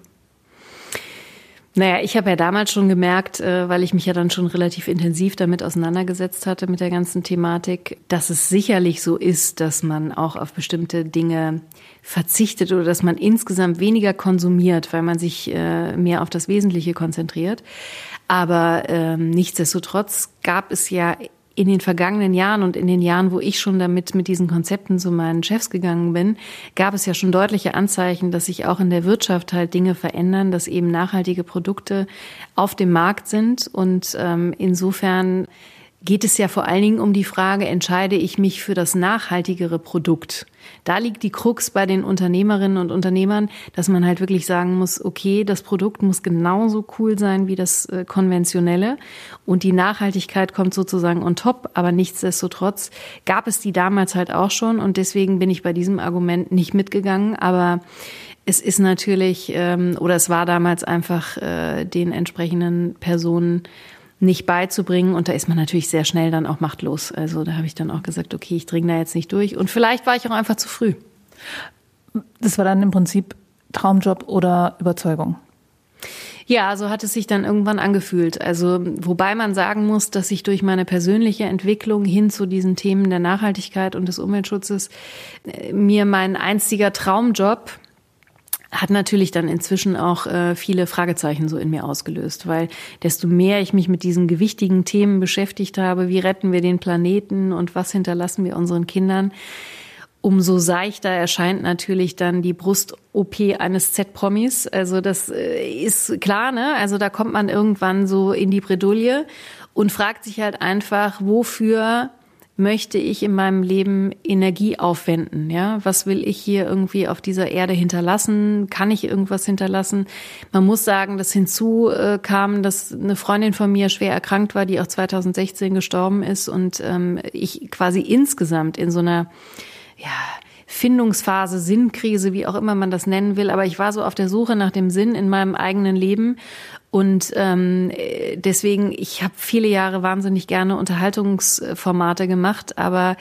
Naja, 1.76 2.04
ich 2.04 2.18
habe 2.18 2.32
ja 2.32 2.36
damals 2.36 2.72
schon 2.72 2.90
gemerkt, 2.90 3.40
äh, 3.40 3.70
weil 3.70 3.84
ich 3.84 3.94
mich 3.94 4.06
ja 4.06 4.14
dann 4.14 4.32
schon 4.32 4.48
relativ 4.48 4.88
intensiv 4.88 5.36
damit 5.36 5.62
auseinandergesetzt 5.62 6.48
hatte 6.48 6.68
mit 6.68 6.80
der 6.80 6.90
ganzen 6.90 7.22
Thematik, 7.22 8.00
dass 8.08 8.32
es 8.32 8.50
sicherlich 8.50 9.04
so 9.04 9.18
ist, 9.18 9.60
dass 9.60 9.84
man 9.84 10.12
auch 10.12 10.36
auf 10.36 10.54
bestimmte 10.54 11.06
Dinge 11.06 11.62
verzichtet 12.02 12.72
oder 12.72 12.84
dass 12.84 13.04
man 13.04 13.18
insgesamt 13.18 13.80
weniger 13.80 14.14
konsumiert, 14.14 14.92
weil 14.94 15.04
man 15.04 15.20
sich 15.20 15.54
äh, 15.54 15.96
mehr 15.96 16.24
auf 16.24 16.32
das 16.32 16.48
Wesentliche 16.48 16.94
konzentriert. 16.94 17.64
Aber 18.28 18.84
ähm, 18.88 19.30
nichtsdestotrotz 19.30 20.30
gab 20.44 20.72
es 20.72 20.90
ja 20.90 21.18
in 21.60 21.68
den 21.68 21.82
vergangenen 21.82 22.34
Jahren 22.34 22.64
und 22.64 22.78
in 22.78 22.88
den 22.88 23.02
Jahren, 23.02 23.34
wo 23.34 23.42
ich 23.42 23.60
schon 23.60 23.80
damit 23.80 24.16
mit 24.16 24.30
diesen 24.30 24.48
Konzepten 24.48 24.98
zu 24.98 25.12
meinen 25.12 25.44
Chefs 25.44 25.70
gegangen 25.70 26.14
bin, 26.14 26.38
gab 26.74 26.94
es 26.94 27.06
ja 27.06 27.14
schon 27.14 27.34
deutliche 27.34 27.74
Anzeichen, 27.74 28.32
dass 28.32 28.46
sich 28.46 28.66
auch 28.66 28.80
in 28.80 28.90
der 28.90 29.04
Wirtschaft 29.04 29.52
halt 29.52 29.74
Dinge 29.74 29.94
verändern, 29.94 30.52
dass 30.52 30.68
eben 30.68 30.90
nachhaltige 30.90 31.44
Produkte 31.44 32.08
auf 32.56 32.76
dem 32.76 32.92
Markt 32.94 33.28
sind 33.28 33.70
und 33.74 34.16
ähm, 34.18 34.56
insofern 34.58 35.48
geht 36.02 36.24
es 36.24 36.38
ja 36.38 36.48
vor 36.48 36.66
allen 36.66 36.82
Dingen 36.82 37.00
um 37.02 37.12
die 37.12 37.26
Frage, 37.26 37.68
entscheide 37.68 38.16
ich 38.16 38.38
mich 38.38 38.64
für 38.64 38.74
das 38.74 38.96
nachhaltigere 38.96 39.80
Produkt? 39.80 40.46
Da 40.84 40.98
liegt 40.98 41.24
die 41.24 41.30
Krux 41.30 41.70
bei 41.70 41.86
den 41.86 42.04
Unternehmerinnen 42.04 42.78
und 42.78 42.92
Unternehmern, 42.92 43.50
dass 43.74 43.90
man 43.90 44.06
halt 44.06 44.20
wirklich 44.20 44.46
sagen 44.46 44.78
muss, 44.78 45.04
okay, 45.04 45.44
das 45.44 45.62
Produkt 45.62 46.02
muss 46.02 46.24
genauso 46.24 46.86
cool 46.98 47.18
sein 47.18 47.48
wie 47.48 47.56
das 47.56 47.86
äh, 47.86 48.06
konventionelle. 48.06 48.98
Und 49.46 49.64
die 49.64 49.74
Nachhaltigkeit 49.74 50.54
kommt 50.54 50.74
sozusagen 50.74 51.24
on 51.24 51.36
top, 51.36 51.70
aber 51.74 51.92
nichtsdestotrotz 51.92 52.92
gab 53.26 53.48
es 53.48 53.60
die 53.60 53.72
damals 53.72 54.16
halt 54.16 54.32
auch 54.32 54.52
schon. 54.52 54.80
Und 54.80 54.98
deswegen 54.98 55.40
bin 55.40 55.50
ich 55.50 55.64
bei 55.64 55.74
diesem 55.74 56.00
Argument 56.00 56.52
nicht 56.52 56.74
mitgegangen, 56.74 57.36
aber 57.36 57.82
es 58.46 58.60
ist 58.60 58.80
natürlich, 58.80 59.52
ähm, 59.54 59.96
oder 60.00 60.16
es 60.16 60.30
war 60.30 60.46
damals 60.46 60.84
einfach 60.84 61.38
äh, 61.38 61.86
den 61.86 62.12
entsprechenden 62.12 62.96
Personen 63.00 63.64
nicht 64.20 64.46
beizubringen. 64.46 65.16
Und 65.16 65.28
da 65.28 65.34
ist 65.34 65.48
man 65.48 65.58
natürlich 65.58 65.90
sehr 65.90 66.06
schnell 66.06 66.32
dann 66.32 66.46
auch 66.46 66.60
machtlos. 66.60 67.12
Also 67.12 67.44
da 67.44 67.54
habe 67.54 67.68
ich 67.68 67.76
dann 67.76 67.92
auch 67.92 68.04
gesagt, 68.04 68.34
okay, 68.34 68.56
ich 68.56 68.66
dringe 68.66 68.88
da 68.88 68.98
jetzt 68.98 69.16
nicht 69.16 69.32
durch. 69.32 69.58
Und 69.58 69.70
vielleicht 69.70 70.06
war 70.06 70.16
ich 70.16 70.28
auch 70.28 70.32
einfach 70.32 70.56
zu 70.56 70.68
früh. 70.68 70.94
Das 72.42 72.58
war 72.58 72.66
dann 72.66 72.82
im 72.82 72.92
Prinzip 72.92 73.36
Traumjob 73.72 74.28
oder 74.28 74.78
Überzeugung? 74.80 75.36
Ja, 76.46 76.76
so 76.78 76.90
hat 76.90 77.04
es 77.04 77.14
sich 77.14 77.28
dann 77.28 77.46
irgendwann 77.46 77.78
angefühlt. 77.78 78.42
Also, 78.42 78.80
wobei 78.82 79.36
man 79.36 79.54
sagen 79.54 79.86
muss, 79.86 80.10
dass 80.10 80.32
ich 80.32 80.42
durch 80.42 80.64
meine 80.64 80.84
persönliche 80.84 81.44
Entwicklung 81.44 82.06
hin 82.06 82.32
zu 82.32 82.48
diesen 82.48 82.76
Themen 82.76 83.10
der 83.12 83.20
Nachhaltigkeit 83.20 83.96
und 83.96 84.08
des 84.08 84.18
Umweltschutzes 84.18 84.90
äh, 85.46 85.74
mir 85.74 86.06
mein 86.06 86.36
einziger 86.36 86.92
Traumjob 86.92 87.70
hat 88.72 88.90
natürlich 88.92 89.32
dann 89.32 89.48
inzwischen 89.48 89.96
auch 89.96 90.28
äh, 90.28 90.56
viele 90.56 90.86
Fragezeichen 90.86 91.50
so 91.50 91.58
in 91.58 91.70
mir 91.70 91.84
ausgelöst, 91.84 92.48
weil 92.48 92.68
desto 93.02 93.28
mehr 93.28 93.62
ich 93.62 93.74
mich 93.74 93.88
mit 93.88 94.04
diesen 94.04 94.28
gewichtigen 94.28 94.86
Themen 94.86 95.20
beschäftigt 95.20 95.78
habe, 95.78 96.08
wie 96.08 96.20
retten 96.20 96.52
wir 96.52 96.62
den 96.62 96.80
Planeten 96.80 97.52
und 97.52 97.74
was 97.74 97.92
hinterlassen 97.92 98.46
wir 98.46 98.56
unseren 98.56 98.86
Kindern, 98.86 99.32
umso 100.22 100.60
seichter 100.60 101.10
erscheint 101.10 101.64
natürlich 101.64 102.16
dann 102.16 102.42
die 102.42 102.54
Brust-OP 102.54 103.40
eines 103.58 103.94
Z-Promis. 103.94 104.68
Also 104.68 105.02
das 105.02 105.30
äh, 105.30 105.68
ist 105.68 106.20
klar, 106.22 106.52
ne? 106.52 106.76
Also 106.76 106.98
da 106.98 107.10
kommt 107.10 107.34
man 107.34 107.50
irgendwann 107.50 108.06
so 108.06 108.34
in 108.34 108.52
die 108.52 108.62
Bredouille 108.62 109.26
und 109.74 109.92
fragt 109.92 110.26
sich 110.26 110.42
halt 110.42 110.62
einfach, 110.62 111.22
wofür 111.24 112.12
möchte 112.60 112.98
ich 112.98 113.24
in 113.24 113.34
meinem 113.34 113.64
Leben 113.64 114.12
Energie 114.24 114.78
aufwenden? 114.78 115.50
Ja, 115.50 115.80
was 115.84 116.06
will 116.06 116.28
ich 116.28 116.38
hier 116.38 116.68
irgendwie 116.68 117.08
auf 117.08 117.22
dieser 117.22 117.50
Erde 117.50 117.74
hinterlassen? 117.74 118.68
Kann 118.70 118.92
ich 118.92 119.06
irgendwas 119.06 119.46
hinterlassen? 119.46 120.06
Man 120.52 120.66
muss 120.66 120.84
sagen, 120.86 121.18
dass 121.18 121.32
hinzu 121.32 121.90
äh, 121.90 122.20
kam, 122.22 122.62
dass 122.62 122.94
eine 122.94 123.16
Freundin 123.16 123.54
von 123.54 123.72
mir 123.72 123.90
schwer 123.90 124.14
erkrankt 124.14 124.54
war, 124.54 124.66
die 124.66 124.80
auch 124.80 124.88
2016 124.88 125.74
gestorben 125.74 126.22
ist 126.22 126.50
und 126.50 126.82
ähm, 126.84 127.20
ich 127.32 127.72
quasi 127.72 128.02
insgesamt 128.02 128.78
in 128.78 128.92
so 128.92 129.00
einer 129.00 129.32
ja, 129.98 130.10
Findungsphase, 130.72 131.60
Sinnkrise, 131.60 132.32
wie 132.32 132.46
auch 132.46 132.54
immer 132.54 132.76
man 132.76 132.92
das 132.92 133.08
nennen 133.08 133.36
will. 133.38 133.50
Aber 133.50 133.66
ich 133.66 133.80
war 133.80 133.92
so 133.92 134.04
auf 134.04 134.14
der 134.14 134.30
Suche 134.30 134.56
nach 134.56 134.70
dem 134.70 134.92
Sinn 134.92 135.16
in 135.16 135.28
meinem 135.28 135.56
eigenen 135.56 135.96
Leben 135.96 136.38
und 136.92 137.32
ähm, 137.36 137.92
deswegen, 138.36 138.92
ich 138.92 139.22
habe 139.22 139.34
viele 139.38 139.68
Jahre 139.68 140.02
wahnsinnig 140.02 140.48
gerne 140.48 140.76
Unterhaltungsformate 140.76 142.28
gemacht, 142.28 142.78
aber 142.80 143.16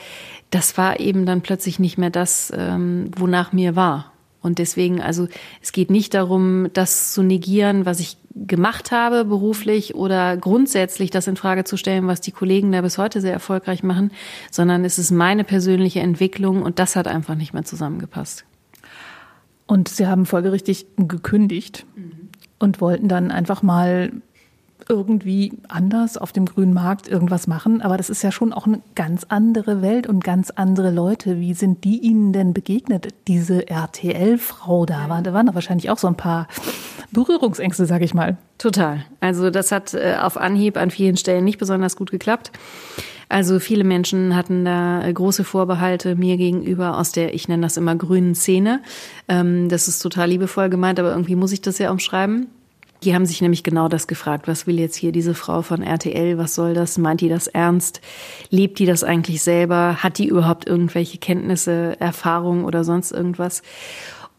das 0.51 0.79
war 0.79 1.01
eben 1.01 1.27
dann 1.27 1.43
plötzlich 1.43 1.79
nicht 1.79 1.99
mehr 1.99 2.11
das, 2.11 2.51
ähm, 2.57 3.11
wonach 3.17 3.53
mir 3.53 3.77
war. 3.77 4.13
Und 4.41 4.59
deswegen, 4.59 5.03
also 5.03 5.29
es 5.61 5.73
geht 5.73 5.91
nicht 5.91 6.15
darum, 6.15 6.69
das 6.73 7.13
zu 7.13 7.23
negieren, 7.23 7.85
was 7.85 8.01
ich 8.01 8.17
gemacht 8.35 8.93
habe 8.93 9.25
beruflich 9.25 9.97
oder 9.97 10.37
grundsätzlich 10.37 11.11
das 11.11 11.27
in 11.27 11.37
Frage 11.37 11.65
zu 11.65 11.77
stellen, 11.77 12.07
was 12.07 12.21
die 12.21 12.31
Kollegen 12.31 12.73
da 12.73 12.81
bis 12.81 12.97
heute 12.97 13.21
sehr 13.21 13.33
erfolgreich 13.33 13.83
machen, 13.83 14.13
sondern 14.51 14.85
es 14.85 14.99
ist 14.99 15.11
meine 15.11 15.45
persönliche 15.45 16.01
Entwicklung 16.01 16.63
und 16.63 16.79
das 16.79 16.97
hat 16.97 17.09
einfach 17.09 17.35
nicht 17.35 17.53
mehr 17.53 17.65
zusammengepasst. 17.65 18.45
Und 19.67 19.89
Sie 19.89 20.07
haben 20.07 20.25
folgerichtig 20.25 20.87
gekündigt. 20.97 21.85
Mhm 21.97 22.18
und 22.59 22.81
wollten 22.81 23.09
dann 23.09 23.31
einfach 23.31 23.62
mal 23.62 24.12
irgendwie 24.88 25.53
anders 25.68 26.16
auf 26.16 26.33
dem 26.33 26.47
grünen 26.47 26.73
Markt 26.73 27.09
irgendwas 27.09 27.47
machen. 27.47 27.83
Aber 27.83 27.97
das 27.97 28.11
ist 28.11 28.23
ja 28.23 28.33
schon 28.33 28.53
auch 28.53 28.66
eine 28.66 28.81
ganz 28.94 29.25
andere 29.29 29.83
Welt 29.83 30.07
und 30.07 30.25
ganz 30.25 30.51
andere 30.51 30.90
Leute. 30.90 31.40
Wie 31.40 31.55
sind 31.55 31.85
die 31.85 31.99
Ihnen 31.99 32.33
denn 32.33 32.55
begegnet? 32.55 33.09
Diese 33.27 33.68
RTL-Frau 33.68 34.87
da, 34.87 35.07
da 35.21 35.33
waren 35.33 35.47
da 35.47 35.55
wahrscheinlich 35.55 35.90
auch 35.90 35.99
so 35.99 36.07
ein 36.07 36.16
paar 36.16 36.49
Berührungsängste, 37.12 37.87
sag 37.87 38.03
ich 38.03 38.14
mal. 38.14 38.37
Total. 38.59 39.05
Also 39.21 39.51
das 39.51 39.73
hat 39.73 39.94
äh, 39.94 40.16
auf 40.21 40.37
Anhieb 40.37 40.77
an 40.77 40.90
vielen 40.90 41.16
Stellen 41.16 41.44
nicht 41.44 41.59
besonders 41.59 41.97
gut 41.97 42.11
geklappt. 42.11 42.53
Also 43.29 43.59
viele 43.61 43.85
Menschen 43.85 44.35
hatten 44.35 44.64
da 44.64 45.05
äh, 45.05 45.12
große 45.12 45.45
Vorbehalte 45.45 46.17
mir 46.17 46.37
gegenüber 46.37 46.99
aus 46.99 47.12
der, 47.12 47.35
ich 47.35 47.49
nenne 47.49 47.62
das 47.62 47.77
immer 47.77 47.95
grünen 47.95 48.35
Szene. 48.35 48.81
Ähm, 49.29 49.69
das 49.69 49.88
ist 49.88 50.01
total 50.01 50.31
liebevoll 50.31 50.71
gemeint, 50.71 50.99
aber 50.99 51.11
irgendwie 51.11 51.37
muss 51.37 51.53
ich 51.53 51.61
das 51.61 51.79
ja 51.79 51.91
umschreiben. 51.91 52.47
Die 53.05 53.14
haben 53.14 53.27
sich 53.27 53.41
nämlich 53.41 53.62
genau 53.62 53.88
das 53.88 54.09
gefragt. 54.09 54.49
Was 54.49 54.67
will 54.67 54.81
jetzt 54.81 54.97
hier 54.97 55.12
diese 55.12 55.35
Frau 55.35 55.62
von 55.62 55.83
RTL? 55.83 56.37
Was 56.37 56.57
soll 56.57 56.75
das? 56.75 56.99
Meint 56.99 57.21
die 57.21 57.29
das 57.29 57.47
ernst? 57.47 58.01
Lebt 58.51 58.81
die 58.81 58.87
das 58.87 59.05
eigentlich 59.05 59.41
selber? 59.41 60.03
Hat 60.03 60.19
die 60.19 60.27
überhaupt 60.27 60.67
irgendwelche 60.67 61.19
Kenntnisse, 61.19 61.97
Erfahrungen 62.01 62.64
oder 62.64 62.83
sonst 62.83 63.12
irgendwas? 63.12 63.62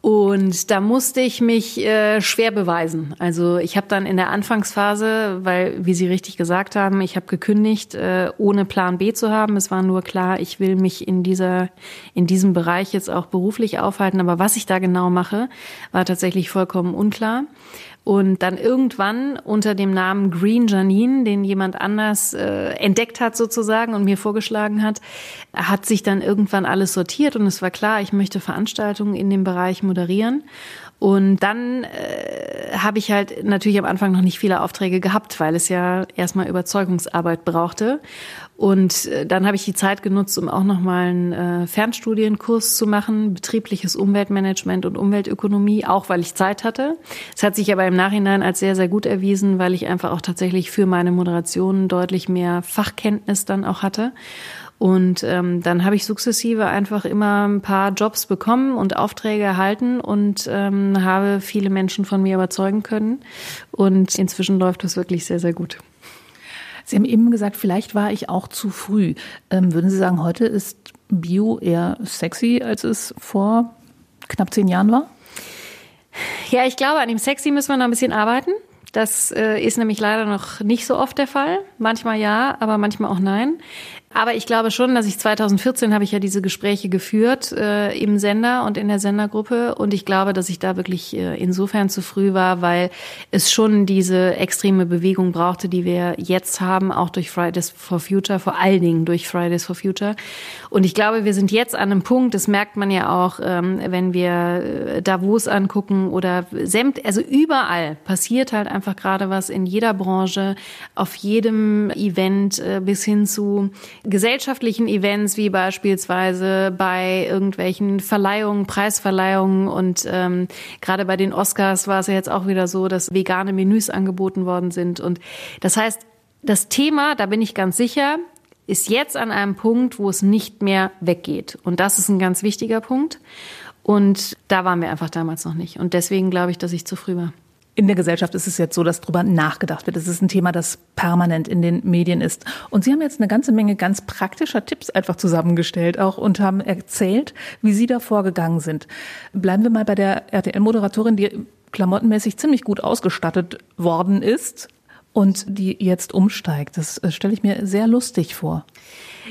Und 0.02 0.72
da 0.72 0.80
musste 0.80 1.20
ich 1.20 1.42
mich 1.42 1.78
äh, 1.86 2.22
schwer 2.22 2.52
beweisen. 2.52 3.16
Also 3.20 3.58
ich 3.58 3.76
habe 3.76 3.88
dann 3.90 4.06
in 4.06 4.16
der 4.16 4.30
Anfangsphase, 4.30 5.40
weil, 5.44 5.86
wie 5.86 5.94
Sie 5.94 6.08
richtig 6.08 6.38
gesagt 6.38 6.78
haben, 6.78 7.02
ich 7.02 7.18
habe 7.18 7.26
gekündigt, 7.26 7.96
äh, 7.96 8.32
ohne 8.38 8.64
Plan 8.64 8.98
B 8.98 9.12
zu 9.12 9.30
haben. 9.30 9.58
Es 9.58 9.72
war 9.72 9.84
nur 9.84 10.02
klar, 10.02 10.40
ich 10.40 10.62
will 10.62 10.78
mich 10.78 11.06
in 11.06 11.22
dieser, 11.22 11.68
in 12.14 12.28
diesem 12.28 12.54
Bereich 12.54 12.94
jetzt 12.94 13.10
auch 13.10 13.26
beruflich 13.26 13.80
aufhalten. 13.80 14.22
Aber 14.22 14.40
was 14.40 14.56
ich 14.56 14.66
da 14.66 14.80
genau 14.80 15.10
mache, 15.10 15.50
war 15.92 16.06
tatsächlich 16.06 16.50
vollkommen 16.50 16.94
unklar. 16.94 17.44
Und 18.04 18.42
dann 18.42 18.58
irgendwann 18.58 19.38
unter 19.38 19.76
dem 19.76 19.94
Namen 19.94 20.32
Green 20.32 20.68
Janine, 20.68 21.24
den 21.26 21.44
jemand 21.44 21.80
anders 21.80 22.34
äh, 22.34 22.72
entdeckt 22.72 23.20
hat 23.20 23.38
sozusagen 23.38 23.94
und 23.94 24.04
mir 24.04 24.18
vorgeschlagen 24.18 24.82
hat, 24.82 25.00
hat 25.54 25.86
sich 25.86 26.02
dann 26.02 26.22
irgendwann 26.22 26.66
alles 26.66 26.94
sortiert 26.94 27.36
und 27.36 27.46
es 27.46 27.62
war 27.62 27.70
klar, 27.70 28.02
ich 28.02 28.12
möchte 28.12 28.40
Veranstaltungen 28.40 29.14
in 29.14 29.30
dem 29.30 29.44
Bereich 29.44 29.84
moderieren. 29.84 30.44
Und 31.00 31.38
dann 31.38 31.86
äh, 31.86 32.78
habe 32.78 32.98
ich 33.00 33.12
halt 33.12 33.46
natürlich 33.46 33.80
am 33.80 33.86
Anfang 33.86 34.12
noch 34.12 34.22
nicht 34.22 34.38
viele 34.38 34.62
Aufträge 34.62 35.00
gehabt, 35.00 35.40
weil 35.40 35.56
es 35.56 35.70
ja 35.70 36.06
erstmal 36.16 36.48
Überzeugungsarbeit 36.48 37.46
brauchte. 37.46 38.02
Und 38.60 39.06
äh, 39.06 39.26
dann 39.26 39.46
habe 39.46 39.56
ich 39.56 39.64
die 39.64 39.74
Zeit 39.74 40.04
genutzt, 40.04 40.38
um 40.38 40.50
auch 40.50 40.66
nochmal 40.66 41.08
einen 41.08 41.32
äh, 41.32 41.66
Fernstudienkurs 41.66 42.76
zu 42.76 42.88
machen, 42.88 43.34
betriebliches 43.34 43.96
Umweltmanagement 43.96 44.86
und 44.86 44.98
Umweltökonomie, 44.98 45.86
auch 45.86 46.10
weil 46.10 46.20
ich 46.20 46.36
Zeit 46.36 46.66
hatte. 46.66 46.98
Es 47.34 47.42
hat 47.42 47.56
sich 47.56 47.72
aber 47.72 47.88
im 47.88 47.96
Nachhinein 47.96 48.44
als 48.44 48.60
sehr, 48.60 48.76
sehr 48.76 48.90
gut 48.90 49.06
erwiesen, 49.06 49.60
weil 49.60 49.74
ich 49.74 49.88
einfach 49.88 50.12
auch 50.12 50.20
tatsächlich 50.20 50.72
für 50.72 50.86
meine 50.86 51.14
Moderation 51.14 51.88
deutlich 51.88 52.28
mehr 52.28 52.62
Fachkenntnis 52.62 53.46
dann 53.46 53.64
auch 53.64 53.82
hatte. 53.82 54.12
Und 54.78 55.24
ähm, 55.24 55.64
dann 55.64 55.86
habe 55.86 55.96
ich 55.96 56.06
sukzessive 56.06 56.66
einfach 56.66 57.06
immer 57.06 57.48
ein 57.48 57.62
paar 57.62 57.94
Jobs 57.94 58.26
bekommen 58.26 58.76
und 58.76 58.98
Aufträge 58.98 59.44
erhalten 59.44 60.02
und 60.02 60.50
ähm, 60.52 61.02
habe 61.02 61.40
viele 61.40 61.70
Menschen 61.70 62.04
von 62.04 62.22
mir 62.22 62.36
überzeugen 62.36 62.84
können. 62.84 63.22
Und 63.72 64.20
inzwischen 64.20 64.60
läuft 64.60 64.84
das 64.84 64.98
wirklich 64.98 65.24
sehr, 65.26 65.40
sehr 65.40 65.54
gut. 65.54 65.78
Sie 66.90 66.96
haben 66.96 67.06
eben 67.06 67.30
gesagt, 67.30 67.56
vielleicht 67.56 67.94
war 67.94 68.12
ich 68.12 68.30
auch 68.30 68.48
zu 68.48 68.72
früh. 68.72 69.14
Ähm, 69.52 69.74
würden 69.74 69.92
Sie 69.92 69.98
sagen, 69.98 70.24
heute 70.24 70.46
ist 70.46 70.92
Bio 71.08 71.60
eher 71.60 71.98
sexy, 72.04 72.64
als 72.64 72.84
es 72.84 73.14
vor 73.20 73.76
knapp 74.28 74.52
zehn 74.52 74.68
Jahren 74.68 74.92
war? 74.92 75.08
Ja, 76.50 76.66
ich 76.66 76.78
glaube, 76.78 77.00
an 77.00 77.08
dem 77.08 77.20
Sexy 77.20 77.52
müssen 77.52 77.70
wir 77.70 77.78
noch 77.78 77.86
ein 77.86 77.92
bisschen 77.92 78.12
arbeiten. 78.12 78.50
Das 78.92 79.32
äh, 79.32 79.60
ist 79.60 79.78
nämlich 79.78 80.00
leider 80.00 80.26
noch 80.26 80.62
nicht 80.62 80.88
so 80.88 80.98
oft 80.98 81.16
der 81.20 81.28
Fall. 81.28 81.60
Manchmal 81.78 82.18
ja, 82.18 82.58
aber 82.60 82.80
manchmal 82.80 83.12
auch 83.12 83.20
nein. 83.20 83.60
Aber 84.12 84.34
ich 84.34 84.48
glaube 84.48 84.72
schon, 84.72 84.96
dass 84.96 85.06
ich 85.06 85.20
2014 85.20 85.94
habe 85.94 86.04
ich 86.04 86.12
ja 86.12 86.20
diese 86.20 86.42
Gespräche 86.42 86.90
geführt 86.90 87.52
äh, 87.52 87.96
im 87.96 88.18
Sender 88.18 88.66
und 88.66 88.76
in 88.76 88.88
der 88.88 88.98
Sendergruppe 88.98 89.76
und 89.76 89.94
ich 89.94 90.04
glaube, 90.04 90.34
dass 90.34 90.50
ich 90.50 90.58
da 90.58 90.76
wirklich 90.78 91.16
äh, 91.16 91.38
insofern 91.38 91.90
zu 91.90 92.02
früh 92.02 92.34
war, 92.34 92.62
weil 92.62 92.90
es 93.30 93.52
schon 93.52 93.86
diese 93.86 94.36
extreme 94.36 94.88
Bewegung 94.88 95.32
brauchte, 95.32 95.70
die 95.70 95.86
wir 95.86 96.16
jetzt 96.18 96.60
haben, 96.60 96.92
auch 96.92 97.12
durch 97.12 97.30
Fridays 97.30 97.70
for 97.70 98.00
Future, 98.00 98.40
vor 98.40 98.58
allen 98.58 98.82
Dingen 98.82 99.06
durch 99.06 99.28
Fridays 99.28 99.66
for 99.66 99.76
Future. 99.76 100.16
Und 100.72 100.88
ich 100.88 100.96
glaube, 100.96 101.24
wir 101.24 101.36
sind 101.36 101.52
jetzt 101.52 101.76
an 101.76 101.92
einem 101.92 102.02
Punkt, 102.02 102.34
das 102.34 102.48
merkt 102.48 102.78
man 102.78 102.90
ja 102.90 103.10
auch, 103.10 103.40
ähm, 103.44 103.80
wenn 103.90 104.14
wir 104.14 104.32
äh, 104.32 105.02
Davos 105.04 105.48
angucken 105.48 106.10
oder 106.10 106.48
sämt, 106.52 107.06
also 107.06 107.22
überall 107.22 107.96
passiert 108.06 108.54
halt 108.54 108.68
einfach 108.70 108.96
gerade 108.96 109.30
was 109.30 109.52
in 109.52 109.68
jeder 109.68 109.94
Branche, 109.94 110.56
auf 110.96 111.14
jedem 111.14 111.92
Event 111.92 112.58
äh, 112.58 112.82
bis 112.84 113.04
hin 113.04 113.28
zu 113.28 113.70
gesellschaftlichen 114.04 114.88
Events 114.88 115.38
wie 115.38 115.50
beispielsweise 115.50 116.74
bei 116.76 117.28
irgendwelchen 117.30 118.00
Verleihungen, 118.00 118.66
Preisverleihungen 118.66 119.68
und 119.68 120.08
ähm, 120.10 120.48
gerade 120.82 121.06
bei 121.06 121.18
den 121.18 121.34
Oscars 121.34 121.88
war 121.88 122.00
es 122.00 122.08
ja 122.08 122.14
jetzt 122.14 122.30
auch 122.30 122.48
wieder 122.48 122.68
so, 122.68 122.88
dass 122.88 123.14
vegane 123.14 123.54
Menüs 123.54 123.90
angeboten 123.90 124.46
worden 124.46 124.72
sind. 124.72 125.00
Und 125.00 125.20
das 125.60 125.78
heißt, 125.78 126.02
das 126.42 126.70
Thema, 126.70 127.16
da 127.16 127.26
bin 127.26 127.42
ich 127.42 127.54
ganz 127.54 127.78
sicher, 127.78 128.18
ist 128.68 128.90
jetzt 128.90 129.18
an 129.18 129.32
einem 129.32 129.56
Punkt, 129.56 130.00
wo 130.00 130.10
es 130.10 130.22
nicht 130.22 130.62
mehr 130.62 130.92
weggeht. 131.02 131.58
Und 131.64 131.80
das 131.80 131.98
ist 131.98 132.10
ein 132.10 132.20
ganz 132.20 132.44
wichtiger 132.44 132.82
Punkt. 132.82 133.20
Und 133.84 134.38
da 134.48 134.64
waren 134.64 134.82
wir 134.82 134.92
einfach 134.92 135.10
damals 135.10 135.44
noch 135.46 135.56
nicht. 135.56 135.80
Und 135.80 135.94
deswegen 135.94 136.30
glaube 136.30 136.52
ich, 136.52 136.58
dass 136.58 136.74
ich 136.74 136.86
zu 136.86 136.96
früh 136.96 137.16
war 137.16 137.34
in 137.80 137.88
der 137.88 137.96
Gesellschaft 137.96 138.36
ist 138.36 138.46
es 138.46 138.58
jetzt 138.58 138.76
so, 138.76 138.84
dass 138.84 139.00
darüber 139.00 139.24
nachgedacht 139.24 139.88
wird. 139.88 139.96
Es 139.96 140.06
ist 140.06 140.22
ein 140.22 140.28
Thema, 140.28 140.52
das 140.52 140.80
permanent 140.98 141.48
in 141.48 141.62
den 141.62 141.80
Medien 141.90 142.20
ist. 142.20 142.44
Und 142.70 142.84
Sie 142.84 142.92
haben 142.92 143.00
jetzt 143.00 143.22
eine 143.22 143.30
ganze 143.30 143.54
Menge 143.54 143.78
ganz 143.78 144.02
praktischer 144.02 144.66
Tipps 144.66 144.90
einfach 144.90 145.16
zusammengestellt 145.16 145.98
auch 145.98 146.18
und 146.18 146.42
haben 146.42 146.60
erzählt, 146.60 147.34
wie 147.62 147.72
Sie 147.72 147.86
da 147.86 148.02
vorgegangen 148.02 148.60
sind. 148.60 148.86
Bleiben 149.32 149.64
wir 149.64 149.70
mal 149.70 149.86
bei 149.86 149.96
der 149.96 150.34
RTL-Moderatorin, 150.34 151.16
die 151.16 151.48
klamottenmäßig 151.72 152.36
ziemlich 152.36 152.64
gut 152.64 152.84
ausgestattet 152.84 153.60
worden 153.78 154.24
ist 154.24 154.68
und 155.14 155.46
die 155.48 155.78
jetzt 155.84 156.14
umsteigt. 156.14 156.78
Das 156.78 156.98
äh, 157.00 157.12
stelle 157.12 157.34
ich 157.34 157.44
mir 157.44 157.66
sehr 157.66 157.88
lustig 157.88 158.36
vor. 158.36 158.66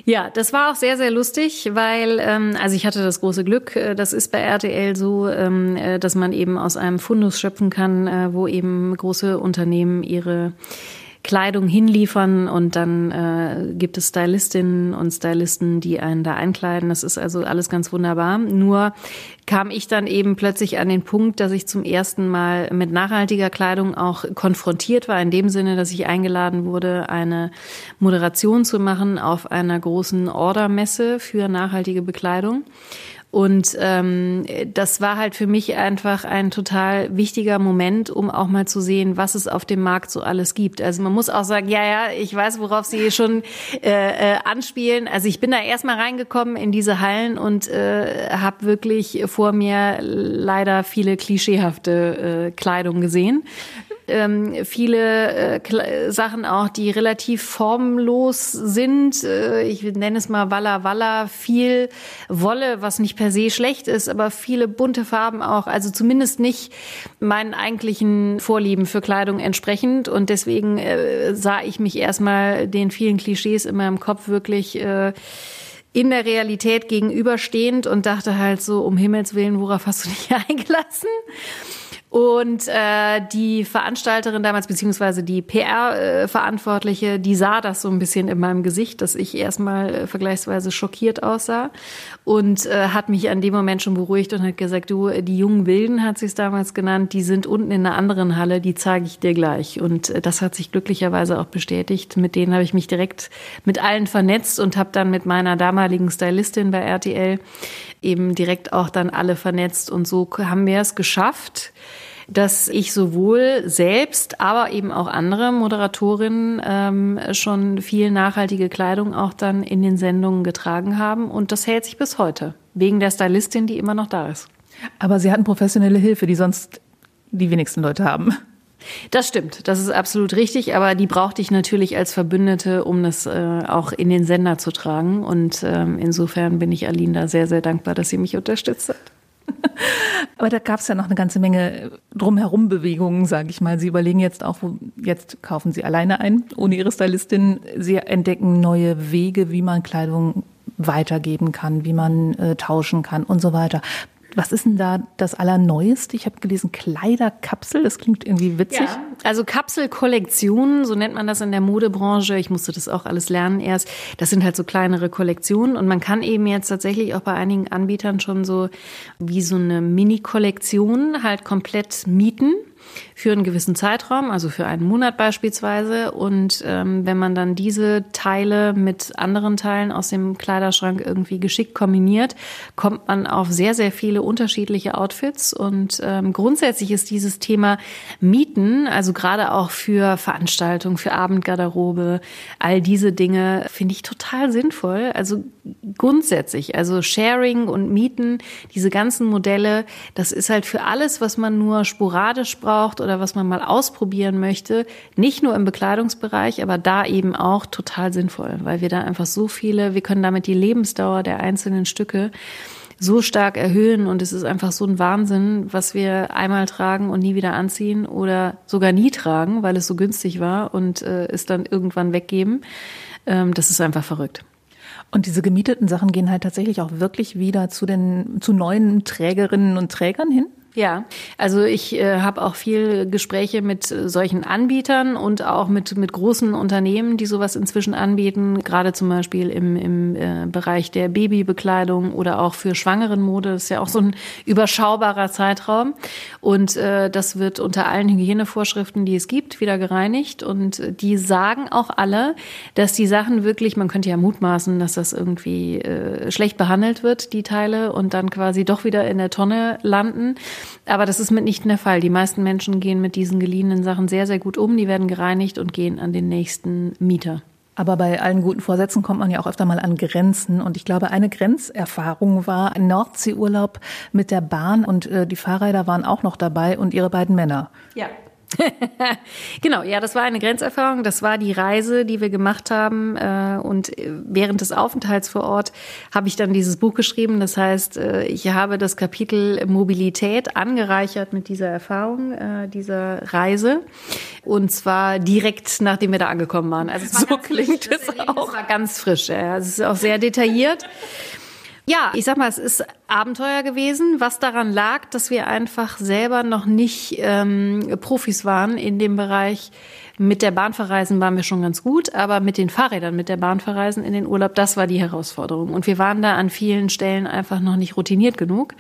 Ja, 0.05 0.31
das 0.31 0.53
war 0.53 0.71
auch 0.71 0.77
sehr, 0.77 0.97
sehr 0.97 1.11
lustig, 1.11 1.71
weil, 1.73 2.19
ähm, 2.21 2.57
also 2.61 2.77
ich 2.77 2.87
hatte 2.87 3.03
das 3.03 3.21
große 3.21 3.45
Glück, 3.45 3.75
äh, 3.77 3.95
das 3.95 4.12
ist 4.12 4.31
bei 4.31 4.38
RTL 4.38 4.97
so, 4.97 5.29
ähm, 5.29 5.77
äh, 5.77 5.99
dass 5.99 6.14
man 6.14 6.33
eben 6.33 6.59
aus 6.59 6.77
einem 6.77 6.99
Fundus 6.99 7.41
schöpfen 7.41 7.71
kann, 7.71 8.33
wo 8.33 8.47
eben 8.47 8.97
große 8.97 9.38
Unternehmen 9.38 10.03
ihre 10.03 10.53
Kleidung 11.29 11.69
hinliefern 11.69 12.49
und 12.49 12.75
dann 12.75 13.11
äh, 13.11 13.75
gibt 13.75 13.99
es 13.99 14.09
Stylistinnen 14.09 14.95
und 14.95 15.11
Stylisten, 15.11 15.79
die 15.79 16.01
einen 16.01 16.25
da 16.25 16.33
einkleiden. 16.33 16.88
Das 16.88 17.03
ist 17.03 17.19
also 17.19 17.45
alles 17.45 17.69
ganz 17.69 17.93
wunderbar. 17.93 18.38
Nur 18.38 18.95
kam 19.45 19.71
ich 19.71 19.88
dann 19.88 20.07
eben 20.07 20.37
plötzlich 20.37 20.79
an 20.79 20.88
den 20.88 21.03
Punkt, 21.03 21.38
dass 21.41 21.53
ich 21.53 21.69
zum 21.69 21.85
ersten 21.85 22.29
Mal 22.29 22.71
mit 22.73 22.93
nachhaltiger 22.93 23.51
Kleidung 23.51 23.95
auch 23.95 24.25
konfrontiert 24.35 25.07
war, 25.07 25.21
in 25.21 25.31
dem 25.31 25.51
Sinne, 25.51 25.77
dass 25.77 25.91
ich 25.91 26.07
eingeladen 26.07 26.64
wurde, 26.64 27.11
eine 27.11 27.51
Moderation 27.99 28.64
zu 28.64 28.79
machen 28.79 29.19
auf 29.19 29.51
einer 29.51 29.79
großen 29.79 30.31
Ordermesse 30.31 31.21
für 31.21 31.49
nachhaltige 31.49 32.01
Bekleidung. 32.01 32.64
Und 33.31 33.77
ähm, 33.79 34.47
das 34.73 35.03
war 35.03 35.19
halt 35.19 35.35
für 35.35 35.47
mich 35.47 35.77
einfach 35.77 36.25
ein 36.25 36.51
total 36.51 37.14
wichtiger 37.14 37.59
Moment, 37.59 38.09
um 38.09 38.31
auch 38.31 38.47
mal 38.47 38.67
zu 38.67 38.81
sehen, 38.81 39.19
was 39.19 39.35
es 39.35 39.47
auf 39.47 39.67
dem 39.67 39.83
Markt 39.83 40.11
so 40.11 40.23
alles 40.23 40.55
gibt. 40.55 40.81
Also 40.81 41.03
man 41.03 41.12
muss 41.12 41.29
auch 41.29 41.45
sagen, 41.45 41.69
ja, 41.69 41.85
ja, 41.85 42.11
ich 42.19 42.35
weiß, 42.35 42.59
worauf 42.59 42.87
Sie 42.87 43.11
schon 43.11 43.43
äh, 43.83 44.35
äh, 44.35 44.38
anspielen. 44.45 45.09
Also 45.09 45.29
ich 45.29 45.41
bin 45.41 45.51
da 45.51 45.61
erstmal 45.61 45.97
reingekommen 45.97 46.57
in 46.57 46.73
diese 46.73 47.01
Hallen 47.01 47.37
und 47.37 47.69
äh, 47.69 48.31
habe 48.31 48.64
wirklich 48.64 49.25
vor 49.27 49.53
mir 49.53 49.99
leider 50.01 50.83
viele 50.83 51.19
klischeehafte 51.19 52.47
äh, 52.47 52.51
Kleidung 52.53 53.03
gesehen 53.03 53.43
ähm, 54.09 54.64
viele 54.64 55.61
äh, 55.61 56.11
Sachen 56.11 56.45
auch, 56.45 56.69
die 56.69 56.91
relativ 56.91 57.43
formlos 57.43 58.53
sind. 58.53 59.23
Äh, 59.23 59.62
ich 59.62 59.83
nenne 59.83 60.19
es 60.19 60.29
mal 60.29 60.51
Walla 60.51 60.83
Walla, 60.83 61.27
viel 61.29 61.88
Wolle, 62.29 62.81
was 62.81 62.99
nicht 62.99 63.17
per 63.18 63.33
se 63.33 63.50
schlecht 63.50 63.88
ist, 63.88 64.09
aber 64.09 64.31
viele 64.31 64.68
bunte 64.68 65.04
Farben 65.04 65.42
auch. 65.42 65.66
Also 65.66 65.90
zumindest 65.90 66.38
nicht 66.38 66.72
meinen 67.18 67.52
eigentlichen 67.52 68.38
Vorlieben 68.38 68.87
für 68.87 69.00
Kleidung 69.00 69.40
entsprechend. 69.40 70.09
Und 70.09 70.31
deswegen 70.31 70.78
äh, 70.78 71.35
sah 71.35 71.61
ich 71.62 71.81
mich 71.81 71.98
erstmal 71.98 72.68
den 72.68 72.92
vielen 72.92 73.16
Klischees 73.16 73.64
in 73.64 73.74
meinem 73.74 73.98
Kopf 73.98 74.28
wirklich 74.28 74.81
äh, 74.81 75.12
in 75.92 76.11
der 76.11 76.24
Realität 76.24 76.88
gegenüberstehend 76.88 77.88
und 77.88 78.07
dachte 78.07 78.38
halt 78.38 78.62
so, 78.62 78.83
um 78.83 78.96
Himmels 78.96 79.35
Willen, 79.35 79.59
worauf 79.59 79.87
hast 79.87 80.04
du 80.04 80.11
dich 80.11 80.31
eingelassen? 80.48 81.09
Und 82.11 82.66
äh, 82.68 83.20
die 83.33 83.66
Veranstalterin 83.66 84.42
damals, 84.42 84.66
beziehungsweise 84.66 85.22
die 85.22 85.42
PR-Verantwortliche, 85.42 87.20
die 87.20 87.35
sah 87.35 87.61
das 87.61 87.83
so 87.83 87.90
ein 87.90 87.98
bisschen 87.98 88.28
in 88.28 88.38
meinem 88.38 88.62
Gesicht, 88.62 89.02
dass 89.02 89.14
ich 89.14 89.37
erstmal 89.37 89.94
äh, 89.94 90.07
vergleichsweise 90.07 90.72
schockiert 90.72 91.22
aussah 91.22 91.70
und 92.29 92.67
äh, 92.67 92.88
hat 92.88 93.09
mich 93.09 93.31
an 93.31 93.41
dem 93.41 93.55
Moment 93.55 93.81
schon 93.81 93.95
beruhigt 93.95 94.35
und 94.35 94.43
hat 94.43 94.59
gesagt, 94.59 94.91
du, 94.91 95.09
die 95.09 95.38
jungen 95.38 95.64
Wilden 95.64 96.05
hat 96.05 96.19
sie 96.19 96.27
es 96.27 96.35
damals 96.35 96.75
genannt, 96.75 97.14
die 97.14 97.23
sind 97.23 97.47
unten 97.47 97.71
in 97.71 97.87
einer 97.87 97.97
anderen 97.97 98.37
Halle, 98.37 98.61
die 98.61 98.75
zeige 98.75 99.07
ich 99.07 99.19
dir 99.19 99.33
gleich. 99.33 99.81
Und 99.81 100.11
äh, 100.11 100.21
das 100.21 100.43
hat 100.43 100.55
sich 100.55 100.71
glücklicherweise 100.71 101.41
auch 101.41 101.47
bestätigt. 101.47 102.19
Mit 102.19 102.35
denen 102.35 102.53
habe 102.53 102.62
ich 102.62 102.75
mich 102.75 102.87
direkt 102.87 103.31
mit 103.64 103.83
allen 103.83 104.07
vernetzt 104.07 104.61
und 104.61 104.77
habe 104.77 104.91
dann 104.93 105.11
mit 105.11 105.25
meiner 105.25 105.57
damaligen 105.57 106.11
Stylistin 106.11 106.71
bei 106.71 106.81
RTL 106.81 107.41
eben 108.03 108.35
direkt 108.35 108.75
auch 108.75 108.91
dann 108.91 109.09
alle 109.09 109.35
vernetzt. 109.35 109.91
Und 109.91 110.07
so 110.07 110.29
haben 110.37 110.67
wir 110.67 110.81
es 110.81 110.95
geschafft, 110.95 111.73
dass 112.29 112.69
ich 112.69 112.93
sowohl 112.93 113.62
selbst, 113.64 114.41
aber 114.41 114.71
eben 114.71 114.93
auch 114.93 115.07
andere 115.07 115.51
Moderatorinnen 115.51 116.61
ähm, 116.64 117.19
schon 117.33 117.81
viel 117.81 118.11
nachhaltige 118.11 118.69
Kleidung 118.69 119.14
auch 119.14 119.33
dann 119.33 119.62
in 119.62 119.83
den 119.83 119.97
Sendungen 119.97 120.45
getragen 120.45 120.99
haben. 120.99 121.31
Und 121.31 121.53
das 121.53 121.67
hält 121.67 121.87
sich 121.87 121.97
bis 121.97 122.19
heute, 122.19 122.55
wegen 122.75 123.01
der 123.01 123.11
Stylistin, 123.11 123.67
die 123.67 123.79
immer 123.79 123.95
noch 123.95 124.07
da 124.07 124.29
ist. 124.29 124.49
Aber 124.99 125.19
Sie 125.19 125.33
hatten 125.33 125.45
professionelle 125.45 125.99
Hilfe, 125.99 126.27
die 126.27 126.35
sonst 126.35 126.83
die 127.31 127.51
wenigsten 127.51 127.83
Leute 127.83 128.05
haben. 128.05 128.35
Das 129.11 129.27
stimmt, 129.27 129.67
das 129.67 129.81
ist 129.81 129.91
absolut 129.91 130.37
richtig, 130.37 130.77
aber 130.77 130.95
die 130.95 131.09
brauchte 131.09 131.43
ich 131.43 131.51
natürlich 131.51 131.97
als 131.97 132.12
Verbündete, 132.12 132.85
um 132.85 133.03
das 133.03 133.27
äh, 133.27 133.62
auch 133.67 133.91
in 133.91 134.09
den 134.09 134.25
Sender 134.25 134.57
zu 134.57 134.71
tragen. 134.71 135.25
Und 135.25 135.64
ähm, 135.67 135.99
insofern 135.99 136.59
bin 136.59 136.71
ich 136.71 136.87
Aline 136.87 137.12
da 137.12 137.29
sehr, 137.29 137.47
sehr 137.49 137.61
dankbar, 137.61 137.95
dass 137.95 138.09
sie 138.09 138.19
mich 138.19 138.37
unterstützt 138.37 138.91
hat. 138.91 138.97
Aber 140.39 140.49
da 140.49 140.59
gab 140.59 140.81
es 140.81 140.89
ja 140.89 140.95
noch 140.95 141.07
eine 141.07 141.15
ganze 141.15 141.41
Menge 141.41 141.91
drumherum 142.15 142.69
Bewegungen, 142.69 143.27
sage 143.27 143.51
ich 143.51 143.61
mal. 143.61 143.79
Sie 143.79 143.89
überlegen 143.89 144.21
jetzt 144.21 144.45
auch, 144.45 144.59
jetzt 144.97 145.43
kaufen 145.43 145.73
Sie 145.73 145.85
alleine 145.85 146.21
ein, 146.21 146.45
ohne 146.57 146.77
Ihre 146.77 146.93
Stylistin. 146.93 147.61
Sie 147.77 147.97
entdecken 147.97 148.61
neue 148.61 149.11
Wege, 149.11 149.51
wie 149.51 149.63
man 149.63 149.83
Kleidung 149.83 150.45
weitergeben 150.77 151.53
kann, 151.53 151.85
wie 151.85 151.93
man 151.93 152.35
äh, 152.35 152.57
tauschen 152.57 153.03
kann 153.03 153.25
und 153.25 153.41
so 153.41 153.53
weiter. 153.53 153.83
Was 154.38 154.53
ist 154.53 154.66
denn 154.66 154.77
da 154.77 155.01
das 155.16 155.35
Allerneueste? 155.35 156.14
Ich 156.14 156.24
habe 156.24 156.38
gelesen 156.38 156.70
Kleiderkapsel, 156.70 157.83
das 157.83 157.98
klingt 157.98 158.24
irgendwie 158.24 158.57
witzig. 158.57 158.87
Ja, 158.87 159.03
also 159.24 159.42
Kapselkollektionen, 159.42 160.85
so 160.85 160.94
nennt 160.94 161.12
man 161.12 161.27
das 161.27 161.40
in 161.40 161.51
der 161.51 161.61
Modebranche. 161.61 162.38
Ich 162.38 162.48
musste 162.48 162.70
das 162.70 162.88
auch 162.88 163.05
alles 163.05 163.31
lernen 163.31 163.59
erst. 163.59 163.88
Das 164.16 164.31
sind 164.31 164.44
halt 164.44 164.55
so 164.55 164.62
kleinere 164.62 165.09
Kollektionen 165.09 165.77
und 165.77 165.88
man 165.88 165.98
kann 165.98 166.22
eben 166.22 166.46
jetzt 166.46 166.68
tatsächlich 166.68 167.16
auch 167.16 167.20
bei 167.22 167.35
einigen 167.35 167.66
Anbietern 167.66 168.20
schon 168.20 168.44
so 168.44 168.68
wie 169.18 169.42
so 169.42 169.57
eine 169.57 169.81
Mini-Kollektion 169.81 171.24
halt 171.24 171.44
komplett 171.44 172.07
mieten 172.07 172.55
für 173.18 173.33
einen 173.33 173.42
gewissen 173.42 173.74
Zeitraum, 173.74 174.31
also 174.31 174.48
für 174.48 174.64
einen 174.64 174.85
Monat 174.85 175.16
beispielsweise. 175.16 176.12
Und 176.12 176.62
ähm, 176.64 177.04
wenn 177.04 177.18
man 177.18 177.35
dann 177.35 177.57
diese 177.57 178.04
Teile 178.12 178.74
mit 178.74 179.11
anderen 179.16 179.57
Teilen 179.57 179.90
aus 179.90 180.09
dem 180.09 180.38
Kleiderschrank 180.38 181.02
irgendwie 181.04 181.40
geschickt 181.40 181.74
kombiniert, 181.74 182.37
kommt 182.76 183.09
man 183.09 183.26
auf 183.26 183.48
sehr, 183.50 183.74
sehr 183.74 183.90
viele 183.90 184.22
unterschiedliche 184.22 184.96
Outfits. 184.96 185.52
Und 185.52 186.00
ähm, 186.00 186.33
grundsätzlich 186.33 186.92
ist 186.92 187.11
dieses 187.11 187.40
Thema 187.40 187.78
Mieten, 188.20 188.87
also 188.87 189.12
gerade 189.12 189.50
auch 189.50 189.72
für 189.72 190.16
Veranstaltungen, 190.16 190.96
für 190.96 191.11
Abendgarderobe, 191.11 192.20
all 192.61 192.81
diese 192.81 193.12
Dinge 193.12 193.66
finde 193.68 193.94
ich 193.94 194.02
total 194.02 194.52
sinnvoll. 194.52 195.11
Also 195.12 195.42
grundsätzlich, 195.96 196.76
also 196.76 197.02
Sharing 197.02 197.66
und 197.66 197.90
Mieten, 197.92 198.38
diese 198.76 198.90
ganzen 198.90 199.26
Modelle, 199.26 199.87
das 200.14 200.31
ist 200.31 200.50
halt 200.50 200.66
für 200.66 200.83
alles, 200.83 201.20
was 201.20 201.37
man 201.37 201.59
nur 201.59 201.85
sporadisch 201.85 202.59
braucht 202.59 203.00
oder 203.09 203.21
was 203.21 203.35
man 203.35 203.49
mal 203.49 203.62
ausprobieren 203.62 204.38
möchte, 204.38 204.87
nicht 205.16 205.42
nur 205.42 205.55
im 205.55 205.64
Bekleidungsbereich, 205.64 206.62
aber 206.62 206.77
da 206.77 207.07
eben 207.07 207.35
auch 207.35 207.64
total 207.64 208.12
sinnvoll, 208.12 208.59
weil 208.62 208.83
wir 208.83 208.90
da 208.90 209.01
einfach 209.01 209.25
so 209.25 209.49
viele, 209.49 209.94
wir 209.94 210.03
können 210.03 210.23
damit 210.23 210.47
die 210.47 210.55
Lebensdauer 210.55 211.23
der 211.23 211.40
einzelnen 211.40 211.87
Stücke 211.87 212.31
so 213.01 213.23
stark 213.23 213.57
erhöhen 213.57 214.07
und 214.07 214.21
es 214.21 214.33
ist 214.33 214.44
einfach 214.44 214.73
so 214.73 214.85
ein 214.85 214.99
Wahnsinn, 214.99 215.73
was 215.73 215.94
wir 215.94 216.35
einmal 216.35 216.66
tragen 216.66 217.09
und 217.09 217.21
nie 217.21 217.35
wieder 217.35 217.55
anziehen 217.55 218.05
oder 218.05 218.59
sogar 218.66 218.92
nie 218.92 219.11
tragen, 219.11 219.62
weil 219.62 219.77
es 219.77 219.87
so 219.87 219.94
günstig 219.94 220.38
war 220.38 220.75
und 220.75 221.01
äh, 221.01 221.29
es 221.29 221.47
dann 221.47 221.64
irgendwann 221.64 222.12
weggeben. 222.12 222.62
Ähm, 223.25 223.55
das 223.55 223.71
ist 223.71 223.81
einfach 223.81 224.05
verrückt. 224.05 224.44
Und 225.11 225.25
diese 225.25 225.40
gemieteten 225.40 225.88
Sachen 225.88 226.12
gehen 226.12 226.31
halt 226.31 226.42
tatsächlich 226.42 226.83
auch 226.83 226.90
wirklich 226.92 227.38
wieder 227.38 227.71
zu 227.71 227.87
den 227.87 228.42
zu 228.42 228.53
neuen 228.53 229.05
Trägerinnen 229.05 229.79
und 229.79 229.90
Trägern 229.90 230.31
hin? 230.31 230.49
Ja, 230.74 231.07
also 231.38 231.64
ich 231.64 231.94
äh, 231.94 232.20
habe 232.20 232.42
auch 232.42 232.54
viel 232.54 233.09
Gespräche 233.09 233.62
mit 233.62 233.90
äh, 233.90 234.09
solchen 234.09 234.44
Anbietern 234.44 235.16
und 235.16 235.42
auch 235.42 235.68
mit, 235.68 235.96
mit 235.96 236.12
großen 236.12 236.52
Unternehmen, 236.52 237.16
die 237.16 237.24
sowas 237.24 237.57
inzwischen 237.57 237.94
anbieten, 237.94 238.62
gerade 238.62 238.92
zum 238.92 239.09
Beispiel 239.09 239.48
im, 239.48 239.76
im 239.76 240.14
äh, 240.14 240.46
Bereich 240.46 240.90
der 240.90 241.09
Babybekleidung 241.09 242.12
oder 242.12 242.40
auch 242.40 242.52
für 242.54 242.74
Schwangerenmode. 242.74 243.52
Das 243.52 243.64
ist 243.64 243.68
ja 243.70 243.81
auch 243.81 243.88
so 243.88 243.98
ein 243.98 244.14
überschaubarer 244.44 245.33
Zeitraum. 245.33 245.94
Und 246.40 246.76
äh, 246.76 247.09
das 247.09 247.38
wird 247.38 247.61
unter 247.61 247.88
allen 247.88 248.11
Hygienevorschriften, 248.11 249.07
die 249.07 249.16
es 249.16 249.26
gibt, 249.26 249.61
wieder 249.62 249.78
gereinigt. 249.78 250.42
Und 250.42 251.00
die 251.00 251.16
sagen 251.16 251.68
auch 251.70 251.88
alle, 251.88 252.37
dass 252.74 252.92
die 252.92 253.07
Sachen 253.07 253.42
wirklich, 253.42 253.78
man 253.78 253.88
könnte 253.88 254.11
ja 254.11 254.18
mutmaßen, 254.18 254.78
dass 254.78 254.92
das 254.92 255.14
irgendwie 255.14 255.81
äh, 255.81 256.31
schlecht 256.31 256.59
behandelt 256.59 257.02
wird, 257.02 257.33
die 257.33 257.42
Teile, 257.42 257.92
und 257.92 258.12
dann 258.12 258.28
quasi 258.28 258.66
doch 258.66 258.85
wieder 258.85 259.09
in 259.09 259.16
der 259.16 259.31
Tonne 259.31 259.78
landen. 259.83 260.35
Aber 260.87 261.07
das 261.07 261.21
ist 261.21 261.31
mitnichten 261.31 261.68
der 261.68 261.79
Fall. 261.79 262.01
Die 262.01 262.11
meisten 262.11 262.42
Menschen 262.42 262.81
gehen 262.81 263.01
mit 263.01 263.16
diesen 263.16 263.40
geliehenen 263.40 263.83
Sachen 263.83 264.09
sehr, 264.09 264.27
sehr 264.27 264.38
gut 264.38 264.59
um. 264.59 264.77
Die 264.77 264.88
werden 264.88 265.09
gereinigt 265.09 265.59
und 265.59 265.73
gehen 265.73 265.99
an 265.99 266.12
den 266.12 266.29
nächsten 266.29 266.94
Mieter. 266.99 267.42
Aber 267.75 267.97
bei 267.97 268.21
allen 268.21 268.42
guten 268.42 268.61
Vorsätzen 268.61 269.03
kommt 269.03 269.21
man 269.21 269.31
ja 269.31 269.38
auch 269.38 269.47
öfter 269.47 269.64
mal 269.64 269.79
an 269.79 269.97
Grenzen. 269.97 270.61
Und 270.61 270.77
ich 270.77 270.85
glaube, 270.85 271.12
eine 271.12 271.29
Grenzerfahrung 271.29 272.49
war 272.49 272.75
ein 272.75 272.88
Nordseeurlaub 272.88 273.79
mit 274.11 274.33
der 274.33 274.40
Bahn 274.40 274.85
und 274.85 275.07
äh, 275.07 275.29
die 275.29 275.37
Fahrräder 275.37 275.87
waren 275.87 276.05
auch 276.05 276.25
noch 276.25 276.35
dabei 276.35 276.77
und 276.77 276.92
ihre 276.92 277.09
beiden 277.09 277.37
Männer. 277.37 277.71
Ja, 277.94 278.07
genau, 279.63 279.83
ja, 279.83 280.01
das 280.01 280.15
war 280.15 280.23
eine 280.23 280.39
Grenzerfahrung. 280.39 281.03
Das 281.03 281.23
war 281.23 281.39
die 281.39 281.53
Reise, 281.53 282.05
die 282.05 282.21
wir 282.21 282.31
gemacht 282.31 282.71
haben. 282.71 283.17
Äh, 283.17 283.59
und 283.63 283.93
während 283.97 284.61
des 284.61 284.73
Aufenthalts 284.73 285.29
vor 285.29 285.43
Ort 285.43 285.73
habe 286.15 286.29
ich 286.29 286.37
dann 286.37 286.53
dieses 286.53 286.77
Buch 286.77 286.95
geschrieben. 286.95 287.41
Das 287.41 287.57
heißt, 287.57 287.97
äh, 287.97 288.25
ich 288.25 288.49
habe 288.49 288.79
das 288.79 288.97
Kapitel 288.97 289.65
Mobilität 289.67 290.57
angereichert 290.57 291.33
mit 291.33 291.49
dieser 291.49 291.69
Erfahrung, 291.69 292.33
äh, 292.33 292.69
dieser 292.69 293.33
Reise. 293.33 293.83
Und 294.45 294.71
zwar 294.73 295.19
direkt, 295.19 295.81
nachdem 295.81 296.13
wir 296.13 296.19
da 296.19 296.29
angekommen 296.29 296.71
waren. 296.71 296.89
Also 296.89 297.27
so 297.27 297.39
klingt 297.39 297.91
es 297.91 298.09
auch. 298.19 298.49
Es 298.49 298.55
war 298.55 298.65
ganz 298.65 298.99
frisch. 298.99 299.29
Ja. 299.29 299.59
Es 299.59 299.69
ist 299.69 299.83
auch 299.83 299.97
sehr 299.97 300.19
detailliert. 300.19 300.85
Ja, 301.88 302.12
ich 302.12 302.27
sag 302.27 302.37
mal, 302.37 302.48
es 302.48 302.59
ist 302.59 302.85
Abenteuer 303.07 303.62
gewesen, 303.62 304.20
was 304.20 304.38
daran 304.38 304.74
lag, 304.74 305.07
dass 305.07 305.31
wir 305.31 305.46
einfach 305.46 305.96
selber 305.96 306.42
noch 306.42 306.66
nicht 306.66 307.14
ähm, 307.16 307.96
Profis 308.03 308.44
waren 308.44 308.77
in 308.77 308.98
dem 308.98 309.16
Bereich 309.16 309.70
mit 310.18 310.42
der 310.42 310.50
Bahn 310.50 310.72
verreisen 310.72 311.20
waren 311.20 311.37
wir 311.37 311.42
schon 311.42 311.62
ganz 311.62 311.83
gut, 311.83 312.14
aber 312.14 312.40
mit 312.40 312.59
den 312.59 312.70
Fahrrädern, 312.70 313.14
mit 313.14 313.28
der 313.28 313.37
Bahn 313.37 313.61
verreisen 313.61 314.04
in 314.04 314.12
den 314.12 314.26
Urlaub, 314.26 314.54
das 314.54 314.76
war 314.76 314.87
die 314.87 315.00
Herausforderung. 315.00 315.72
Und 315.72 315.87
wir 315.87 315.98
waren 315.98 316.22
da 316.22 316.35
an 316.35 316.50
vielen 316.50 316.88
Stellen 316.88 317.26
einfach 317.26 317.61
noch 317.61 317.76
nicht 317.76 317.96
routiniert 317.96 318.37
genug. 318.37 318.74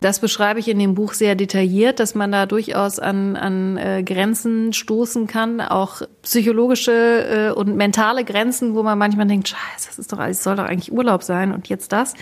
Das 0.00 0.18
beschreibe 0.18 0.60
ich 0.60 0.68
in 0.68 0.78
dem 0.78 0.94
Buch 0.94 1.14
sehr 1.14 1.34
detailliert, 1.34 2.00
dass 2.00 2.14
man 2.14 2.32
da 2.32 2.46
durchaus 2.46 2.98
an, 2.98 3.36
an 3.36 3.76
äh, 3.76 4.02
Grenzen 4.02 4.72
stoßen 4.72 5.26
kann, 5.26 5.60
auch 5.60 6.02
psychologische 6.22 6.92
äh, 6.92 7.52
und 7.52 7.76
mentale 7.76 8.24
Grenzen, 8.24 8.74
wo 8.74 8.82
man 8.82 8.98
manchmal 8.98 9.26
denkt, 9.26 9.48
scheiße, 9.48 9.88
das 9.88 9.98
ist 9.98 10.12
doch, 10.12 10.20
es 10.20 10.42
soll 10.42 10.56
doch 10.56 10.64
eigentlich 10.64 10.92
Urlaub 10.92 11.22
sein 11.22 11.52
und 11.52 11.68
jetzt 11.68 11.92
das. 11.92 12.14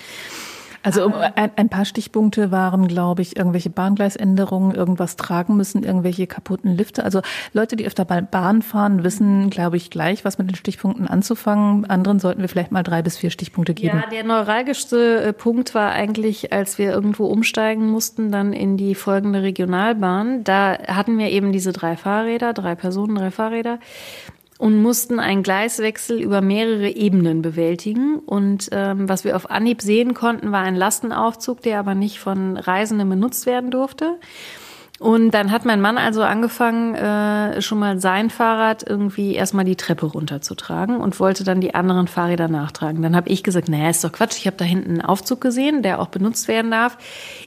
Also 0.82 1.06
um, 1.06 1.14
ein, 1.14 1.50
ein, 1.56 1.68
paar 1.68 1.84
Stichpunkte 1.84 2.50
waren, 2.50 2.88
glaube 2.88 3.22
ich, 3.22 3.36
irgendwelche 3.36 3.70
Bahngleisänderungen, 3.70 4.74
irgendwas 4.74 5.16
tragen 5.16 5.56
müssen, 5.56 5.84
irgendwelche 5.84 6.26
kaputten 6.26 6.76
Lifte. 6.76 7.04
Also 7.04 7.22
Leute, 7.52 7.76
die 7.76 7.86
öfter 7.86 8.04
Bahn 8.04 8.62
fahren, 8.62 9.04
wissen, 9.04 9.50
glaube 9.50 9.76
ich, 9.76 9.90
gleich, 9.90 10.24
was 10.24 10.38
mit 10.38 10.50
den 10.50 10.56
Stichpunkten 10.56 11.06
anzufangen. 11.06 11.84
Anderen 11.86 12.18
sollten 12.18 12.40
wir 12.40 12.48
vielleicht 12.48 12.72
mal 12.72 12.82
drei 12.82 13.02
bis 13.02 13.16
vier 13.16 13.30
Stichpunkte 13.30 13.74
geben. 13.74 13.98
Ja, 14.02 14.10
der 14.10 14.24
neuralgischste 14.24 15.22
äh, 15.22 15.32
Punkt 15.32 15.74
war 15.74 15.92
eigentlich, 15.92 16.52
als 16.52 16.78
wir 16.78 16.90
irgendwo 16.90 17.26
umsteigen 17.26 17.88
mussten, 17.88 18.32
dann 18.32 18.52
in 18.52 18.76
die 18.76 18.94
folgende 18.94 19.42
Regionalbahn. 19.42 20.44
Da 20.44 20.78
hatten 20.88 21.18
wir 21.18 21.30
eben 21.30 21.52
diese 21.52 21.72
drei 21.72 21.96
Fahrräder, 21.96 22.52
drei 22.52 22.74
Personen, 22.74 23.14
drei 23.14 23.30
Fahrräder 23.30 23.78
und 24.62 24.80
mussten 24.80 25.18
einen 25.18 25.42
Gleiswechsel 25.42 26.20
über 26.20 26.40
mehrere 26.40 26.88
Ebenen 26.88 27.42
bewältigen. 27.42 28.20
Und 28.20 28.68
ähm, 28.70 29.08
was 29.08 29.24
wir 29.24 29.34
auf 29.34 29.50
Anhieb 29.50 29.82
sehen 29.82 30.14
konnten, 30.14 30.52
war 30.52 30.60
ein 30.60 30.76
Lastenaufzug, 30.76 31.62
der 31.62 31.80
aber 31.80 31.96
nicht 31.96 32.20
von 32.20 32.56
Reisenden 32.56 33.08
benutzt 33.08 33.44
werden 33.44 33.72
durfte. 33.72 34.20
Und 35.00 35.32
dann 35.32 35.50
hat 35.50 35.64
mein 35.64 35.80
Mann 35.80 35.98
also 35.98 36.22
angefangen, 36.22 36.94
äh, 36.94 37.60
schon 37.60 37.80
mal 37.80 37.98
sein 37.98 38.30
Fahrrad 38.30 38.88
irgendwie 38.88 39.34
erstmal 39.34 39.64
die 39.64 39.74
Treppe 39.74 40.06
runterzutragen 40.06 41.00
und 41.00 41.18
wollte 41.18 41.42
dann 41.42 41.60
die 41.60 41.74
anderen 41.74 42.06
Fahrräder 42.06 42.46
nachtragen. 42.46 43.02
Dann 43.02 43.16
habe 43.16 43.30
ich 43.30 43.42
gesagt, 43.42 43.68
naja, 43.68 43.90
ist 43.90 44.04
doch 44.04 44.12
Quatsch, 44.12 44.36
ich 44.38 44.46
habe 44.46 44.58
da 44.58 44.64
hinten 44.64 44.90
einen 44.90 45.02
Aufzug 45.02 45.40
gesehen, 45.40 45.82
der 45.82 46.00
auch 46.00 46.06
benutzt 46.06 46.46
werden 46.46 46.70
darf. 46.70 46.98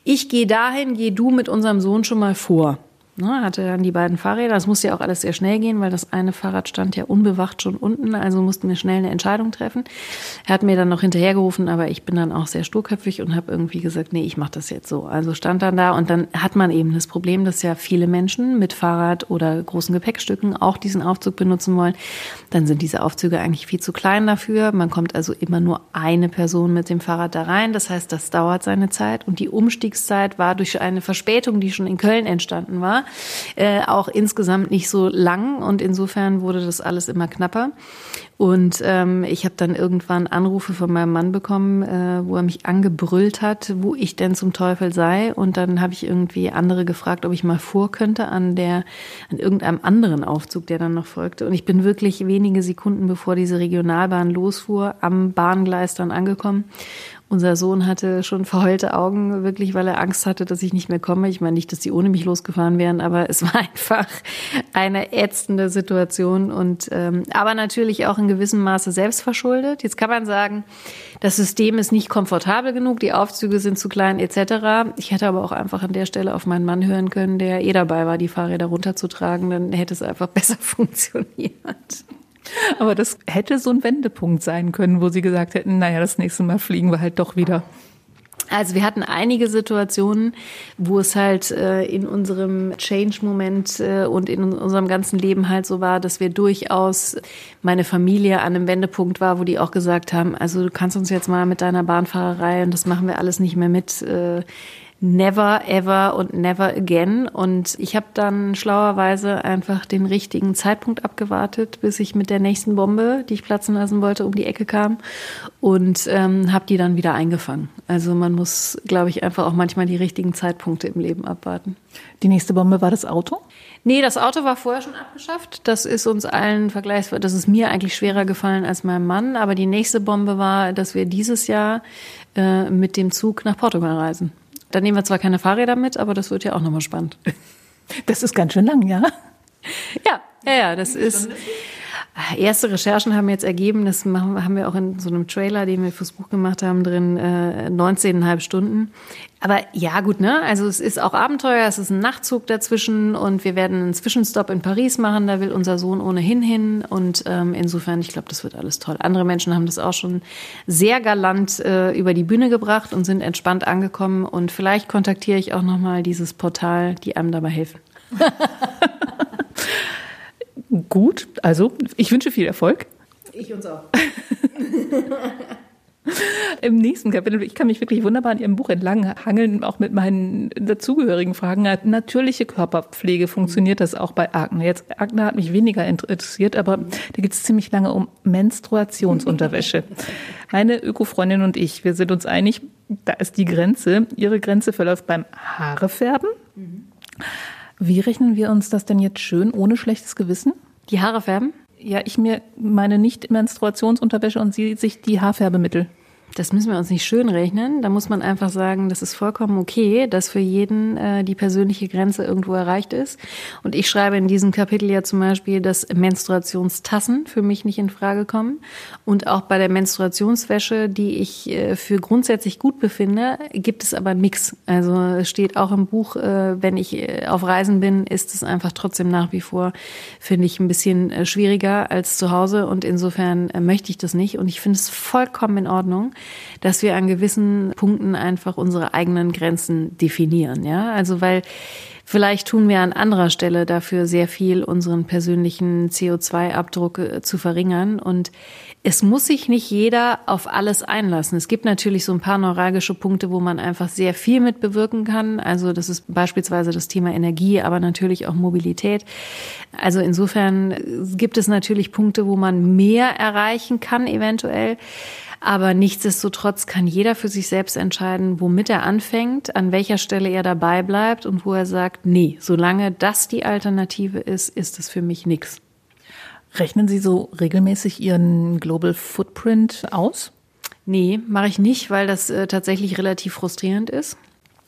Ich 0.03 0.27
gehe 0.27 0.47
dahin, 0.47 0.95
geh 0.95 1.11
du 1.11 1.31
mit 1.31 1.47
unserem 1.47 1.79
Sohn 1.79 2.03
schon 2.03 2.19
mal 2.19 2.35
vor. 2.35 2.77
Ne, 3.17 3.41
hatte 3.41 3.65
dann 3.65 3.81
die 3.81 3.93
beiden 3.93 4.17
Fahrräder. 4.17 4.55
Das 4.55 4.67
musste 4.67 4.89
ja 4.89 4.95
auch 4.95 4.99
alles 4.99 5.21
sehr 5.21 5.31
schnell 5.31 5.59
gehen, 5.59 5.79
weil 5.79 5.89
das 5.89 6.11
eine 6.11 6.33
Fahrrad 6.33 6.67
stand 6.67 6.97
ja 6.97 7.05
unbewacht 7.05 7.61
schon 7.61 7.77
unten. 7.77 8.13
Also 8.13 8.41
mussten 8.41 8.67
wir 8.67 8.75
schnell 8.75 8.97
eine 8.97 9.09
Entscheidung 9.09 9.53
treffen. 9.53 9.85
Er 10.45 10.55
hat 10.55 10.63
mir 10.63 10.75
dann 10.75 10.89
noch 10.89 10.99
hinterhergerufen, 10.99 11.69
aber 11.69 11.87
ich 11.87 12.03
bin 12.03 12.17
dann 12.17 12.33
auch 12.33 12.47
sehr 12.47 12.65
sturköpfig 12.65 13.21
und 13.21 13.33
habe 13.33 13.53
irgendwie 13.53 13.79
gesagt, 13.79 14.11
nee, 14.11 14.23
ich 14.23 14.35
mache 14.35 14.51
das 14.51 14.69
jetzt 14.69 14.89
so. 14.89 15.05
Also 15.05 15.33
stand 15.33 15.61
dann 15.61 15.77
da 15.77 15.91
und 15.91 16.09
dann 16.09 16.27
hat 16.33 16.57
man 16.57 16.71
eben 16.71 16.93
das 16.93 17.07
Problem, 17.07 17.45
dass 17.45 17.61
ja 17.61 17.75
viele 17.75 18.05
Menschen 18.07 18.59
mit 18.59 18.73
Fahrrad 18.73 19.29
oder 19.31 19.63
großen 19.63 19.93
Gepäckstücken 19.93 20.57
auch 20.57 20.75
diesen 20.75 21.01
Aufzug 21.01 21.37
benutzen 21.37 21.77
wollen. 21.77 21.95
Dann 22.49 22.67
sind 22.67 22.81
diese 22.81 23.01
Aufzüge 23.01 23.39
eigentlich 23.39 23.65
viel 23.65 23.79
zu 23.79 23.93
klein 23.93 24.27
dafür. 24.27 24.73
Man 24.73 24.89
kommt 24.89 25.15
also 25.15 25.31
immer 25.31 25.61
nur 25.61 25.79
eine 25.93 26.27
Person 26.27 26.73
mit 26.73 26.89
dem 26.89 26.99
Fahrrad 26.99 27.33
da 27.33 27.43
rein. 27.43 27.71
Das 27.71 27.89
heißt, 27.89 28.11
das 28.11 28.29
dauert 28.29 28.63
seine 28.63 28.89
Zeit 28.89 29.25
und 29.25 29.39
die 29.39 29.47
Umstiegszeit 29.47 30.37
war 30.37 30.53
durch 30.53 30.81
eine 30.81 30.99
Verspätung, 30.99 31.61
die 31.61 31.71
schon 31.71 31.87
in 31.87 31.95
Köln 31.95 32.25
entstanden 32.25 32.81
war, 32.81 33.04
äh, 33.55 33.81
auch 33.81 34.07
insgesamt 34.07 34.71
nicht 34.71 34.89
so 34.89 35.07
lang 35.07 35.61
und 35.61 35.81
insofern 35.81 36.41
wurde 36.41 36.65
das 36.65 36.81
alles 36.81 37.09
immer 37.09 37.27
knapper. 37.27 37.71
Und 38.37 38.81
ähm, 38.83 39.23
ich 39.23 39.45
habe 39.45 39.55
dann 39.55 39.75
irgendwann 39.75 40.27
Anrufe 40.27 40.73
von 40.73 40.91
meinem 40.91 41.13
Mann 41.13 41.31
bekommen, 41.31 41.83
äh, 41.83 42.27
wo 42.27 42.35
er 42.35 42.43
mich 42.43 42.65
angebrüllt 42.65 43.41
hat, 43.41 43.73
wo 43.77 43.95
ich 43.95 44.17
denn 44.17 44.35
zum 44.35 44.51
Teufel 44.51 44.93
sei. 44.93 45.33
Und 45.33 45.55
dann 45.55 45.79
habe 45.79 45.93
ich 45.93 46.05
irgendwie 46.05 46.51
andere 46.51 46.83
gefragt, 46.83 47.25
ob 47.25 47.31
ich 47.31 47.45
mal 47.45 47.59
vor 47.59 47.91
könnte 47.91 48.27
an 48.27 48.55
der, 48.55 48.83
an 49.31 49.37
irgendeinem 49.37 49.79
anderen 49.83 50.25
Aufzug, 50.25 50.67
der 50.67 50.79
dann 50.79 50.93
noch 50.93 51.05
folgte. 51.05 51.47
Und 51.47 51.53
ich 51.53 51.63
bin 51.63 51.85
wirklich 51.85 52.27
wenige 52.27 52.61
Sekunden 52.61 53.07
bevor 53.07 53.35
diese 53.35 53.57
Regionalbahn 53.57 54.29
losfuhr, 54.31 54.95
am 54.99 55.31
Bahngleis 55.31 55.95
dann 55.95 56.11
angekommen 56.11 56.65
Unser 57.27 57.55
Sohn 57.55 57.87
hatte 57.87 58.21
schon 58.21 58.45
verheulte 58.45 58.93
Augen, 58.93 59.43
wirklich, 59.43 59.73
weil 59.73 59.87
er 59.87 59.99
Angst 59.99 60.27
hatte, 60.27 60.45
dass 60.45 60.61
ich 60.61 60.73
nicht 60.73 60.89
mehr 60.89 60.99
komme. 60.99 61.27
Ich 61.27 61.41
meine 61.41 61.55
nicht, 61.55 61.71
dass 61.71 61.79
die 61.79 61.91
ohne 61.91 62.09
mich 62.09 62.23
losgefahren 62.23 62.77
wären, 62.77 63.01
aber 63.01 63.29
es 63.31 63.41
war 63.41 63.55
einfach 63.55 64.05
eine 64.73 65.11
ätzende 65.11 65.69
Situation 65.69 66.51
und 66.51 66.87
ähm, 66.91 67.23
aber 67.33 67.55
natürlich 67.55 68.05
auch 68.05 68.19
in 68.19 68.27
gewissem 68.27 68.61
Maße 68.61 68.91
selbstverschuldet. 68.91 69.81
Jetzt 69.81 69.97
kann 69.97 70.11
man 70.11 70.27
sagen, 70.27 70.65
das 71.19 71.35
System 71.35 71.79
ist 71.79 71.91
nicht 71.91 72.09
komfortabel 72.09 72.73
genug, 72.73 72.99
die 72.99 73.11
Aufzüge 73.11 73.59
sind 73.59 73.79
zu 73.79 73.89
klein 73.89 74.19
etc. 74.19 74.91
Ich 74.97 75.09
hätte 75.09 75.27
aber 75.27 75.43
auch 75.43 75.51
einfach 75.51 75.81
an 75.81 75.93
der 75.93 76.05
Stelle 76.05 76.35
auf 76.35 76.45
meinen 76.45 76.63
Mann 76.63 76.85
hören 76.85 77.09
können, 77.09 77.39
der 77.39 77.63
eh 77.63 77.73
dabei 77.73 78.05
war, 78.05 78.19
die 78.19 78.27
Fahrräder 78.27 78.67
runterzutragen, 78.67 79.49
dann 79.49 79.71
hätte 79.73 79.95
es 79.95 80.03
einfach 80.03 80.27
besser 80.35 80.57
funktioniert. 80.59 82.05
Aber 82.79 82.95
das 82.95 83.17
hätte 83.27 83.59
so 83.59 83.69
ein 83.69 83.83
Wendepunkt 83.83 84.43
sein 84.43 84.71
können, 84.71 85.01
wo 85.01 85.09
sie 85.09 85.21
gesagt 85.21 85.53
hätten, 85.53 85.79
naja, 85.79 85.99
das 85.99 86.17
nächste 86.17 86.43
Mal 86.43 86.59
fliegen 86.59 86.91
wir 86.91 86.99
halt 86.99 87.19
doch 87.19 87.35
wieder. 87.35 87.63
Also 88.49 88.75
wir 88.75 88.83
hatten 88.83 89.01
einige 89.01 89.47
Situationen, 89.47 90.35
wo 90.77 90.99
es 90.99 91.15
halt 91.15 91.51
äh, 91.51 91.83
in 91.83 92.07
unserem 92.07 92.77
Change-Moment 92.77 93.79
äh, 93.79 94.05
und 94.05 94.29
in 94.29 94.43
unserem 94.43 94.87
ganzen 94.87 95.17
Leben 95.17 95.49
halt 95.49 95.65
so 95.65 95.81
war, 95.81 95.99
dass 95.99 96.19
wir 96.19 96.29
durchaus 96.29 97.17
meine 97.63 97.83
Familie 97.83 98.41
an 98.41 98.55
einem 98.55 98.67
Wendepunkt 98.67 99.19
war, 99.19 99.39
wo 99.39 99.43
die 99.43 99.57
auch 99.57 99.71
gesagt 99.71 100.13
haben, 100.13 100.35
also 100.35 100.63
du 100.63 100.69
kannst 100.69 100.95
uns 100.95 101.09
jetzt 101.09 101.27
mal 101.27 101.45
mit 101.45 101.61
deiner 101.61 101.83
Bahnfahrerei 101.83 102.63
und 102.63 102.71
das 102.71 102.85
machen 102.85 103.07
wir 103.07 103.17
alles 103.17 103.39
nicht 103.39 103.55
mehr 103.55 103.69
mit. 103.69 104.01
Äh, 104.03 104.43
never, 105.01 105.61
ever 105.67 106.15
und 106.15 106.33
never 106.33 106.75
again. 106.75 107.27
Und 107.27 107.75
ich 107.79 107.95
habe 107.95 108.05
dann 108.13 108.55
schlauerweise 108.55 109.43
einfach 109.43 109.85
den 109.85 110.05
richtigen 110.05 110.55
Zeitpunkt 110.55 111.03
abgewartet, 111.03 111.79
bis 111.81 111.99
ich 111.99 112.15
mit 112.15 112.29
der 112.29 112.39
nächsten 112.39 112.75
Bombe, 112.75 113.25
die 113.27 113.35
ich 113.35 113.43
platzen 113.43 113.75
lassen 113.75 114.01
wollte, 114.01 114.25
um 114.25 114.33
die 114.33 114.45
Ecke 114.45 114.65
kam 114.65 114.97
und 115.59 116.07
ähm, 116.09 116.51
habe 116.51 116.65
die 116.65 116.77
dann 116.77 116.95
wieder 116.95 117.13
eingefangen. 117.13 117.69
Also 117.87 118.15
man 118.15 118.31
muss, 118.31 118.77
glaube 118.85 119.09
ich, 119.09 119.23
einfach 119.23 119.45
auch 119.45 119.53
manchmal 119.53 119.85
die 119.85 119.97
richtigen 119.97 120.33
Zeitpunkte 120.33 120.87
im 120.87 121.01
Leben 121.01 121.25
abwarten. 121.25 121.75
Die 122.23 122.27
nächste 122.27 122.53
Bombe 122.53 122.81
war 122.81 122.91
das 122.91 123.05
Auto? 123.05 123.37
Nee, 123.83 124.01
das 124.01 124.17
Auto 124.17 124.43
war 124.43 124.55
vorher 124.55 124.81
schon 124.81 124.95
abgeschafft. 124.95 125.61
Das 125.67 125.85
ist 125.85 126.07
uns 126.07 126.25
allen 126.25 126.71
vergleichsweise, 126.71 127.19
das 127.19 127.33
ist 127.33 127.47
mir 127.47 127.69
eigentlich 127.69 127.95
schwerer 127.95 128.25
gefallen 128.25 128.65
als 128.65 128.83
meinem 128.83 129.05
Mann. 129.05 129.35
Aber 129.35 129.53
die 129.55 129.67
nächste 129.67 129.99
Bombe 129.99 130.37
war, 130.37 130.73
dass 130.73 130.95
wir 130.95 131.05
dieses 131.05 131.47
Jahr 131.47 131.83
äh, 132.35 132.69
mit 132.69 132.97
dem 132.97 133.11
Zug 133.11 133.45
nach 133.45 133.57
Portugal 133.57 133.97
reisen. 133.97 134.31
Da 134.71 134.81
nehmen 134.81 134.97
wir 134.97 135.03
zwar 135.03 135.19
keine 135.19 135.39
Fahrräder 135.39 135.75
mit, 135.75 135.97
aber 135.97 136.13
das 136.13 136.31
wird 136.31 136.43
ja 136.43 136.53
auch 136.53 136.61
nochmal 136.61 136.81
spannend. 136.81 137.17
Das 138.07 138.23
ist 138.23 138.33
ganz 138.33 138.53
schön 138.53 138.65
lang, 138.65 138.81
ja? 138.87 139.03
Ja, 140.05 140.21
ja, 140.45 140.53
ja, 140.53 140.75
das 140.75 140.95
ist. 140.95 141.29
Erste 142.37 142.71
Recherchen 142.71 143.13
haben 143.13 143.27
jetzt 143.27 143.43
ergeben, 143.43 143.83
das 143.83 144.05
haben 144.05 144.55
wir 144.55 144.69
auch 144.69 144.75
in 144.75 144.99
so 144.99 145.09
einem 145.09 145.27
Trailer, 145.27 145.65
den 145.65 145.83
wir 145.83 145.91
fürs 145.91 146.13
Buch 146.13 146.29
gemacht 146.29 146.63
haben, 146.63 146.81
drin, 146.81 147.17
äh, 147.17 147.69
19,5 147.69 148.39
Stunden. 148.39 148.91
Aber 149.41 149.59
ja, 149.73 149.99
gut, 149.99 150.21
ne? 150.21 150.41
Also 150.41 150.65
es 150.65 150.79
ist 150.79 150.99
auch 150.99 151.13
Abenteuer, 151.13 151.67
es 151.67 151.77
ist 151.77 151.89
ein 151.89 151.99
Nachtzug 151.99 152.47
dazwischen 152.47 153.15
und 153.15 153.43
wir 153.43 153.57
werden 153.57 153.81
einen 153.81 153.93
Zwischenstopp 153.93 154.49
in 154.49 154.61
Paris 154.61 154.97
machen, 154.97 155.27
da 155.27 155.41
will 155.41 155.51
unser 155.51 155.77
Sohn 155.77 155.99
ohnehin 155.99 156.41
hin. 156.41 156.85
Und 156.89 157.23
ähm, 157.27 157.53
insofern, 157.53 157.99
ich 157.99 158.07
glaube, 158.07 158.29
das 158.29 158.45
wird 158.45 158.55
alles 158.55 158.79
toll. 158.79 158.95
Andere 158.99 159.25
Menschen 159.25 159.53
haben 159.53 159.65
das 159.65 159.77
auch 159.77 159.93
schon 159.93 160.21
sehr 160.67 161.01
galant 161.01 161.59
äh, 161.59 161.91
über 161.91 162.13
die 162.13 162.23
Bühne 162.23 162.49
gebracht 162.49 162.93
und 162.93 163.03
sind 163.03 163.19
entspannt 163.19 163.67
angekommen. 163.67 164.23
Und 164.23 164.53
vielleicht 164.53 164.87
kontaktiere 164.87 165.37
ich 165.37 165.53
auch 165.53 165.63
nochmal 165.63 166.01
dieses 166.01 166.33
Portal, 166.33 166.95
die 166.95 167.17
einem 167.17 167.33
dabei 167.33 167.49
helfen. 167.49 167.81
Gut, 170.89 171.27
also 171.41 171.71
ich 171.95 172.11
wünsche 172.11 172.31
viel 172.31 172.45
Erfolg. 172.45 172.87
Ich 173.33 173.53
uns 173.53 173.65
auch. 173.65 173.83
Im 176.61 176.77
nächsten 176.77 177.09
Kapitel, 177.11 177.41
ich 177.41 177.55
kann 177.55 177.65
mich 177.67 177.81
wirklich 177.81 178.03
wunderbar 178.03 178.31
in 178.31 178.37
Ihrem 178.37 178.55
Buch 178.55 178.69
entlang 178.69 179.15
hangeln, 179.25 179.63
auch 179.63 179.79
mit 179.79 179.91
meinen 179.91 180.51
dazugehörigen 180.51 181.33
Fragen. 181.33 181.63
Natürliche 181.83 182.45
Körperpflege, 182.45 183.27
funktioniert 183.27 183.79
das 183.79 183.95
auch 183.95 184.11
bei 184.11 184.33
Akne? 184.33 184.65
Jetzt, 184.65 184.85
Akne 184.99 185.25
hat 185.25 185.35
mich 185.35 185.51
weniger 185.51 185.85
interessiert, 185.85 186.55
aber 186.55 186.77
da 186.77 187.21
geht 187.21 187.33
es 187.33 187.43
ziemlich 187.43 187.71
lange 187.71 187.91
um 187.91 188.07
Menstruationsunterwäsche. 188.23 189.83
Meine 190.51 190.77
Öko-Freundin 190.77 191.41
und 191.41 191.57
ich, 191.57 191.83
wir 191.83 191.95
sind 191.95 192.11
uns 192.11 192.27
einig, 192.27 192.61
da 193.03 193.13
ist 193.13 193.37
die 193.37 193.45
Grenze. 193.45 194.05
Ihre 194.15 194.39
Grenze 194.39 194.73
verläuft 194.73 195.07
beim 195.07 195.25
Haarefärben. 195.35 196.29
Mhm. 196.55 196.83
Wie 197.79 197.99
rechnen 197.99 198.35
wir 198.35 198.51
uns 198.51 198.69
das 198.69 198.85
denn 198.85 198.99
jetzt 198.99 199.19
schön 199.19 199.51
ohne 199.51 199.77
schlechtes 199.77 200.15
Gewissen? 200.15 200.53
Die 200.89 201.01
Haare 201.01 201.21
färben? 201.21 201.53
Ja, 201.77 202.01
ich 202.05 202.17
mir 202.17 202.41
meine 202.55 202.97
Nicht-Menstruationsunterwäsche 202.97 204.39
und 204.39 204.53
sie 204.53 204.75
sich 204.75 205.01
die 205.01 205.19
Haarfärbemittel. 205.19 205.87
Das 206.35 206.51
müssen 206.51 206.69
wir 206.69 206.77
uns 206.77 206.89
nicht 206.89 207.05
schön 207.05 207.29
rechnen. 207.29 207.81
Da 207.81 207.87
muss 207.87 208.09
man 208.09 208.21
einfach 208.21 208.49
sagen, 208.49 208.89
das 208.89 209.01
ist 209.01 209.13
vollkommen 209.13 209.57
okay, 209.57 210.05
dass 210.05 210.27
für 210.27 210.39
jeden 210.39 210.97
äh, 210.97 211.23
die 211.23 211.33
persönliche 211.33 211.87
Grenze 211.87 212.25
irgendwo 212.25 212.53
erreicht 212.53 212.91
ist. 212.91 213.17
Und 213.63 213.73
ich 213.73 213.89
schreibe 213.89 214.17
in 214.17 214.27
diesem 214.27 214.51
Kapitel 214.51 214.91
ja 214.91 215.01
zum 215.01 215.21
Beispiel, 215.21 215.61
dass 215.61 215.87
Menstruationstassen 215.95 217.25
für 217.25 217.41
mich 217.41 217.63
nicht 217.63 217.77
in 217.77 217.89
Frage 217.89 218.25
kommen. 218.25 218.59
Und 219.05 219.27
auch 219.27 219.41
bei 219.43 219.57
der 219.57 219.69
Menstruationswäsche, 219.69 220.89
die 220.89 221.19
ich 221.19 221.49
äh, 221.49 221.77
für 221.77 221.99
grundsätzlich 221.99 222.59
gut 222.59 222.81
befinde, 222.81 223.39
gibt 223.53 223.83
es 223.83 223.93
aber 223.93 224.13
Mix. 224.13 224.57
Also 224.65 224.93
es 224.93 225.29
steht 225.29 225.55
auch 225.55 225.71
im 225.71 225.85
Buch, 225.85 226.17
äh, 226.17 226.61
wenn 226.61 226.75
ich 226.75 226.97
äh, 226.97 227.27
auf 227.27 227.43
Reisen 227.43 227.79
bin, 227.79 228.05
ist 228.05 228.35
es 228.35 228.43
einfach 228.43 228.73
trotzdem 228.73 229.07
nach 229.07 229.31
wie 229.31 229.39
vor, 229.39 229.71
finde 230.19 230.47
ich, 230.47 230.59
ein 230.59 230.67
bisschen 230.67 231.11
äh, 231.11 231.25
schwieriger 231.25 231.91
als 231.91 232.17
zu 232.17 232.29
Hause. 232.29 232.67
Und 232.67 232.83
insofern 232.83 233.49
äh, 233.51 233.61
möchte 233.61 233.89
ich 233.89 233.97
das 233.97 234.13
nicht. 234.13 234.37
Und 234.37 234.49
ich 234.49 234.59
finde 234.59 234.75
es 234.75 234.89
vollkommen 234.89 235.55
in 235.59 235.67
Ordnung 235.67 236.11
dass 236.61 236.81
wir 236.81 236.95
an 236.95 237.07
gewissen 237.07 237.73
Punkten 237.75 238.15
einfach 238.15 238.57
unsere 238.57 238.93
eigenen 238.93 239.31
Grenzen 239.31 239.97
definieren. 239.97 240.63
Ja, 240.63 240.91
also 240.93 241.21
weil 241.21 241.41
Vielleicht 242.07 242.47
tun 242.47 242.69
wir 242.69 242.81
an 242.81 242.93
anderer 242.93 243.31
Stelle 243.31 243.65
dafür 243.65 244.05
sehr 244.05 244.27
viel, 244.27 244.63
unseren 244.63 245.05
persönlichen 245.05 245.89
CO2-Abdruck 245.89 246.99
äh, 246.99 247.21
zu 247.23 247.39
verringern. 247.39 247.99
Und 247.99 248.31
es 248.83 249.01
muss 249.01 249.25
sich 249.25 249.49
nicht 249.49 249.71
jeder 249.71 250.19
auf 250.27 250.47
alles 250.47 250.83
einlassen. 250.83 251.35
Es 251.35 251.47
gibt 251.47 251.65
natürlich 251.65 252.05
so 252.05 252.13
ein 252.13 252.19
paar 252.19 252.37
neuralgische 252.37 252.93
Punkte, 252.93 253.31
wo 253.31 253.39
man 253.39 253.57
einfach 253.57 253.89
sehr 253.89 254.13
viel 254.13 254.39
mit 254.39 254.59
bewirken 254.59 255.03
kann. 255.03 255.39
Also 255.39 255.73
das 255.73 255.89
ist 255.89 256.03
beispielsweise 256.07 256.69
das 256.69 256.87
Thema 256.87 257.11
Energie, 257.11 257.59
aber 257.61 257.79
natürlich 257.79 258.27
auch 258.27 258.35
Mobilität. 258.35 259.03
Also 259.75 259.99
insofern 259.99 260.71
äh, 260.71 260.83
gibt 261.15 261.39
es 261.39 261.47
natürlich 261.47 261.91
Punkte, 261.91 262.27
wo 262.27 262.35
man 262.35 262.75
mehr 262.75 263.19
erreichen 263.19 263.79
kann 263.79 264.05
eventuell. 264.05 264.77
Aber 265.45 265.75
nichtsdestotrotz 265.75 266.65
kann 266.65 266.87
jeder 266.87 267.13
für 267.13 267.27
sich 267.27 267.49
selbst 267.49 267.77
entscheiden, 267.77 268.41
womit 268.41 268.67
er 268.71 268.81
anfängt, 268.81 269.55
an 269.55 269.71
welcher 269.71 269.99
Stelle 269.99 270.27
er 270.27 270.41
dabei 270.41 270.81
bleibt 270.81 271.27
und 271.27 271.45
wo 271.45 271.53
er 271.53 271.67
sagt, 271.67 272.03
nee, 272.03 272.37
solange 272.39 272.89
das 272.89 273.27
die 273.27 273.45
Alternative 273.45 274.17
ist, 274.17 274.49
ist 274.49 274.79
es 274.79 274.89
für 274.89 275.03
mich 275.03 275.27
nichts. 275.27 275.61
Rechnen 276.55 276.87
Sie 276.87 276.97
so 276.97 277.29
regelmäßig 277.39 278.01
Ihren 278.01 278.59
Global 278.59 278.95
Footprint 278.95 279.83
aus? 279.91 280.31
Nee, 280.87 281.19
mache 281.27 281.47
ich 281.47 281.59
nicht, 281.59 281.91
weil 281.91 282.07
das 282.07 282.31
äh, 282.31 282.47
tatsächlich 282.47 282.97
relativ 282.97 283.35
frustrierend 283.35 283.91
ist. 283.91 284.17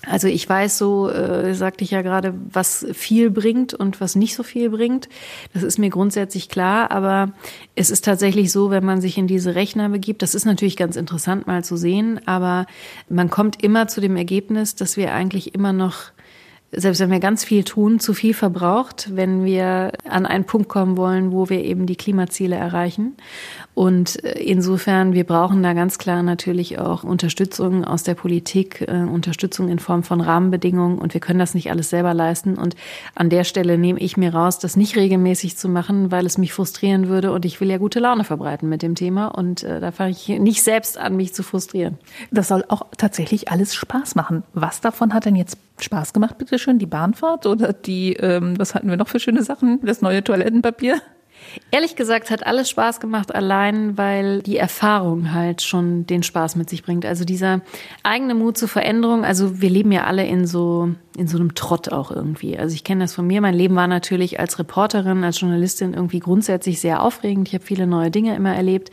Also 0.06 0.28
ich 0.28 0.48
weiß 0.48 0.78
so, 0.78 1.10
äh, 1.10 1.56
sagte 1.56 1.84
ich 1.84 1.92
ja 1.92 2.04
gerade, 2.04 2.34
was 2.52 2.86
viel 2.94 3.32
bringt 3.32 3.74
und 3.74 4.00
was 4.00 4.16
nicht 4.16 4.36
so 4.36 4.44
viel 4.44 4.70
bringt. 4.70 5.10
Das 5.54 5.64
ist 5.64 5.80
mir 5.80 5.90
grundsätzlich 5.90 6.50
klar, 6.50 6.92
aber 6.92 7.32
es 7.76 7.90
ist 7.90 8.06
tatsächlich 8.06 8.52
so, 8.52 8.70
wenn 8.70 8.86
man 8.86 9.02
sich 9.02 9.18
in 9.18 9.28
diese 9.28 9.56
Rechner 9.56 9.90
begibt, 9.90 10.22
das 10.22 10.36
ist 10.36 10.46
natürlich 10.46 10.78
ganz 10.78 10.96
interessant 10.96 11.48
mal 11.48 11.64
zu 11.64 11.78
sehen, 11.78 12.22
aber 12.28 12.68
man 13.10 13.32
kommt 13.32 13.64
immer 13.64 13.88
zu 13.88 14.00
dem 14.00 14.16
Ergebnis, 14.18 14.76
dass 14.76 14.98
wir 14.98 15.14
eigentlich 15.14 15.56
immer 15.56 15.74
noch 15.74 15.96
selbst 16.72 17.00
wenn 17.00 17.12
wir 17.12 17.20
ganz 17.20 17.46
viel 17.46 17.64
tun, 17.64 18.00
zu 18.00 18.14
viel 18.14 18.34
verbraucht, 18.34 19.10
wenn 19.16 19.46
wir 19.46 19.94
an 20.08 20.26
einen 20.26 20.44
Punkt 20.44 20.68
kommen 20.68 20.98
wollen, 20.98 21.32
wo 21.32 21.50
wir 21.50 21.64
eben 21.64 21.86
die 21.86 21.96
Klimaziele 21.96 22.58
erreichen. 22.58 23.16
Und 23.74 24.24
äh, 24.24 24.40
insofern, 24.40 25.14
wir 25.14 25.24
brauchen 25.24 25.64
da 25.64 25.74
ganz 25.74 25.98
klar 25.98 26.24
natürlich 26.24 26.78
auch 26.78 27.04
Unterstützung 27.04 27.86
aus 27.86 28.04
der 28.04 28.16
Politik, 28.16 28.82
äh, 28.82 29.04
Unterstützung 29.04 29.70
in 29.70 29.80
Form 29.80 30.04
von 30.04 30.20
Rahmenbedingungen. 30.20 31.00
Und 31.00 31.14
wir 31.14 31.22
können 31.22 31.40
das 31.40 31.54
nicht 31.54 31.72
alles 31.72 31.90
selber 31.90 32.14
leisten. 32.14 32.56
Und 32.56 32.76
an 33.16 33.30
der 33.30 33.46
Stelle 33.46 33.78
nehme 33.78 34.00
ich 34.00 34.18
mir 34.18 34.34
raus, 34.34 34.60
das 34.60 34.76
nicht 34.76 34.98
regelmäßig 34.98 35.58
zu 35.58 35.70
machen, 35.70 36.12
weil 36.12 36.26
es 36.26 36.38
mich 36.38 36.52
frustrieren 36.52 37.08
würde. 37.08 37.32
Und 37.32 37.46
ich 37.46 37.62
will 37.62 37.70
ja 37.70 37.78
gute 37.78 38.00
Laune 38.00 38.26
verbreiten 38.26 38.68
mit 38.68 38.82
dem 38.82 38.96
Thema. 38.96 39.28
Und 39.28 39.64
äh, 39.64 39.80
da 39.80 39.92
fange 39.92 40.12
ich 40.12 40.28
nicht 40.28 40.64
selbst 40.64 40.98
an, 40.98 41.16
mich 41.16 41.34
zu 41.34 41.44
frustrieren. 41.44 41.98
Das 42.30 42.50
soll 42.50 42.66
auch 42.68 42.88
tatsächlich 42.98 43.50
alles 43.50 43.74
Spaß 43.74 44.16
machen. 44.16 44.44
Was 44.54 44.82
davon 44.82 45.14
hat 45.14 45.26
denn 45.26 45.36
jetzt 45.36 45.58
Spaß 45.80 46.14
gemacht, 46.14 46.38
bitteschön? 46.58 46.80
Die 46.80 46.88
Bahnfahrt 46.88 47.46
oder 47.46 47.72
die, 47.72 48.14
ähm, 48.14 48.58
was 48.58 48.74
hatten 48.74 48.90
wir 48.90 48.98
noch 48.98 49.08
für 49.08 49.20
schöne 49.20 49.44
Sachen? 49.44 49.80
Das 49.84 50.02
neue 50.02 50.24
Toilettenpapier? 50.24 51.00
Ehrlich 51.70 51.96
gesagt 51.96 52.32
hat 52.32 52.46
alles 52.46 52.68
Spaß 52.70 53.00
gemacht, 53.00 53.34
allein 53.34 53.96
weil 53.96 54.42
die 54.42 54.58
Erfahrung 54.58 55.34
halt 55.34 55.62
schon 55.62 56.08
den 56.08 56.24
Spaß 56.24 56.56
mit 56.56 56.68
sich 56.68 56.84
bringt. 56.84 57.06
Also 57.06 57.26
dieser 57.26 57.62
eigene 58.02 58.34
Mut 58.34 58.58
zur 58.58 58.68
Veränderung. 58.68 59.24
Also 59.24 59.62
wir 59.62 59.70
leben 59.70 59.92
ja 59.92 60.06
alle 60.06 60.26
in 60.26 60.48
so, 60.48 60.90
in 61.16 61.28
so 61.28 61.38
einem 61.38 61.54
Trott 61.54 61.90
auch 61.90 62.10
irgendwie. 62.12 62.58
Also 62.58 62.74
ich 62.74 62.84
kenne 62.84 63.04
das 63.04 63.14
von 63.14 63.28
mir. 63.28 63.40
Mein 63.40 63.54
Leben 63.54 63.76
war 63.76 63.88
natürlich 63.88 64.40
als 64.40 64.58
Reporterin, 64.58 65.24
als 65.24 65.40
Journalistin 65.40 65.94
irgendwie 65.94 66.20
grundsätzlich 66.20 66.82
sehr 66.82 67.04
aufregend. 67.04 67.48
Ich 67.48 67.54
habe 67.54 67.64
viele 67.64 67.86
neue 67.86 68.12
Dinge 68.12 68.36
immer 68.36 68.56
erlebt. 68.56 68.90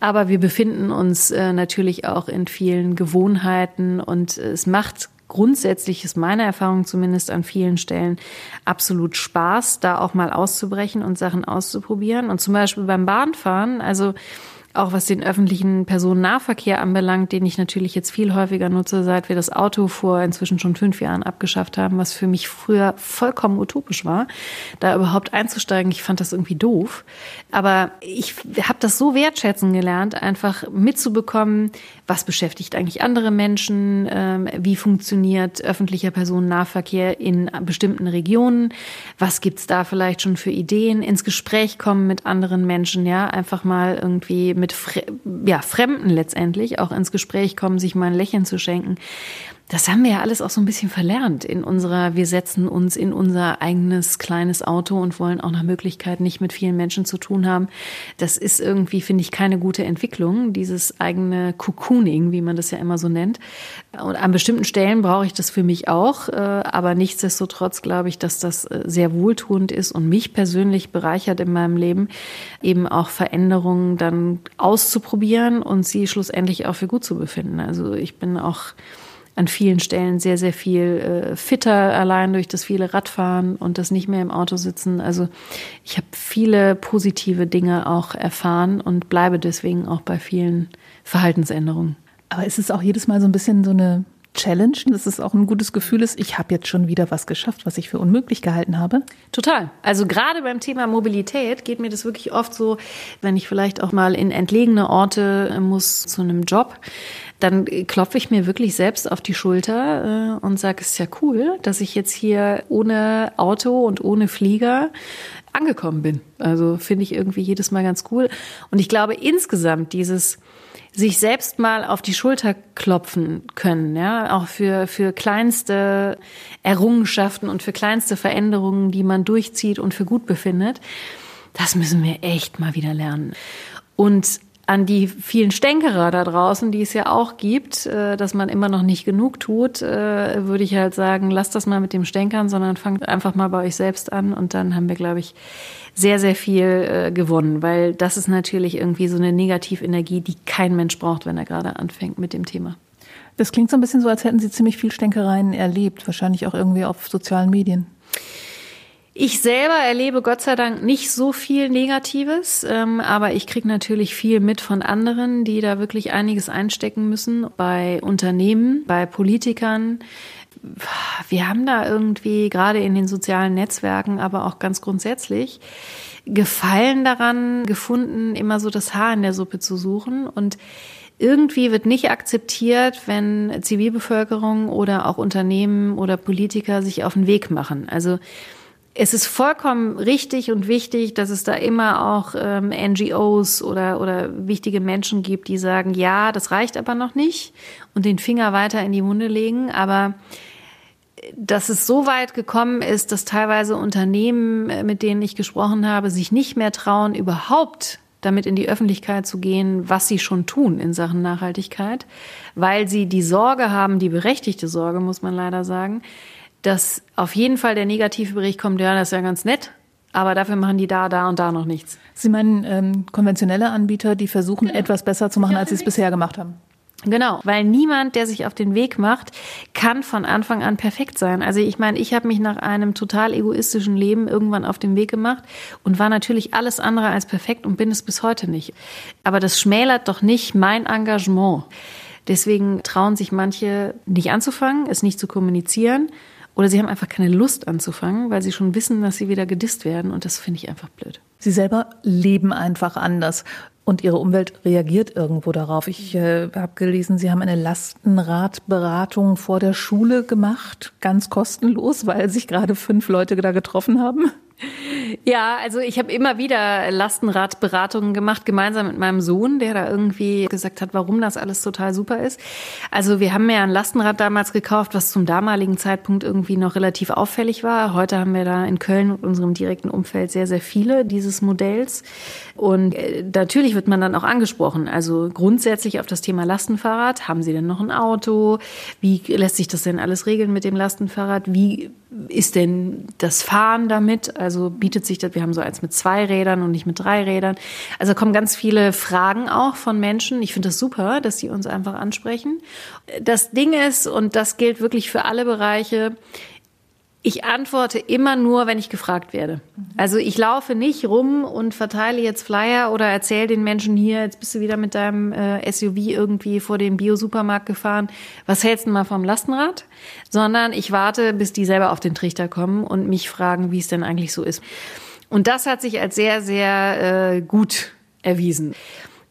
Aber 0.00 0.28
wir 0.28 0.38
befinden 0.38 0.92
uns 0.92 1.30
äh, 1.30 1.52
natürlich 1.54 2.04
auch 2.04 2.28
in 2.28 2.46
vielen 2.46 2.94
Gewohnheiten 2.94 4.00
und 4.00 4.36
es 4.36 4.66
macht 4.66 5.08
grundsätzlich 5.30 6.04
ist 6.04 6.18
meine 6.18 6.42
Erfahrung 6.42 6.84
zumindest 6.84 7.30
an 7.30 7.42
vielen 7.42 7.78
Stellen 7.78 8.18
absolut 8.66 9.16
Spaß, 9.16 9.80
da 9.80 9.98
auch 9.98 10.12
mal 10.12 10.30
auszubrechen 10.30 11.02
und 11.02 11.16
Sachen 11.16 11.46
auszuprobieren. 11.46 12.28
Und 12.28 12.42
zum 12.42 12.52
Beispiel 12.52 12.84
beim 12.84 13.06
Bahnfahren, 13.06 13.80
also 13.80 14.12
auch 14.72 14.92
was 14.92 15.06
den 15.06 15.22
öffentlichen 15.22 15.84
Personennahverkehr 15.84 16.80
anbelangt, 16.80 17.32
den 17.32 17.44
ich 17.44 17.58
natürlich 17.58 17.96
jetzt 17.96 18.10
viel 18.10 18.34
häufiger 18.34 18.68
nutze, 18.68 19.02
seit 19.02 19.28
wir 19.28 19.34
das 19.34 19.50
Auto 19.50 19.88
vor 19.88 20.22
inzwischen 20.22 20.60
schon 20.60 20.76
fünf 20.76 21.00
Jahren 21.00 21.24
abgeschafft 21.24 21.76
haben, 21.76 21.98
was 21.98 22.12
für 22.12 22.28
mich 22.28 22.48
früher 22.48 22.94
vollkommen 22.96 23.58
utopisch 23.58 24.04
war, 24.04 24.28
da 24.78 24.94
überhaupt 24.94 25.32
einzusteigen. 25.32 25.90
Ich 25.90 26.04
fand 26.04 26.20
das 26.20 26.32
irgendwie 26.32 26.54
doof. 26.54 27.04
Aber 27.50 27.90
ich 28.00 28.36
habe 28.62 28.78
das 28.78 28.96
so 28.96 29.14
wertschätzen 29.14 29.72
gelernt, 29.72 30.22
einfach 30.22 30.64
mitzubekommen, 30.70 31.72
was 32.06 32.22
beschäftigt 32.22 32.76
eigentlich 32.76 33.02
andere 33.02 33.32
Menschen, 33.32 34.08
ähm, 34.08 34.48
wie 34.56 34.76
funktioniert 34.76 35.64
öffentlicher 35.64 36.12
Personennahverkehr 36.12 37.18
in 37.18 37.50
bestimmten 37.62 38.06
Regionen, 38.06 38.72
was 39.18 39.40
gibt's 39.40 39.66
da 39.66 39.82
vielleicht 39.82 40.22
schon 40.22 40.36
für 40.36 40.50
Ideen, 40.50 41.02
ins 41.02 41.24
Gespräch 41.24 41.76
kommen 41.76 42.06
mit 42.06 42.24
anderen 42.24 42.66
Menschen, 42.66 43.04
ja, 43.04 43.26
einfach 43.26 43.64
mal 43.64 43.98
irgendwie 44.00 44.54
mit 44.60 44.74
ja, 45.46 45.60
Fremden 45.62 46.10
letztendlich 46.10 46.78
auch 46.78 46.92
ins 46.92 47.10
Gespräch 47.10 47.56
kommen, 47.56 47.78
sich 47.78 47.94
mal 47.94 48.06
ein 48.06 48.14
Lächeln 48.14 48.44
zu 48.44 48.58
schenken. 48.58 48.96
Das 49.70 49.86
haben 49.86 50.02
wir 50.02 50.10
ja 50.10 50.20
alles 50.20 50.42
auch 50.42 50.50
so 50.50 50.60
ein 50.60 50.64
bisschen 50.64 50.90
verlernt 50.90 51.44
in 51.44 51.62
unserer, 51.62 52.16
wir 52.16 52.26
setzen 52.26 52.66
uns 52.66 52.96
in 52.96 53.12
unser 53.12 53.62
eigenes 53.62 54.18
kleines 54.18 54.62
Auto 54.62 55.00
und 55.00 55.20
wollen 55.20 55.40
auch 55.40 55.52
nach 55.52 55.62
Möglichkeit 55.62 56.18
nicht 56.18 56.40
mit 56.40 56.52
vielen 56.52 56.76
Menschen 56.76 57.04
zu 57.04 57.18
tun 57.18 57.46
haben. 57.46 57.68
Das 58.16 58.36
ist 58.36 58.58
irgendwie, 58.58 59.00
finde 59.00 59.20
ich, 59.20 59.30
keine 59.30 59.60
gute 59.60 59.84
Entwicklung, 59.84 60.52
dieses 60.52 60.98
eigene 61.00 61.52
Cocooning, 61.52 62.32
wie 62.32 62.40
man 62.40 62.56
das 62.56 62.72
ja 62.72 62.78
immer 62.78 62.98
so 62.98 63.08
nennt. 63.08 63.38
Und 63.92 64.16
an 64.16 64.32
bestimmten 64.32 64.64
Stellen 64.64 65.02
brauche 65.02 65.26
ich 65.26 65.34
das 65.34 65.50
für 65.50 65.62
mich 65.62 65.86
auch, 65.86 66.28
äh, 66.28 66.32
aber 66.32 66.96
nichtsdestotrotz 66.96 67.80
glaube 67.80 68.08
ich, 68.08 68.18
dass 68.18 68.40
das 68.40 68.64
äh, 68.64 68.82
sehr 68.86 69.14
wohltuend 69.14 69.70
ist 69.70 69.92
und 69.92 70.08
mich 70.08 70.32
persönlich 70.32 70.90
bereichert 70.90 71.38
in 71.38 71.52
meinem 71.52 71.76
Leben, 71.76 72.08
eben 72.60 72.88
auch 72.88 73.08
Veränderungen 73.08 73.98
dann 73.98 74.40
auszuprobieren 74.56 75.62
und 75.62 75.86
sie 75.86 76.08
schlussendlich 76.08 76.66
auch 76.66 76.74
für 76.74 76.88
gut 76.88 77.04
zu 77.04 77.14
befinden. 77.14 77.60
Also 77.60 77.94
ich 77.94 78.16
bin 78.16 78.36
auch 78.36 78.74
an 79.40 79.48
vielen 79.48 79.80
Stellen 79.80 80.20
sehr, 80.20 80.36
sehr 80.36 80.52
viel 80.52 81.32
äh, 81.32 81.36
fitter, 81.36 81.72
allein 81.72 82.34
durch 82.34 82.46
das 82.46 82.62
viele 82.62 82.92
Radfahren 82.92 83.56
und 83.56 83.78
das 83.78 83.90
nicht 83.90 84.06
mehr 84.06 84.20
im 84.20 84.30
Auto 84.30 84.56
sitzen. 84.56 85.00
Also 85.00 85.28
ich 85.82 85.96
habe 85.96 86.06
viele 86.12 86.74
positive 86.74 87.46
Dinge 87.46 87.86
auch 87.86 88.14
erfahren 88.14 88.82
und 88.82 89.08
bleibe 89.08 89.38
deswegen 89.38 89.88
auch 89.88 90.02
bei 90.02 90.18
vielen 90.18 90.68
Verhaltensänderungen. 91.04 91.96
Aber 92.28 92.44
ist 92.44 92.58
es 92.58 92.70
auch 92.70 92.82
jedes 92.82 93.08
Mal 93.08 93.22
so 93.22 93.26
ein 93.26 93.32
bisschen 93.32 93.64
so 93.64 93.70
eine 93.70 94.04
Challenge, 94.34 94.76
dass 94.86 95.06
es 95.06 95.18
auch 95.20 95.34
ein 95.34 95.46
gutes 95.46 95.72
Gefühl 95.72 96.02
ist, 96.02 96.20
ich 96.20 96.38
habe 96.38 96.54
jetzt 96.54 96.68
schon 96.68 96.86
wieder 96.86 97.10
was 97.10 97.26
geschafft, 97.26 97.66
was 97.66 97.78
ich 97.78 97.88
für 97.88 97.98
unmöglich 97.98 98.42
gehalten 98.42 98.78
habe? 98.78 99.02
Total. 99.32 99.70
Also 99.82 100.06
gerade 100.06 100.42
beim 100.42 100.60
Thema 100.60 100.86
Mobilität 100.86 101.64
geht 101.64 101.80
mir 101.80 101.88
das 101.88 102.04
wirklich 102.04 102.32
oft 102.32 102.54
so, 102.54 102.76
wenn 103.22 103.36
ich 103.36 103.48
vielleicht 103.48 103.82
auch 103.82 103.90
mal 103.90 104.14
in 104.14 104.30
entlegene 104.30 104.88
Orte 104.88 105.58
muss 105.60 106.02
zu 106.02 106.22
einem 106.22 106.42
Job, 106.42 106.78
dann 107.40 107.64
klopfe 107.86 108.18
ich 108.18 108.30
mir 108.30 108.46
wirklich 108.46 108.74
selbst 108.74 109.10
auf 109.10 109.20
die 109.20 109.34
Schulter 109.34 110.38
äh, 110.40 110.46
und 110.46 110.60
sage, 110.60 110.82
es 110.82 110.92
ist 110.92 110.98
ja 110.98 111.06
cool, 111.22 111.58
dass 111.62 111.80
ich 111.80 111.94
jetzt 111.94 112.12
hier 112.12 112.64
ohne 112.68 113.32
Auto 113.36 113.84
und 113.86 114.04
ohne 114.04 114.28
Flieger 114.28 114.90
angekommen 115.52 116.02
bin. 116.02 116.20
Also 116.38 116.76
finde 116.76 117.02
ich 117.02 117.14
irgendwie 117.14 117.40
jedes 117.40 117.70
Mal 117.70 117.82
ganz 117.82 118.04
cool. 118.10 118.28
Und 118.70 118.78
ich 118.78 118.88
glaube 118.88 119.14
insgesamt 119.14 119.92
dieses 119.92 120.38
sich 120.92 121.18
selbst 121.18 121.58
mal 121.58 121.84
auf 121.84 122.02
die 122.02 122.14
Schulter 122.14 122.54
klopfen 122.74 123.42
können, 123.54 123.94
ja, 123.94 124.36
auch 124.36 124.46
für, 124.46 124.86
für 124.86 125.12
kleinste 125.12 126.18
Errungenschaften 126.62 127.48
und 127.48 127.62
für 127.62 127.72
kleinste 127.72 128.16
Veränderungen, 128.16 128.90
die 128.90 129.04
man 129.04 129.24
durchzieht 129.24 129.78
und 129.78 129.94
für 129.94 130.04
gut 130.04 130.26
befindet. 130.26 130.80
Das 131.52 131.74
müssen 131.74 132.02
wir 132.02 132.18
echt 132.22 132.58
mal 132.58 132.74
wieder 132.74 132.92
lernen. 132.92 133.34
Und 133.96 134.40
an 134.70 134.86
die 134.86 135.08
vielen 135.08 135.50
Stänkerer 135.50 136.12
da 136.12 136.22
draußen, 136.22 136.70
die 136.70 136.82
es 136.82 136.92
ja 136.92 137.06
auch 137.06 137.38
gibt, 137.38 137.86
äh, 137.86 138.16
dass 138.16 138.34
man 138.34 138.48
immer 138.48 138.68
noch 138.68 138.82
nicht 138.82 139.04
genug 139.04 139.40
tut, 139.40 139.82
äh, 139.82 140.46
würde 140.46 140.62
ich 140.62 140.76
halt 140.76 140.94
sagen, 140.94 141.32
lasst 141.32 141.56
das 141.56 141.66
mal 141.66 141.80
mit 141.80 141.92
dem 141.92 142.04
Stänkern, 142.04 142.48
sondern 142.48 142.76
fangt 142.76 143.08
einfach 143.08 143.34
mal 143.34 143.48
bei 143.48 143.66
euch 143.66 143.74
selbst 143.74 144.12
an 144.12 144.32
und 144.32 144.54
dann 144.54 144.76
haben 144.76 144.88
wir, 144.88 144.94
glaube 144.94 145.18
ich, 145.18 145.34
sehr, 145.94 146.20
sehr 146.20 146.36
viel 146.36 146.66
äh, 146.88 147.10
gewonnen, 147.10 147.62
weil 147.62 147.94
das 147.94 148.16
ist 148.16 148.28
natürlich 148.28 148.76
irgendwie 148.76 149.08
so 149.08 149.16
eine 149.16 149.32
Negativenergie, 149.32 150.20
die 150.20 150.36
kein 150.46 150.76
Mensch 150.76 151.00
braucht, 151.00 151.26
wenn 151.26 151.36
er 151.36 151.46
gerade 151.46 151.74
anfängt 151.74 152.20
mit 152.20 152.32
dem 152.32 152.46
Thema. 152.46 152.76
Das 153.38 153.50
klingt 153.50 153.70
so 153.70 153.76
ein 153.76 153.80
bisschen 153.80 154.02
so, 154.02 154.08
als 154.08 154.22
hätten 154.22 154.38
Sie 154.38 154.52
ziemlich 154.52 154.76
viel 154.76 154.92
Stänkereien 154.92 155.52
erlebt, 155.52 156.06
wahrscheinlich 156.06 156.46
auch 156.46 156.54
irgendwie 156.54 156.84
auf 156.84 157.08
sozialen 157.08 157.50
Medien. 157.50 157.86
Ich 159.12 159.40
selber 159.40 159.74
erlebe 159.74 160.22
Gott 160.22 160.40
sei 160.40 160.54
Dank 160.54 160.84
nicht 160.84 161.10
so 161.10 161.32
viel 161.32 161.68
Negatives, 161.68 162.64
ähm, 162.68 163.00
aber 163.00 163.32
ich 163.32 163.48
kriege 163.48 163.66
natürlich 163.66 164.14
viel 164.14 164.38
mit 164.38 164.60
von 164.60 164.82
anderen, 164.82 165.42
die 165.44 165.60
da 165.60 165.80
wirklich 165.80 166.12
einiges 166.12 166.48
einstecken 166.48 167.08
müssen. 167.08 167.46
Bei 167.56 168.00
Unternehmen, 168.02 168.84
bei 168.86 169.06
Politikern. 169.06 169.98
Wir 171.28 171.48
haben 171.48 171.66
da 171.66 171.88
irgendwie 171.88 172.50
gerade 172.50 172.78
in 172.78 172.94
den 172.94 173.08
sozialen 173.08 173.54
Netzwerken, 173.54 174.20
aber 174.20 174.46
auch 174.46 174.60
ganz 174.60 174.80
grundsätzlich 174.80 175.60
Gefallen 176.26 177.04
daran 177.04 177.64
gefunden, 177.66 178.36
immer 178.36 178.60
so 178.60 178.70
das 178.70 178.94
Haar 178.94 179.14
in 179.14 179.22
der 179.22 179.32
Suppe 179.32 179.58
zu 179.58 179.76
suchen 179.76 180.28
und 180.28 180.58
irgendwie 181.18 181.72
wird 181.72 181.84
nicht 181.84 182.10
akzeptiert, 182.10 183.02
wenn 183.06 183.62
Zivilbevölkerung 183.62 184.68
oder 184.68 185.06
auch 185.06 185.18
Unternehmen 185.18 185.98
oder 185.98 186.16
Politiker 186.16 186.82
sich 186.82 187.04
auf 187.04 187.14
den 187.14 187.26
Weg 187.26 187.50
machen. 187.50 187.88
Also 187.90 188.18
es 189.02 189.14
ist 189.14 189.26
vollkommen 189.26 189.98
richtig 189.98 190.50
und 190.52 190.68
wichtig, 190.68 191.14
dass 191.14 191.30
es 191.30 191.42
da 191.42 191.54
immer 191.54 192.18
auch 192.18 192.34
ähm, 192.36 192.68
NGOs 192.68 193.62
oder, 193.62 193.98
oder 193.98 194.46
wichtige 194.46 194.78
Menschen 194.78 195.22
gibt, 195.22 195.48
die 195.48 195.56
sagen, 195.56 195.94
ja, 195.94 196.32
das 196.32 196.50
reicht 196.50 196.76
aber 196.76 196.94
noch 196.94 197.14
nicht 197.14 197.54
und 197.94 198.04
den 198.04 198.18
Finger 198.18 198.52
weiter 198.52 198.82
in 198.82 198.92
die 198.92 199.02
Wunde 199.02 199.26
legen. 199.26 199.70
Aber 199.70 200.12
dass 201.34 201.70
es 201.70 201.86
so 201.86 202.06
weit 202.06 202.34
gekommen 202.34 202.82
ist, 202.82 203.10
dass 203.10 203.24
teilweise 203.24 203.74
Unternehmen, 203.74 204.68
äh, 204.68 204.84
mit 204.84 205.00
denen 205.00 205.22
ich 205.22 205.34
gesprochen 205.34 205.88
habe, 205.88 206.10
sich 206.10 206.30
nicht 206.30 206.58
mehr 206.58 206.70
trauen, 206.70 207.14
überhaupt 207.14 208.00
damit 208.20 208.44
in 208.44 208.54
die 208.54 208.68
Öffentlichkeit 208.68 209.26
zu 209.26 209.38
gehen, 209.38 209.88
was 209.88 210.08
sie 210.08 210.18
schon 210.18 210.44
tun 210.44 210.78
in 210.78 210.92
Sachen 210.92 211.22
Nachhaltigkeit, 211.22 212.04
weil 212.54 212.86
sie 212.86 213.06
die 213.06 213.22
Sorge 213.22 213.70
haben, 213.70 213.98
die 213.98 214.10
berechtigte 214.10 214.68
Sorge, 214.68 215.00
muss 215.00 215.22
man 215.22 215.34
leider 215.34 215.64
sagen, 215.64 216.02
dass 216.62 217.02
auf 217.16 217.34
jeden 217.34 217.56
Fall 217.56 217.74
der 217.74 217.86
negative 217.86 218.34
Bericht 218.34 218.60
kommt, 218.60 218.80
ja, 218.80 218.94
das 218.94 219.08
ist 219.08 219.12
ja 219.12 219.20
ganz 219.20 219.44
nett, 219.44 219.72
aber 220.12 220.34
dafür 220.34 220.56
machen 220.56 220.78
die 220.78 220.86
da, 220.86 221.08
da 221.08 221.28
und 221.28 221.38
da 221.38 221.52
noch 221.52 221.64
nichts. 221.64 221.98
Sie 222.14 222.28
meinen 222.28 222.64
ähm, 222.64 223.06
konventionelle 223.12 223.70
Anbieter, 223.70 224.16
die 224.16 224.28
versuchen, 224.28 224.68
genau. 224.68 224.78
etwas 224.78 225.04
besser 225.04 225.30
zu 225.30 225.40
machen, 225.40 225.56
als 225.56 225.70
sie 225.70 225.76
es 225.76 225.84
bisher 225.84 226.10
gemacht 226.10 226.38
haben? 226.38 226.54
Genau, 227.04 227.40
weil 227.44 227.64
niemand, 227.64 228.14
der 228.14 228.26
sich 228.26 228.44
auf 228.44 228.52
den 228.52 228.74
Weg 228.74 228.98
macht, 228.98 229.30
kann 229.72 230.02
von 230.02 230.26
Anfang 230.26 230.62
an 230.62 230.76
perfekt 230.76 231.16
sein. 231.16 231.42
Also 231.42 231.58
ich 231.58 231.78
meine, 231.78 231.98
ich 231.98 232.12
habe 232.12 232.28
mich 232.28 232.40
nach 232.40 232.58
einem 232.58 232.92
total 232.92 233.32
egoistischen 233.32 233.96
Leben 233.96 234.28
irgendwann 234.28 234.66
auf 234.66 234.78
den 234.78 234.96
Weg 234.96 235.10
gemacht 235.10 235.42
und 235.82 235.98
war 235.98 236.10
natürlich 236.10 236.52
alles 236.52 236.78
andere 236.78 237.06
als 237.06 237.24
perfekt 237.24 237.64
und 237.64 237.76
bin 237.76 237.90
es 237.90 238.02
bis 238.02 238.22
heute 238.22 238.50
nicht. 238.50 238.74
Aber 239.24 239.40
das 239.40 239.58
schmälert 239.58 240.08
doch 240.08 240.20
nicht 240.20 240.54
mein 240.54 240.84
Engagement. 240.84 241.64
Deswegen 242.28 242.82
trauen 242.82 243.16
sich 243.16 243.32
manche 243.32 243.94
nicht 244.04 244.30
anzufangen, 244.30 244.86
es 244.86 245.02
nicht 245.02 245.18
zu 245.18 245.26
kommunizieren 245.26 246.10
oder 246.60 246.68
sie 246.68 246.78
haben 246.78 246.88
einfach 246.90 247.08
keine 247.08 247.30
Lust 247.30 247.68
anzufangen, 247.68 248.28
weil 248.28 248.42
sie 248.42 248.52
schon 248.52 248.74
wissen, 248.74 249.00
dass 249.00 249.16
sie 249.16 249.30
wieder 249.30 249.46
gedisst 249.46 249.86
werden. 249.86 250.10
Und 250.10 250.26
das 250.26 250.38
finde 250.38 250.58
ich 250.58 250.68
einfach 250.68 250.90
blöd. 250.90 251.22
Sie 251.38 251.52
selber 251.52 251.88
leben 252.02 252.52
einfach 252.52 252.98
anders. 252.98 253.44
Und 253.86 254.04
Ihre 254.04 254.18
Umwelt 254.18 254.52
reagiert 254.62 255.16
irgendwo 255.16 255.52
darauf. 255.52 255.88
Ich 255.88 256.14
äh, 256.14 256.50
habe 256.54 256.72
gelesen, 256.74 257.16
Sie 257.16 257.30
haben 257.30 257.40
eine 257.40 257.54
Lastenradberatung 257.54 259.38
vor 259.38 259.58
der 259.58 259.72
Schule 259.72 260.22
gemacht, 260.22 260.92
ganz 261.00 261.30
kostenlos, 261.30 262.06
weil 262.06 262.28
sich 262.28 262.46
gerade 262.46 262.74
fünf 262.74 263.08
Leute 263.08 263.36
da 263.36 263.52
getroffen 263.52 263.98
haben. 263.98 264.30
Ja, 265.24 265.56
also 265.62 265.78
ich 265.78 265.98
habe 265.98 266.12
immer 266.12 266.38
wieder 266.38 266.90
Lastenradberatungen 266.90 268.14
gemacht, 268.14 268.44
gemeinsam 268.44 268.88
mit 268.88 268.98
meinem 268.98 269.20
Sohn, 269.20 269.58
der 269.58 269.74
da 269.74 269.88
irgendwie 269.88 270.46
gesagt 270.46 270.80
hat, 270.82 270.90
warum 270.92 271.20
das 271.20 271.36
alles 271.36 271.62
total 271.62 271.94
super 271.94 272.22
ist. 272.22 272.40
Also 272.90 273.20
wir 273.20 273.32
haben 273.32 273.48
ja 273.48 273.62
ein 273.62 273.70
Lastenrad 273.70 274.20
damals 274.20 274.52
gekauft, 274.52 274.94
was 274.94 275.10
zum 275.10 275.26
damaligen 275.26 275.78
Zeitpunkt 275.78 276.24
irgendwie 276.24 276.56
noch 276.56 276.74
relativ 276.74 277.10
auffällig 277.10 277.64
war. 277.64 277.94
Heute 277.94 278.18
haben 278.18 278.34
wir 278.34 278.44
da 278.44 278.64
in 278.64 278.78
Köln 278.78 279.10
und 279.10 279.24
unserem 279.24 279.54
direkten 279.54 279.90
Umfeld 279.90 280.30
sehr, 280.30 280.46
sehr 280.46 280.60
viele 280.60 281.04
dieses 281.04 281.42
Modells. 281.42 282.02
Und 282.56 282.94
äh, 282.94 283.24
natürlich 283.34 283.74
wird 283.74 283.88
man 283.88 284.00
dann 284.00 284.14
auch 284.14 284.24
angesprochen. 284.24 284.88
Also 284.88 285.30
grundsätzlich 285.32 286.00
auf 286.00 286.06
das 286.06 286.20
Thema 286.20 286.44
Lastenfahrrad. 286.44 287.28
Haben 287.28 287.42
Sie 287.42 287.52
denn 287.52 287.66
noch 287.66 287.80
ein 287.80 287.90
Auto? 287.90 288.58
Wie 289.00 289.22
lässt 289.28 289.56
sich 289.56 289.68
das 289.68 289.82
denn 289.82 289.98
alles 289.98 290.26
regeln 290.26 290.52
mit 290.52 290.64
dem 290.64 290.76
Lastenfahrrad? 290.76 291.44
Wie 291.46 291.90
ist 292.28 292.56
denn 292.56 293.06
das 293.18 293.42
Fahren 293.42 293.88
damit? 293.88 294.36
Also 294.36 294.49
bietet 294.70 295.06
sich 295.06 295.18
das, 295.18 295.34
wir 295.34 295.42
haben 295.42 295.54
so 295.54 295.60
eins 295.60 295.82
mit 295.82 295.92
zwei 295.92 296.24
Rädern 296.24 296.62
und 296.62 296.72
nicht 296.72 296.86
mit 296.86 296.98
drei 296.98 297.22
Rädern. 297.22 297.56
Also 297.98 298.14
kommen 298.14 298.32
ganz 298.32 298.56
viele 298.56 298.92
Fragen 298.92 299.48
auch 299.48 299.76
von 299.76 300.00
Menschen. 300.00 300.42
Ich 300.42 300.52
finde 300.52 300.68
das 300.68 300.78
super, 300.78 301.20
dass 301.20 301.38
sie 301.38 301.48
uns 301.48 301.66
einfach 301.66 301.94
ansprechen. 301.94 302.60
Das 303.20 303.52
Ding 303.52 303.72
ist, 303.72 304.06
und 304.06 304.34
das 304.34 304.56
gilt 304.56 304.80
wirklich 304.80 305.10
für 305.10 305.24
alle 305.24 305.44
Bereiche, 305.44 306.16
ich 307.22 307.44
antworte 307.44 307.98
immer 307.98 308.34
nur, 308.34 308.66
wenn 308.66 308.78
ich 308.78 308.88
gefragt 308.88 309.34
werde. 309.34 309.60
Also 309.98 310.16
ich 310.16 310.38
laufe 310.38 310.74
nicht 310.74 311.04
rum 311.04 311.44
und 311.44 311.74
verteile 311.74 312.18
jetzt 312.20 312.42
Flyer 312.42 312.92
oder 312.92 313.04
erzähle 313.04 313.46
den 313.46 313.62
Menschen 313.62 313.94
hier, 313.94 314.22
jetzt 314.22 314.40
bist 314.40 314.54
du 314.54 314.60
wieder 314.60 314.78
mit 314.78 314.94
deinem 314.94 315.32
äh, 315.32 315.70
SUV 315.70 315.96
irgendwie 315.96 316.60
vor 316.60 316.78
dem 316.78 316.96
Bio-Supermarkt 316.96 317.66
gefahren. 317.66 318.08
Was 318.46 318.64
hältst 318.64 318.86
du 318.86 318.90
mal 318.90 319.04
vom 319.04 319.22
Lastenrad? 319.22 319.84
Sondern 320.30 320.72
ich 320.72 320.92
warte, 320.92 321.34
bis 321.34 321.52
die 321.52 321.66
selber 321.66 321.92
auf 321.92 322.00
den 322.00 322.14
Trichter 322.14 322.48
kommen 322.48 322.84
und 322.84 323.06
mich 323.06 323.28
fragen, 323.28 323.70
wie 323.70 323.80
es 323.80 323.88
denn 323.88 324.02
eigentlich 324.02 324.32
so 324.32 324.42
ist. 324.42 324.62
Und 325.28 325.46
das 325.46 325.66
hat 325.66 325.82
sich 325.82 326.00
als 326.00 326.14
sehr, 326.14 326.40
sehr 326.40 327.34
äh, 327.34 327.40
gut 327.42 327.92
erwiesen. 328.22 328.74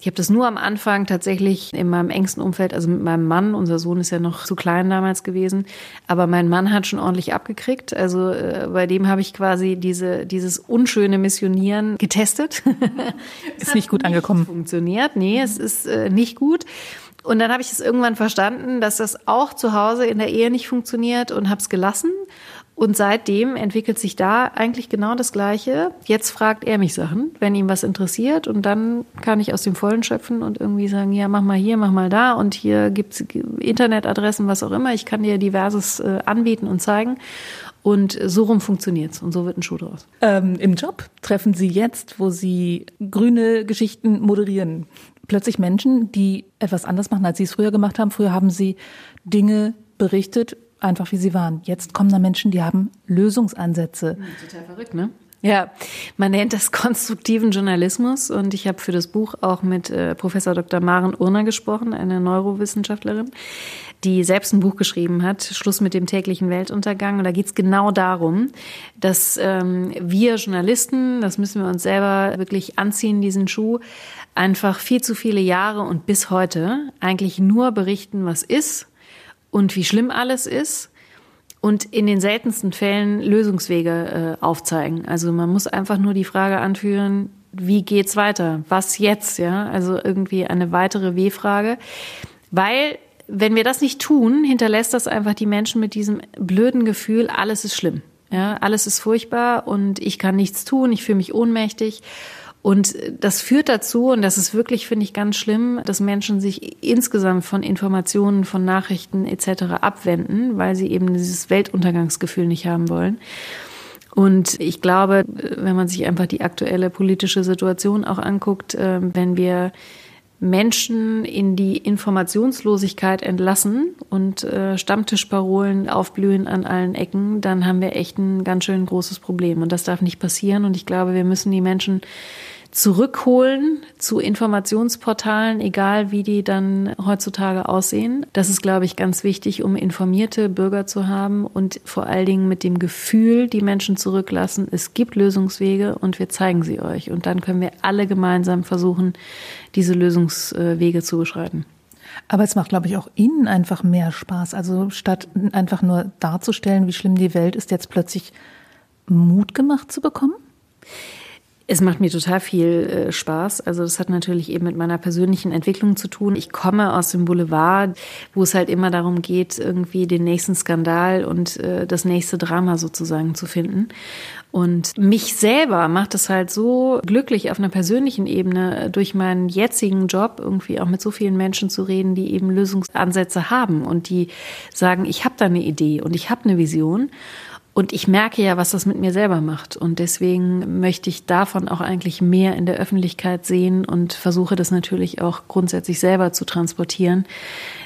Ich 0.01 0.05
habe 0.05 0.15
das 0.15 0.29
nur 0.29 0.47
am 0.47 0.55
Anfang 0.55 1.07
tatsächlich 1.07 1.73
in 1.73 1.89
meinem 1.89 2.09
engsten 2.09 2.41
Umfeld, 2.41 2.73
also 2.73 2.87
mit 2.87 3.01
meinem 3.01 3.27
Mann, 3.27 3.53
unser 3.53 3.79
Sohn 3.79 3.99
ist 3.99 4.11
ja 4.11 4.19
noch 4.19 4.45
zu 4.45 4.55
klein 4.55 4.89
damals 4.89 5.23
gewesen, 5.23 5.65
aber 6.07 6.25
mein 6.25 6.47
Mann 6.47 6.71
hat 6.71 6.87
schon 6.87 6.99
ordentlich 6.99 7.33
abgekriegt. 7.33 7.93
Also 7.93 8.31
äh, 8.31 8.69
bei 8.71 8.87
dem 8.87 9.09
habe 9.09 9.19
ich 9.19 9.33
quasi 9.33 9.75
diese, 9.75 10.25
dieses 10.25 10.57
unschöne 10.57 11.17
Missionieren 11.17 11.97
getestet. 11.97 12.63
ist 13.59 13.75
nicht 13.75 13.89
gut 13.89 14.05
angekommen. 14.05 14.45
Funktioniert. 14.45 15.17
Nee, 15.17 15.41
es 15.41 15.57
ist 15.57 15.85
äh, 15.85 16.09
nicht 16.09 16.37
gut. 16.37 16.63
Und 17.23 17.39
dann 17.39 17.51
habe 17.51 17.61
ich 17.61 17.69
es 17.69 17.81
irgendwann 17.81 18.15
verstanden, 18.15 18.79
dass 18.79 18.97
das 18.97 19.27
auch 19.27 19.53
zu 19.53 19.73
Hause 19.73 20.05
in 20.05 20.19
der 20.19 20.29
Ehe 20.29 20.49
nicht 20.49 20.69
funktioniert 20.69 21.33
und 21.33 21.49
habe 21.49 21.59
es 21.59 21.67
gelassen 21.67 22.11
und 22.79 22.95
seitdem 22.95 23.57
entwickelt 23.57 23.99
sich 23.99 24.15
da 24.15 24.45
eigentlich 24.45 24.87
genau 24.87 25.13
das 25.13 25.33
Gleiche. 25.33 25.91
Jetzt 26.05 26.31
fragt 26.31 26.63
er 26.63 26.77
mich 26.77 26.93
Sachen, 26.93 27.31
wenn 27.39 27.53
ihm 27.53 27.67
was 27.67 27.83
interessiert. 27.83 28.47
Und 28.47 28.61
dann 28.65 29.03
kann 29.19 29.41
ich 29.41 29.53
aus 29.53 29.63
dem 29.63 29.75
Vollen 29.75 30.01
schöpfen 30.01 30.41
und 30.41 30.61
irgendwie 30.61 30.87
sagen, 30.87 31.11
ja, 31.11 31.27
mach 31.27 31.41
mal 31.41 31.57
hier, 31.57 31.75
mach 31.75 31.91
mal 31.91 32.07
da. 32.07 32.31
Und 32.31 32.53
hier 32.53 32.89
gibt's 32.89 33.19
Internetadressen, 33.19 34.47
was 34.47 34.63
auch 34.63 34.71
immer. 34.71 34.93
Ich 34.93 35.03
kann 35.03 35.23
dir 35.23 35.37
diverses 35.37 35.99
äh, 35.99 36.19
anbieten 36.23 36.67
und 36.67 36.81
zeigen. 36.81 37.17
Und 37.83 38.17
so 38.25 38.43
rum 38.43 38.61
funktioniert's 38.61 39.21
und 39.21 39.33
so 39.33 39.45
wird 39.45 39.57
ein 39.57 39.61
Schuh 39.61 39.77
draus. 39.77 40.07
Ähm, 40.21 40.55
Im 40.55 40.75
Job 40.75 41.03
treffen 41.21 41.53
Sie 41.53 41.67
jetzt, 41.67 42.17
wo 42.17 42.29
Sie 42.29 42.85
grüne 43.11 43.65
Geschichten 43.65 44.21
moderieren, 44.21 44.85
plötzlich 45.27 45.59
Menschen, 45.59 46.13
die 46.13 46.45
etwas 46.59 46.85
anders 46.85 47.11
machen, 47.11 47.25
als 47.25 47.39
Sie 47.39 47.43
es 47.43 47.51
früher 47.55 47.71
gemacht 47.71 47.99
haben. 47.99 48.11
Früher 48.11 48.31
haben 48.31 48.49
Sie 48.49 48.77
Dinge 49.25 49.73
berichtet, 49.97 50.55
einfach 50.79 51.11
wie 51.11 51.17
sie 51.17 51.33
waren. 51.33 51.61
Jetzt 51.63 51.93
kommen 51.93 52.09
da 52.09 52.19
Menschen, 52.19 52.51
die 52.51 52.61
haben 52.61 52.91
Lösungsansätze. 53.07 54.17
Total 54.45 54.65
verrückt, 54.65 54.93
ne? 54.93 55.09
Ja, 55.41 55.71
man 56.17 56.31
nennt 56.31 56.51
das 56.51 56.71
konstruktiven 56.71 57.51
Journalismus 57.51 58.29
und 58.29 58.53
ich 58.53 58.67
habe 58.67 58.79
für 58.79 58.91
das 58.91 59.07
Buch 59.07 59.35
auch 59.39 59.63
mit 59.63 59.89
äh, 59.89 60.13
Professor 60.13 60.53
Dr. 60.53 60.81
Maren 60.81 61.15
Urner 61.15 61.45
gesprochen, 61.45 61.93
eine 61.93 62.19
Neurowissenschaftlerin, 62.19 63.31
die 64.03 64.25
selbst 64.25 64.51
ein 64.51 64.59
Buch 64.59 64.75
geschrieben 64.75 65.23
hat, 65.23 65.43
Schluss 65.43 65.79
mit 65.79 65.93
dem 65.93 66.07
täglichen 66.07 66.49
Weltuntergang. 66.49 67.19
Und 67.19 67.23
da 67.23 67.31
geht's 67.31 67.55
genau 67.55 67.91
darum, 67.91 68.49
dass 68.97 69.39
ähm, 69.41 69.93
wir 70.01 70.35
Journalisten, 70.35 71.21
das 71.21 71.37
müssen 71.37 71.61
wir 71.61 71.69
uns 71.69 71.83
selber 71.83 72.37
wirklich 72.37 72.77
anziehen, 72.77 73.21
diesen 73.21 73.47
Schuh, 73.47 73.79
einfach 74.35 74.79
viel 74.79 74.99
zu 74.99 75.15
viele 75.15 75.39
Jahre 75.39 75.81
und 75.83 76.05
bis 76.05 76.29
heute 76.29 76.91
eigentlich 76.99 77.39
nur 77.39 77.71
berichten, 77.71 78.25
was 78.25 78.43
ist 78.43 78.88
und 79.51 79.75
wie 79.75 79.83
schlimm 79.83 80.11
alles 80.11 80.45
ist 80.45 80.89
und 81.61 81.85
in 81.85 82.07
den 82.07 82.21
seltensten 82.21 82.71
Fällen 82.71 83.21
Lösungswege 83.21 84.37
äh, 84.39 84.43
aufzeigen. 84.43 85.07
Also 85.07 85.31
man 85.31 85.49
muss 85.49 85.67
einfach 85.67 85.97
nur 85.97 86.13
die 86.13 86.23
Frage 86.23 86.59
anführen, 86.59 87.29
wie 87.51 87.83
geht's 87.83 88.15
weiter? 88.15 88.63
Was 88.69 88.97
jetzt? 88.97 89.39
Ja, 89.39 89.67
also 89.69 89.99
irgendwie 90.03 90.45
eine 90.45 90.71
weitere 90.71 91.15
W-Frage, 91.15 91.77
weil 92.51 92.97
wenn 93.27 93.55
wir 93.55 93.63
das 93.63 93.81
nicht 93.81 94.01
tun, 94.01 94.43
hinterlässt 94.43 94.93
das 94.93 95.07
einfach 95.07 95.35
die 95.35 95.45
Menschen 95.45 95.79
mit 95.79 95.93
diesem 95.93 96.21
blöden 96.37 96.83
Gefühl, 96.83 97.27
alles 97.27 97.63
ist 97.63 97.75
schlimm. 97.75 98.01
Ja, 98.31 98.57
alles 98.57 98.85
ist 98.85 98.99
furchtbar 98.99 99.67
und 99.67 99.99
ich 99.99 100.19
kann 100.19 100.35
nichts 100.35 100.65
tun, 100.65 100.91
ich 100.91 101.03
fühle 101.03 101.17
mich 101.17 101.33
ohnmächtig. 101.33 102.01
Und 102.61 102.93
das 103.19 103.41
führt 103.41 103.69
dazu, 103.69 104.11
und 104.11 104.21
das 104.21 104.37
ist 104.37 104.53
wirklich, 104.53 104.87
finde 104.87 105.05
ich, 105.05 105.13
ganz 105.13 105.37
schlimm, 105.37 105.79
dass 105.85 106.01
Menschen 106.01 106.41
sich 106.41 106.83
insgesamt 106.83 107.45
von 107.45 107.63
Informationen, 107.63 108.43
von 108.43 108.65
Nachrichten 108.65 109.25
etc. 109.25 109.63
abwenden, 109.81 110.57
weil 110.57 110.75
sie 110.75 110.91
eben 110.91 111.13
dieses 111.13 111.49
Weltuntergangsgefühl 111.49 112.47
nicht 112.47 112.65
haben 112.65 112.89
wollen. 112.89 113.19
Und 114.13 114.59
ich 114.59 114.81
glaube, 114.81 115.23
wenn 115.27 115.75
man 115.75 115.87
sich 115.87 116.05
einfach 116.05 116.25
die 116.25 116.41
aktuelle 116.41 116.89
politische 116.89 117.43
Situation 117.45 118.03
auch 118.03 118.17
anguckt, 118.17 118.75
äh, 118.75 118.99
wenn 119.01 119.37
wir 119.37 119.71
Menschen 120.39 121.25
in 121.25 121.55
die 121.57 121.77
Informationslosigkeit 121.77 123.21
entlassen 123.21 123.95
und 124.09 124.43
äh, 124.43 124.77
Stammtischparolen 124.77 125.89
aufblühen 125.89 126.47
an 126.47 126.65
allen 126.65 126.95
Ecken, 126.95 127.41
dann 127.41 127.65
haben 127.65 127.81
wir 127.81 127.95
echt 127.95 128.17
ein 128.17 128.45
ganz 128.45 128.63
schön 128.63 128.85
großes 128.85 129.19
Problem. 129.19 129.61
Und 129.61 129.71
das 129.71 129.83
darf 129.83 130.01
nicht 130.01 130.19
passieren. 130.19 130.63
Und 130.63 130.77
ich 130.77 130.85
glaube, 130.85 131.13
wir 131.13 131.25
müssen 131.25 131.51
die 131.51 131.61
Menschen 131.61 132.01
zurückholen 132.71 133.79
zu 133.97 134.19
Informationsportalen, 134.19 135.59
egal 135.59 136.11
wie 136.11 136.23
die 136.23 136.43
dann 136.43 136.95
heutzutage 137.03 137.67
aussehen. 137.67 138.25
Das 138.33 138.49
ist, 138.49 138.61
glaube 138.61 138.85
ich, 138.85 138.95
ganz 138.95 139.23
wichtig, 139.23 139.63
um 139.63 139.75
informierte 139.75 140.49
Bürger 140.49 140.85
zu 140.85 141.07
haben 141.07 141.45
und 141.47 141.81
vor 141.83 142.05
allen 142.05 142.27
Dingen 142.27 142.47
mit 142.47 142.63
dem 142.63 142.77
Gefühl, 142.77 143.47
die 143.47 143.61
Menschen 143.61 143.97
zurücklassen, 143.97 144.67
es 144.69 144.93
gibt 144.93 145.15
Lösungswege 145.15 145.95
und 145.95 146.19
wir 146.19 146.29
zeigen 146.29 146.63
sie 146.63 146.79
euch. 146.79 147.09
Und 147.09 147.25
dann 147.25 147.41
können 147.41 147.61
wir 147.61 147.71
alle 147.81 148.05
gemeinsam 148.05 148.63
versuchen, 148.63 149.13
diese 149.73 149.93
Lösungswege 149.93 151.01
zu 151.01 151.17
beschreiten. 151.17 151.65
Aber 152.27 152.43
es 152.43 152.55
macht, 152.55 152.69
glaube 152.69 152.87
ich, 152.87 152.97
auch 152.97 153.09
Ihnen 153.15 153.47
einfach 153.47 153.83
mehr 153.83 154.11
Spaß. 154.11 154.53
Also 154.53 154.89
statt 154.89 155.27
einfach 155.51 155.81
nur 155.81 156.11
darzustellen, 156.19 156.87
wie 156.87 156.93
schlimm 156.93 157.15
die 157.15 157.33
Welt 157.33 157.55
ist, 157.55 157.71
jetzt 157.71 157.89
plötzlich 157.89 158.33
Mut 159.07 159.55
gemacht 159.55 159.91
zu 159.91 160.01
bekommen? 160.01 160.35
Es 161.71 161.81
macht 161.81 161.99
mir 161.99 162.09
total 162.09 162.39
viel 162.39 162.65
äh, 162.89 163.11
Spaß. 163.11 163.61
Also 163.61 163.83
das 163.83 163.99
hat 163.99 164.09
natürlich 164.09 164.49
eben 164.49 164.65
mit 164.65 164.75
meiner 164.75 164.97
persönlichen 164.97 165.51
Entwicklung 165.51 165.95
zu 165.95 166.07
tun. 166.07 166.35
Ich 166.35 166.51
komme 166.51 166.95
aus 166.95 167.11
dem 167.11 167.25
Boulevard, 167.25 167.95
wo 168.33 168.41
es 168.41 168.55
halt 168.55 168.71
immer 168.71 168.89
darum 168.89 169.21
geht, 169.21 169.59
irgendwie 169.59 170.07
den 170.07 170.23
nächsten 170.23 170.55
Skandal 170.55 171.25
und 171.25 171.57
äh, 171.57 171.85
das 171.85 172.05
nächste 172.05 172.39
Drama 172.39 172.79
sozusagen 172.79 173.35
zu 173.35 173.45
finden. 173.45 173.89
Und 174.51 174.97
mich 174.97 175.35
selber 175.35 175.87
macht 175.89 176.15
es 176.15 176.27
halt 176.27 176.49
so 176.49 177.01
glücklich 177.05 177.51
auf 177.51 177.59
einer 177.59 177.69
persönlichen 177.69 178.25
Ebene 178.25 178.85
äh, 178.85 178.89
durch 178.89 179.13
meinen 179.13 179.47
jetzigen 179.47 180.07
Job 180.07 180.37
irgendwie 180.39 180.79
auch 180.79 180.87
mit 180.87 181.01
so 181.01 181.11
vielen 181.11 181.37
Menschen 181.37 181.69
zu 181.69 181.83
reden, 181.83 182.15
die 182.15 182.33
eben 182.33 182.49
Lösungsansätze 182.49 183.51
haben 183.51 183.83
und 183.83 184.09
die 184.09 184.29
sagen, 184.73 185.05
ich 185.05 185.23
habe 185.23 185.35
da 185.37 185.45
eine 185.45 185.61
Idee 185.61 186.01
und 186.01 186.15
ich 186.15 186.31
habe 186.31 186.45
eine 186.45 186.57
Vision. 186.57 187.11
Und 187.79 187.93
ich 187.93 188.09
merke 188.09 188.41
ja, 188.41 188.57
was 188.57 188.71
das 188.71 188.85
mit 188.85 188.99
mir 188.99 189.13
selber 189.13 189.39
macht. 189.39 189.77
Und 189.77 189.99
deswegen 189.99 190.81
möchte 190.81 191.09
ich 191.09 191.25
davon 191.25 191.69
auch 191.69 191.79
eigentlich 191.79 192.21
mehr 192.21 192.57
in 192.57 192.65
der 192.65 192.75
Öffentlichkeit 192.75 193.45
sehen 193.45 193.85
und 193.85 194.11
versuche 194.11 194.57
das 194.57 194.69
natürlich 194.69 195.21
auch 195.21 195.43
grundsätzlich 195.47 196.01
selber 196.01 196.33
zu 196.33 196.43
transportieren, 196.43 197.25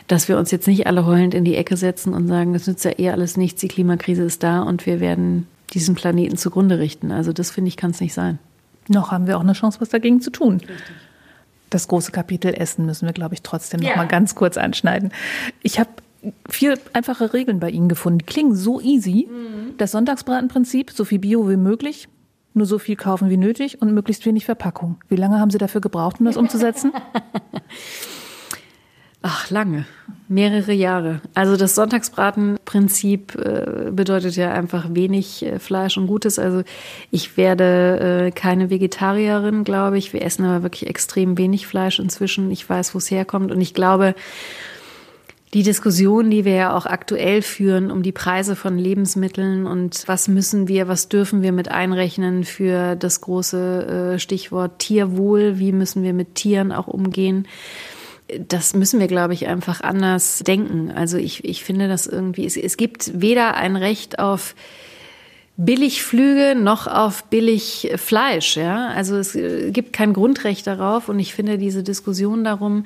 dass 0.08 0.28
wir 0.28 0.40
uns 0.40 0.50
jetzt 0.50 0.68
nicht 0.68 0.88
alle 0.88 1.06
heulend 1.06 1.36
in 1.36 1.46
die 1.46 1.54
Ecke 1.54 1.78
setzen 1.78 2.16
und 2.16 2.28
sagen, 2.28 2.54
das 2.54 2.66
nützt 2.66 2.84
ja 2.86 2.98
eh 2.98 3.12
alles 3.12 3.38
nichts, 3.38 3.62
die 3.62 3.68
Klimakrise 3.68 4.24
ist 4.24 4.42
da 4.42 4.64
und 4.64 4.88
wir 4.88 5.00
werden 5.00 5.46
diesen 5.76 5.94
Planeten 5.94 6.38
zugrunde 6.38 6.80
richten. 6.80 7.12
Also 7.12 7.32
das 7.32 7.52
finde 7.52 7.68
ich, 7.68 7.78
kann 7.78 7.92
es 7.92 8.02
nicht 8.02 8.16
sein. 8.16 8.40
Noch 8.88 9.12
haben 9.12 9.28
wir 9.28 9.38
auch 9.38 9.44
eine 9.44 9.54
Chance, 9.54 9.80
was 9.80 9.90
dagegen 9.90 10.22
zu 10.22 10.32
tun. 10.32 10.54
Richtig. 10.56 10.76
Das 11.70 11.88
große 11.88 12.12
Kapitel 12.12 12.52
Essen 12.56 12.88
müssen 12.88 13.06
wir, 13.06 13.14
glaube 13.14 13.36
ich, 13.36 13.44
trotzdem 13.44 13.84
ja. 13.84 13.90
noch 13.90 13.98
mal 13.98 14.08
ganz 14.08 14.34
kurz 14.34 14.58
anschneiden. 14.58 15.12
Ich 15.62 15.80
habe 15.80 15.92
vier 16.50 16.80
einfache 16.94 17.34
Regeln 17.34 17.60
bei 17.60 17.70
Ihnen 17.70 17.90
gefunden. 17.90 18.20
Die 18.20 18.26
klingen 18.26 18.56
so 18.56 18.80
easy. 18.82 19.28
Mhm. 19.30 19.63
Das 19.78 19.92
Sonntagsbratenprinzip, 19.92 20.92
so 20.92 21.06
viel 21.06 21.20
Bio 21.20 21.50
wie 21.50 21.58
möglich, 21.58 22.08
nur 22.54 22.66
so 22.66 22.80
viel 22.80 22.96
kaufen 22.96 23.30
wie 23.30 23.38
nötig 23.38 23.82
und 23.82 23.94
möglichst 23.94 24.26
wenig 24.26 24.46
Verpackung. 24.46 25.00
Wie 25.10 25.16
lange 25.16 25.40
haben 25.40 25.50
Sie 25.50 25.58
dafür 25.58 25.82
gebraucht, 25.82 26.20
um 26.20 26.26
das 26.26 26.38
umzusetzen? 26.38 26.92
Ach, 29.26 29.50
lange. 29.50 29.86
Mehrere 30.28 30.74
Jahre. 30.74 31.22
Also 31.34 31.56
das 31.56 31.76
Sonntagsbratenprinzip 31.76 33.36
äh, 33.36 33.90
bedeutet 33.90 34.36
ja 34.36 34.52
einfach 34.52 34.88
wenig 34.90 35.46
äh, 35.46 35.60
Fleisch 35.60 35.98
und 35.98 36.08
Gutes. 36.08 36.40
Also 36.40 36.64
ich 37.10 37.38
werde 37.38 38.26
äh, 38.28 38.32
keine 38.32 38.70
Vegetarierin, 38.70 39.64
glaube 39.64 39.98
ich. 39.98 40.12
Wir 40.12 40.24
essen 40.24 40.44
aber 40.44 40.64
wirklich 40.64 40.90
extrem 40.90 41.38
wenig 41.38 41.68
Fleisch 41.68 42.00
inzwischen. 42.00 42.52
Ich 42.52 42.70
weiß, 42.70 42.94
wo 42.94 42.98
es 42.98 43.10
herkommt. 43.10 43.54
Und 43.54 43.62
ich 43.62 43.74
glaube, 43.74 44.14
die 45.54 45.64
Diskussion, 45.64 46.32
die 46.32 46.46
wir 46.46 46.54
ja 46.54 46.76
auch 46.76 46.86
aktuell 46.86 47.42
führen 47.42 47.92
um 47.92 48.02
die 48.02 48.12
Preise 48.12 48.56
von 48.56 48.78
Lebensmitteln 48.78 49.68
und 49.68 50.04
was 50.08 50.28
müssen 50.28 50.68
wir, 50.68 50.88
was 50.88 51.10
dürfen 51.10 51.42
wir 51.42 51.52
mit 51.52 51.70
einrechnen 51.70 52.44
für 52.44 52.96
das 52.96 53.22
große 53.22 54.14
äh, 54.16 54.20
Stichwort 54.20 54.80
Tierwohl, 54.80 55.60
wie 55.60 55.72
müssen 55.72 56.04
wir 56.04 56.14
mit 56.14 56.36
Tieren 56.36 56.72
auch 56.72 56.88
umgehen 56.88 57.48
das 58.48 58.74
müssen 58.74 59.00
wir, 59.00 59.08
glaube 59.08 59.34
ich, 59.34 59.48
einfach 59.48 59.82
anders 59.82 60.40
denken. 60.40 60.92
Also 60.92 61.18
ich, 61.18 61.44
ich 61.44 61.64
finde 61.64 61.88
das 61.88 62.08
irgendwie, 62.08 62.46
es, 62.46 62.58
es 62.58 62.78
gibt 62.78 63.22
weder 63.22 63.56
ein 63.56 63.76
Recht 63.76 64.20
auf 64.20 64.56
Billigflüge 65.56 66.56
noch 66.56 66.88
auf 66.88 67.26
billig 67.26 67.92
Fleisch, 67.98 68.58
ja. 68.58 68.88
Also 68.88 69.18
es 69.18 69.36
äh, 69.36 69.72
gibt 69.72 69.94
kein 69.94 70.14
Grundrecht 70.14 70.66
darauf 70.66 71.10
und 71.10 71.20
ich 71.20 71.34
finde 71.34 71.58
diese 71.58 71.84
Diskussion 71.84 72.44
darum, 72.44 72.86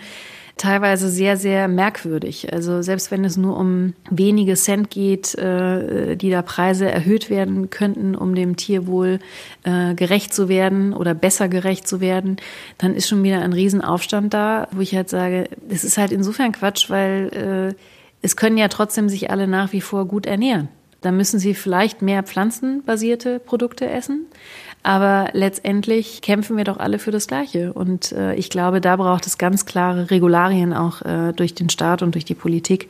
teilweise 0.57 1.09
sehr, 1.09 1.37
sehr 1.37 1.67
merkwürdig. 1.67 2.51
Also 2.53 2.81
selbst 2.81 3.11
wenn 3.11 3.23
es 3.23 3.37
nur 3.37 3.57
um 3.57 3.93
wenige 4.09 4.55
Cent 4.55 4.89
geht, 4.89 5.35
äh, 5.35 6.15
die 6.15 6.29
da 6.29 6.41
Preise 6.41 6.89
erhöht 6.89 7.29
werden 7.29 7.69
könnten, 7.69 8.15
um 8.15 8.35
dem 8.35 8.55
Tierwohl 8.55 9.19
äh, 9.63 9.93
gerecht 9.93 10.33
zu 10.33 10.49
werden 10.49 10.93
oder 10.93 11.13
besser 11.13 11.47
gerecht 11.47 11.87
zu 11.87 12.01
werden, 12.01 12.37
dann 12.77 12.95
ist 12.95 13.07
schon 13.07 13.23
wieder 13.23 13.41
ein 13.41 13.53
Riesenaufstand 13.53 14.33
da, 14.33 14.67
wo 14.71 14.81
ich 14.81 14.95
halt 14.95 15.09
sage, 15.09 15.49
es 15.69 15.83
ist 15.83 15.97
halt 15.97 16.11
insofern 16.11 16.51
Quatsch, 16.51 16.89
weil 16.89 17.73
äh, 17.73 17.81
es 18.21 18.35
können 18.35 18.57
ja 18.57 18.67
trotzdem 18.67 19.09
sich 19.09 19.31
alle 19.31 19.47
nach 19.47 19.73
wie 19.73 19.81
vor 19.81 20.05
gut 20.05 20.25
ernähren. 20.25 20.69
Da 21.01 21.11
müssen 21.11 21.39
sie 21.39 21.53
vielleicht 21.53 22.01
mehr 22.01 22.23
pflanzenbasierte 22.23 23.39
Produkte 23.39 23.87
essen. 23.87 24.25
Aber 24.87 25.31
letztendlich 25.33 26.21
kämpfen 26.21 26.55
wir 26.55 26.63
doch 26.63 26.77
alle 26.77 26.97
für 26.97 27.11
das 27.11 27.27
Gleiche. 27.27 27.73
Und 27.73 28.13
äh, 28.13 28.35
ich 28.35 28.49
glaube, 28.49 28.79
da 28.79 28.95
braucht 28.95 29.27
es 29.27 29.37
ganz 29.37 29.65
klare 29.65 30.11
Regularien 30.11 30.71
auch 30.71 31.01
äh, 31.01 31.33
durch 31.33 31.53
den 31.53 31.69
Staat 31.69 32.03
und 32.03 32.15
durch 32.15 32.23
die 32.23 32.35
Politik, 32.35 32.87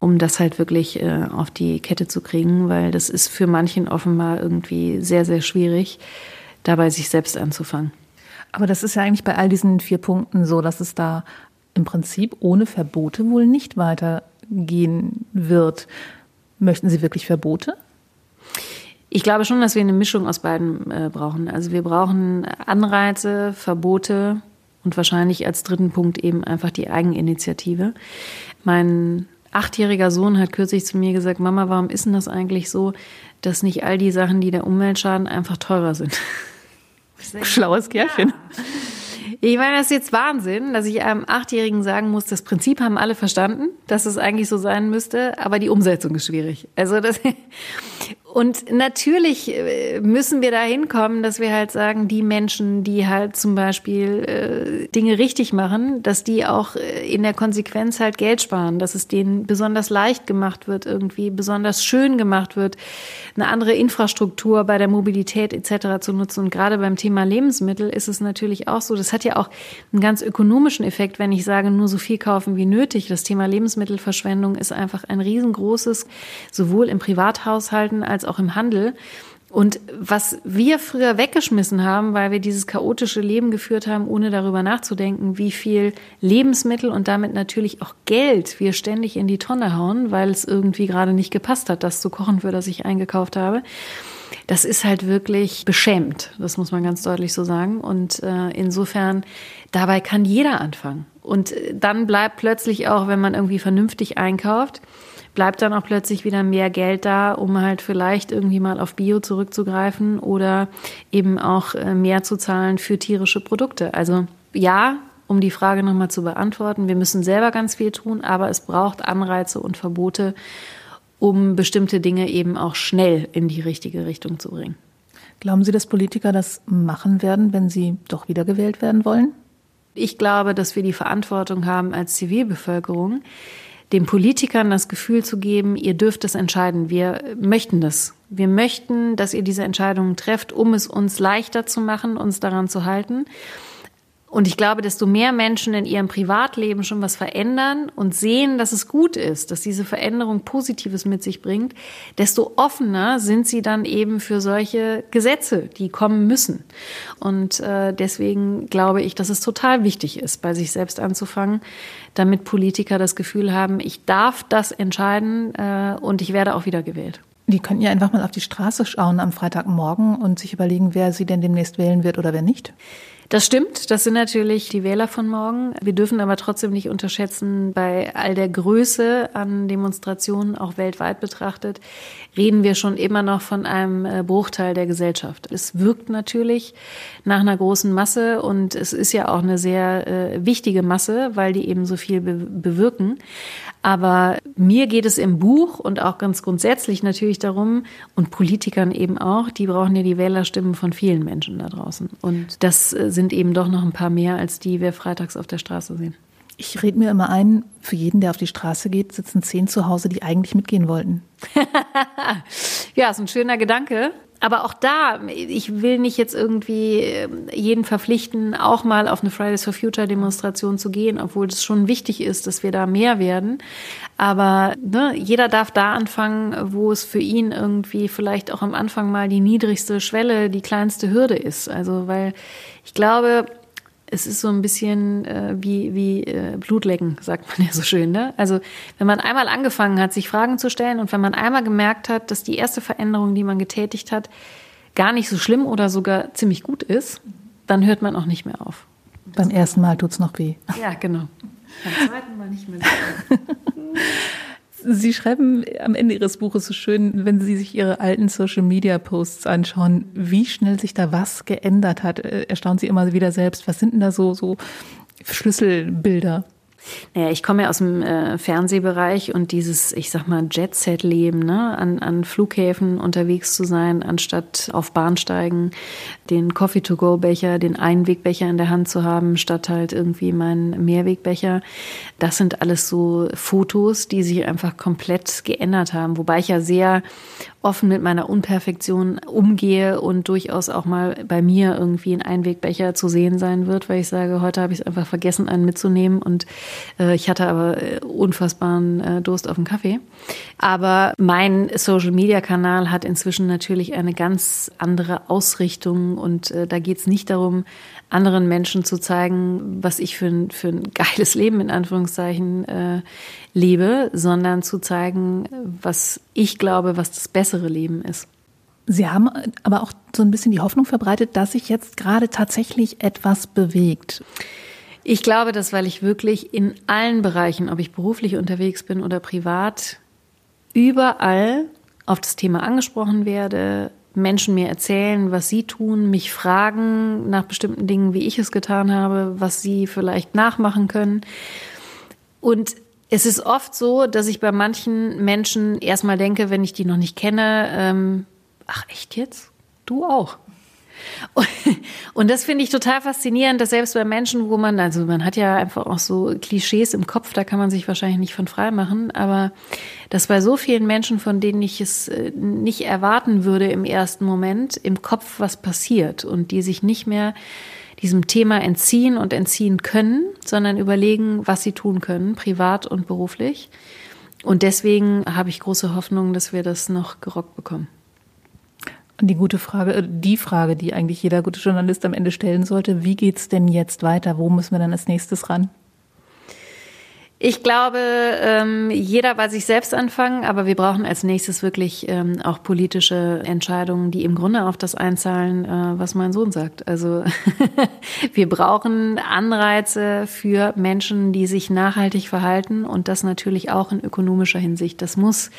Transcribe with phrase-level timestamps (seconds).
[0.00, 3.86] um das halt wirklich äh, auf die Kette zu kriegen, weil das ist für manchen
[3.86, 6.00] offenbar irgendwie sehr, sehr schwierig,
[6.64, 7.92] dabei sich selbst anzufangen.
[8.50, 11.24] Aber das ist ja eigentlich bei all diesen vier Punkten so, dass es da
[11.72, 15.86] im Prinzip ohne Verbote wohl nicht weitergehen wird.
[16.58, 17.76] Möchten Sie wirklich Verbote?
[19.10, 21.48] Ich glaube schon, dass wir eine Mischung aus beiden äh, brauchen.
[21.48, 24.42] Also wir brauchen Anreize, Verbote
[24.84, 27.94] und wahrscheinlich als dritten Punkt eben einfach die Eigeninitiative.
[28.64, 32.92] Mein achtjähriger Sohn hat kürzlich zu mir gesagt, Mama, warum ist denn das eigentlich so,
[33.40, 36.18] dass nicht all die Sachen, die der Umwelt schaden, einfach teurer sind?
[37.42, 38.28] Schlaues Kerlchen.
[38.28, 38.62] Ja.
[39.40, 42.98] Ich meine, das ist jetzt Wahnsinn, dass ich einem Achtjährigen sagen muss, das Prinzip haben
[42.98, 46.66] alle verstanden, dass es eigentlich so sein müsste, aber die Umsetzung ist schwierig.
[46.74, 47.20] Also das,
[48.38, 53.34] und natürlich äh, müssen wir da hinkommen, dass wir halt sagen, die Menschen, die halt
[53.34, 58.40] zum Beispiel äh, Dinge richtig machen, dass die auch äh, in der Konsequenz halt Geld
[58.40, 62.76] sparen, dass es denen besonders leicht gemacht wird, irgendwie besonders schön gemacht wird,
[63.34, 65.98] eine andere Infrastruktur bei der Mobilität etc.
[65.98, 66.44] zu nutzen.
[66.44, 69.50] Und gerade beim Thema Lebensmittel ist es natürlich auch so, das hat ja auch
[69.92, 73.08] einen ganz ökonomischen Effekt, wenn ich sage, nur so viel kaufen wie nötig.
[73.08, 76.06] Das Thema Lebensmittelverschwendung ist einfach ein riesengroßes,
[76.52, 78.94] sowohl im Privathaushalten als auch im Handel.
[79.50, 84.62] Und was wir früher weggeschmissen haben, weil wir dieses chaotische Leben geführt haben, ohne darüber
[84.62, 90.10] nachzudenken, wie viel Lebensmittel und damit natürlich auch Geld wir ständig in die Tonne hauen,
[90.10, 93.62] weil es irgendwie gerade nicht gepasst hat, das zu kochen, für das ich eingekauft habe.
[94.46, 97.80] Das ist halt wirklich beschämt, das muss man ganz deutlich so sagen.
[97.80, 99.24] Und äh, insofern,
[99.72, 101.06] dabei kann jeder anfangen.
[101.22, 104.82] Und äh, dann bleibt plötzlich auch, wenn man irgendwie vernünftig einkauft,
[105.34, 109.20] bleibt dann auch plötzlich wieder mehr Geld da, um halt vielleicht irgendwie mal auf Bio
[109.20, 110.68] zurückzugreifen oder
[111.12, 113.94] eben auch äh, mehr zu zahlen für tierische Produkte.
[113.94, 118.48] Also ja, um die Frage nochmal zu beantworten, wir müssen selber ganz viel tun, aber
[118.48, 120.34] es braucht Anreize und Verbote,
[121.18, 124.76] um bestimmte Dinge eben auch schnell in die richtige Richtung zu bringen.
[125.40, 129.32] Glauben Sie, dass Politiker das machen werden, wenn sie doch wiedergewählt werden wollen?
[129.94, 133.22] Ich glaube, dass wir die Verantwortung haben als Zivilbevölkerung,
[133.92, 136.90] den Politikern das Gefühl zu geben, ihr dürft es entscheiden.
[136.90, 138.14] Wir möchten das.
[138.28, 142.68] Wir möchten, dass ihr diese Entscheidungen trefft, um es uns leichter zu machen, uns daran
[142.68, 143.24] zu halten.
[144.30, 148.72] Und ich glaube, desto mehr Menschen in ihrem Privatleben schon was verändern und sehen, dass
[148.72, 151.74] es gut ist, dass diese Veränderung Positives mit sich bringt,
[152.18, 156.64] desto offener sind sie dann eben für solche Gesetze, die kommen müssen.
[157.18, 161.62] Und äh, deswegen glaube ich, dass es total wichtig ist, bei sich selbst anzufangen,
[162.12, 166.82] damit Politiker das Gefühl haben, ich darf das entscheiden äh, und ich werde auch wieder
[166.82, 167.20] gewählt.
[167.48, 171.14] Die könnten ja einfach mal auf die Straße schauen am Freitagmorgen und sich überlegen, wer
[171.14, 172.74] sie denn demnächst wählen wird oder wer nicht.
[173.30, 175.74] Das stimmt, das sind natürlich die Wähler von morgen.
[175.82, 181.78] Wir dürfen aber trotzdem nicht unterschätzen, bei all der Größe an Demonstrationen, auch weltweit betrachtet,
[182.38, 185.52] reden wir schon immer noch von einem äh, Bruchteil der Gesellschaft.
[185.52, 186.72] Es wirkt natürlich
[187.24, 191.52] nach einer großen Masse und es ist ja auch eine sehr äh, wichtige Masse, weil
[191.52, 193.18] die eben so viel be bewirken.
[193.88, 197.84] Aber mir geht es im Buch und auch ganz grundsätzlich natürlich darum,
[198.14, 202.10] und Politikern eben auch, die brauchen ja die Wählerstimmen von vielen Menschen da draußen.
[202.20, 205.46] Und das äh, sind eben doch noch ein paar mehr, als die wir freitags auf
[205.46, 206.14] der Straße sehen.
[206.58, 209.86] Ich rede mir immer ein, für jeden, der auf die Straße geht, sitzen zehn zu
[209.86, 211.22] Hause, die eigentlich mitgehen wollten.
[212.94, 214.10] ja, ist ein schöner Gedanke.
[214.40, 219.30] Aber auch da, ich will nicht jetzt irgendwie ähm, jeden verpflichten, auch mal auf eine
[219.30, 223.18] Fridays for Future Demonstration zu gehen, obwohl es schon wichtig ist, dass wir da mehr
[223.18, 223.58] werden.
[224.16, 229.10] Aber ne, jeder darf da anfangen, wo es für ihn irgendwie vielleicht auch am Anfang
[229.10, 231.68] mal die niedrigste Schwelle, die kleinste Hürde ist.
[231.68, 232.32] Also, weil
[232.84, 233.46] ich glaube,
[234.10, 238.10] es ist so ein bisschen äh, wie, wie äh, Blutlecken, sagt man ja so schön.
[238.10, 238.34] Ne?
[238.36, 238.60] Also
[238.98, 242.30] wenn man einmal angefangen hat, sich Fragen zu stellen und wenn man einmal gemerkt hat,
[242.30, 244.30] dass die erste Veränderung, die man getätigt hat,
[244.94, 247.20] gar nicht so schlimm oder sogar ziemlich gut ist,
[247.66, 248.86] dann hört man auch nicht mehr auf.
[249.26, 250.54] Beim ersten Mal tut's noch weh.
[250.80, 251.28] Ja, genau.
[251.84, 252.80] Beim zweiten Mal nicht mehr.
[254.90, 260.06] Sie schreiben am Ende Ihres Buches so schön, wenn Sie sich Ihre alten Social-Media-Posts anschauen,
[260.14, 262.20] wie schnell sich da was geändert hat.
[262.20, 263.68] Äh, erstaunen Sie immer wieder selbst.
[263.68, 264.56] Was sind denn da so, so
[265.24, 266.44] Schlüsselbilder?
[267.14, 271.76] Naja, ich komme ja aus dem äh, Fernsehbereich und dieses, ich sag mal, Jet-Set-Leben, ne?
[271.78, 275.70] an, an Flughäfen unterwegs zu sein, anstatt auf Bahnsteigen
[276.30, 281.62] den Coffee-to-go-Becher, den Einwegbecher in der Hand zu haben, statt halt irgendwie meinen Mehrwegbecher.
[282.18, 286.16] Das sind alles so Fotos, die sich einfach komplett geändert haben.
[286.16, 287.02] Wobei ich ja sehr
[287.60, 293.08] offen mit meiner Unperfektion umgehe und durchaus auch mal bei mir irgendwie ein Einwegbecher zu
[293.08, 296.46] sehen sein wird, weil ich sage, heute habe ich es einfach vergessen, einen mitzunehmen und
[297.00, 299.98] äh, ich hatte aber äh, unfassbaren äh, Durst auf den Kaffee.
[300.58, 307.06] Aber mein Social-Media-Kanal hat inzwischen natürlich eine ganz andere Ausrichtung und äh, da geht es
[307.08, 307.64] nicht darum,
[308.10, 313.02] anderen Menschen zu zeigen, was ich für ein, für ein geiles Leben in Anführungszeichen äh,
[313.52, 315.48] lebe, sondern zu zeigen,
[315.82, 318.28] was ich glaube, was das bessere Leben ist.
[318.86, 319.28] Sie haben
[319.64, 324.22] aber auch so ein bisschen die Hoffnung verbreitet, dass sich jetzt gerade tatsächlich etwas bewegt.
[325.04, 329.20] Ich glaube das, weil ich wirklich in allen Bereichen, ob ich beruflich unterwegs bin oder
[329.20, 329.98] privat,
[330.74, 331.64] überall
[332.06, 337.86] auf das Thema angesprochen werde, Menschen mir erzählen, was sie tun, mich fragen nach bestimmten
[337.86, 341.20] Dingen, wie ich es getan habe, was sie vielleicht nachmachen können.
[342.40, 342.74] Und
[343.10, 346.96] es ist oft so, dass ich bei manchen Menschen erstmal denke, wenn ich die noch
[346.96, 348.26] nicht kenne, ähm,
[348.66, 349.50] ach echt jetzt?
[349.86, 350.36] Du auch.
[352.14, 355.36] Und das finde ich total faszinierend, dass selbst bei Menschen, wo man, also man hat
[355.36, 358.70] ja einfach auch so Klischees im Kopf, da kann man sich wahrscheinlich nicht von frei
[358.70, 359.52] machen, aber
[360.10, 364.24] dass bei so vielen Menschen, von denen ich es äh, nicht erwarten würde im ersten
[364.24, 367.34] Moment, im Kopf was passiert und die sich nicht mehr
[368.02, 373.70] diesem Thema entziehen und entziehen können, sondern überlegen, was sie tun können, privat und beruflich.
[374.44, 377.88] Und deswegen habe ich große Hoffnung, dass wir das noch gerockt bekommen.
[379.20, 382.64] Und die gute Frage, äh, die Frage, die eigentlich jeder gute Journalist am Ende stellen
[382.64, 384.38] sollte, wie geht's denn jetzt weiter?
[384.38, 385.70] Wo müssen wir dann als nächstes ran?
[387.40, 392.42] Ich glaube, ähm, jeder bei sich selbst anfangen, aber wir brauchen als nächstes wirklich ähm,
[392.42, 396.88] auch politische Entscheidungen, die im Grunde auf das einzahlen, äh, was mein Sohn sagt.
[396.88, 397.22] Also
[398.34, 404.58] wir brauchen Anreize für Menschen, die sich nachhaltig verhalten und das natürlich auch in ökonomischer
[404.58, 405.00] Hinsicht.
[405.00, 405.52] Das muss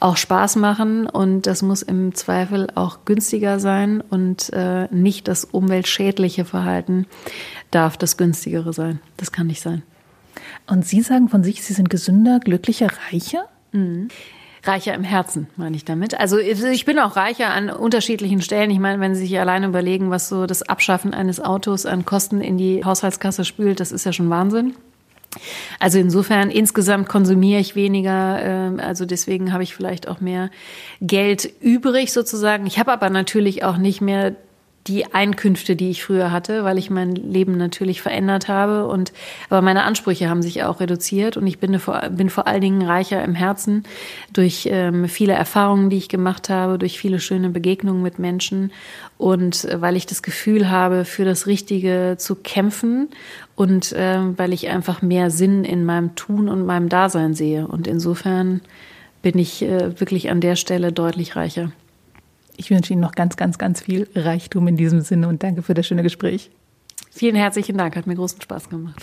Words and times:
auch 0.00 0.16
Spaß 0.16 0.56
machen 0.56 1.06
und 1.06 1.46
das 1.46 1.60
muss 1.60 1.82
im 1.82 2.14
Zweifel 2.14 2.68
auch 2.74 3.04
günstiger 3.04 3.60
sein 3.60 4.00
und 4.00 4.50
äh, 4.54 4.88
nicht 4.90 5.28
das 5.28 5.44
umweltschädliche 5.44 6.46
Verhalten 6.46 7.06
darf 7.70 7.98
das 7.98 8.16
günstigere 8.16 8.72
sein. 8.72 9.00
Das 9.18 9.30
kann 9.30 9.46
nicht 9.46 9.60
sein. 9.60 9.82
Und 10.68 10.86
Sie 10.86 11.00
sagen 11.00 11.28
von 11.28 11.42
sich, 11.42 11.62
Sie 11.62 11.72
sind 11.72 11.90
gesünder, 11.90 12.40
glücklicher, 12.40 12.88
reicher? 13.10 13.46
Mhm. 13.72 14.08
Reicher 14.64 14.92
im 14.92 15.04
Herzen, 15.04 15.46
meine 15.56 15.76
ich 15.76 15.84
damit. 15.84 16.18
Also 16.18 16.36
ich 16.38 16.84
bin 16.84 16.98
auch 16.98 17.16
reicher 17.16 17.50
an 17.50 17.70
unterschiedlichen 17.70 18.42
Stellen. 18.42 18.70
Ich 18.70 18.80
meine, 18.80 19.00
wenn 19.00 19.14
Sie 19.14 19.22
sich 19.22 19.38
alleine 19.38 19.66
überlegen, 19.66 20.10
was 20.10 20.28
so 20.28 20.46
das 20.46 20.62
Abschaffen 20.62 21.14
eines 21.14 21.40
Autos 21.40 21.86
an 21.86 22.04
Kosten 22.04 22.40
in 22.40 22.58
die 22.58 22.84
Haushaltskasse 22.84 23.44
spült, 23.44 23.80
das 23.80 23.92
ist 23.92 24.04
ja 24.04 24.12
schon 24.12 24.28
Wahnsinn. 24.30 24.74
Also 25.78 25.98
insofern 25.98 26.50
insgesamt 26.50 27.08
konsumiere 27.08 27.60
ich 27.60 27.76
weniger, 27.76 28.42
ähm, 28.42 28.80
also 28.80 29.04
deswegen 29.06 29.52
habe 29.52 29.62
ich 29.62 29.74
vielleicht 29.74 30.08
auch 30.08 30.20
mehr 30.20 30.50
Geld 31.00 31.48
übrig 31.60 32.12
sozusagen. 32.12 32.66
Ich 32.66 32.78
habe 32.78 32.92
aber 32.92 33.10
natürlich 33.10 33.62
auch 33.62 33.76
nicht 33.76 34.00
mehr 34.00 34.34
die 34.88 35.12
Einkünfte, 35.12 35.76
die 35.76 35.90
ich 35.90 36.02
früher 36.02 36.32
hatte, 36.32 36.64
weil 36.64 36.78
ich 36.78 36.88
mein 36.88 37.14
Leben 37.14 37.56
natürlich 37.56 38.00
verändert 38.00 38.48
habe. 38.48 38.86
Und 38.86 39.12
aber 39.50 39.62
meine 39.62 39.84
Ansprüche 39.84 40.28
haben 40.28 40.42
sich 40.42 40.64
auch 40.64 40.80
reduziert. 40.80 41.36
Und 41.36 41.46
ich 41.46 41.58
bin 41.58 41.78
vor, 41.78 42.00
bin 42.10 42.30
vor 42.30 42.46
allen 42.46 42.62
Dingen 42.62 42.82
reicher 42.82 43.22
im 43.22 43.34
Herzen 43.34 43.84
durch 44.32 44.68
ähm, 44.70 45.08
viele 45.08 45.34
Erfahrungen, 45.34 45.90
die 45.90 45.98
ich 45.98 46.08
gemacht 46.08 46.48
habe, 46.48 46.78
durch 46.78 46.98
viele 46.98 47.20
schöne 47.20 47.50
Begegnungen 47.50 48.02
mit 48.02 48.18
Menschen. 48.18 48.72
Und 49.18 49.66
äh, 49.66 49.80
weil 49.80 49.96
ich 49.96 50.06
das 50.06 50.22
Gefühl 50.22 50.70
habe, 50.70 51.04
für 51.04 51.24
das 51.24 51.46
Richtige 51.46 52.16
zu 52.18 52.34
kämpfen 52.34 53.08
und 53.54 53.92
äh, 53.92 54.20
weil 54.36 54.52
ich 54.52 54.68
einfach 54.68 55.02
mehr 55.02 55.30
Sinn 55.30 55.64
in 55.64 55.84
meinem 55.84 56.14
Tun 56.14 56.48
und 56.48 56.64
meinem 56.64 56.88
Dasein 56.88 57.34
sehe. 57.34 57.66
Und 57.66 57.86
insofern 57.86 58.62
bin 59.20 59.38
ich 59.38 59.62
äh, 59.62 60.00
wirklich 60.00 60.30
an 60.30 60.40
der 60.40 60.56
Stelle 60.56 60.92
deutlich 60.92 61.36
reicher. 61.36 61.72
Ich 62.60 62.70
wünsche 62.70 62.92
Ihnen 62.92 63.00
noch 63.00 63.12
ganz, 63.12 63.36
ganz, 63.36 63.56
ganz 63.56 63.80
viel 63.80 64.08
Reichtum 64.16 64.66
in 64.66 64.76
diesem 64.76 65.00
Sinne 65.00 65.28
und 65.28 65.44
danke 65.44 65.62
für 65.62 65.74
das 65.74 65.86
schöne 65.86 66.02
Gespräch. 66.02 66.50
Vielen 67.08 67.36
herzlichen 67.36 67.78
Dank, 67.78 67.94
hat 67.94 68.08
mir 68.08 68.16
großen 68.16 68.42
Spaß 68.42 68.68
gemacht. 68.68 69.00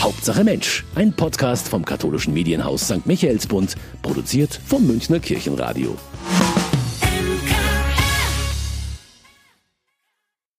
Hauptsache 0.00 0.44
Mensch, 0.44 0.86
ein 0.94 1.12
Podcast 1.12 1.68
vom 1.68 1.84
katholischen 1.84 2.32
Medienhaus 2.32 2.88
St. 2.88 3.06
Michaelsbund, 3.06 3.76
produziert 4.00 4.58
vom 4.66 4.86
Münchner 4.86 5.20
Kirchenradio. 5.20 5.94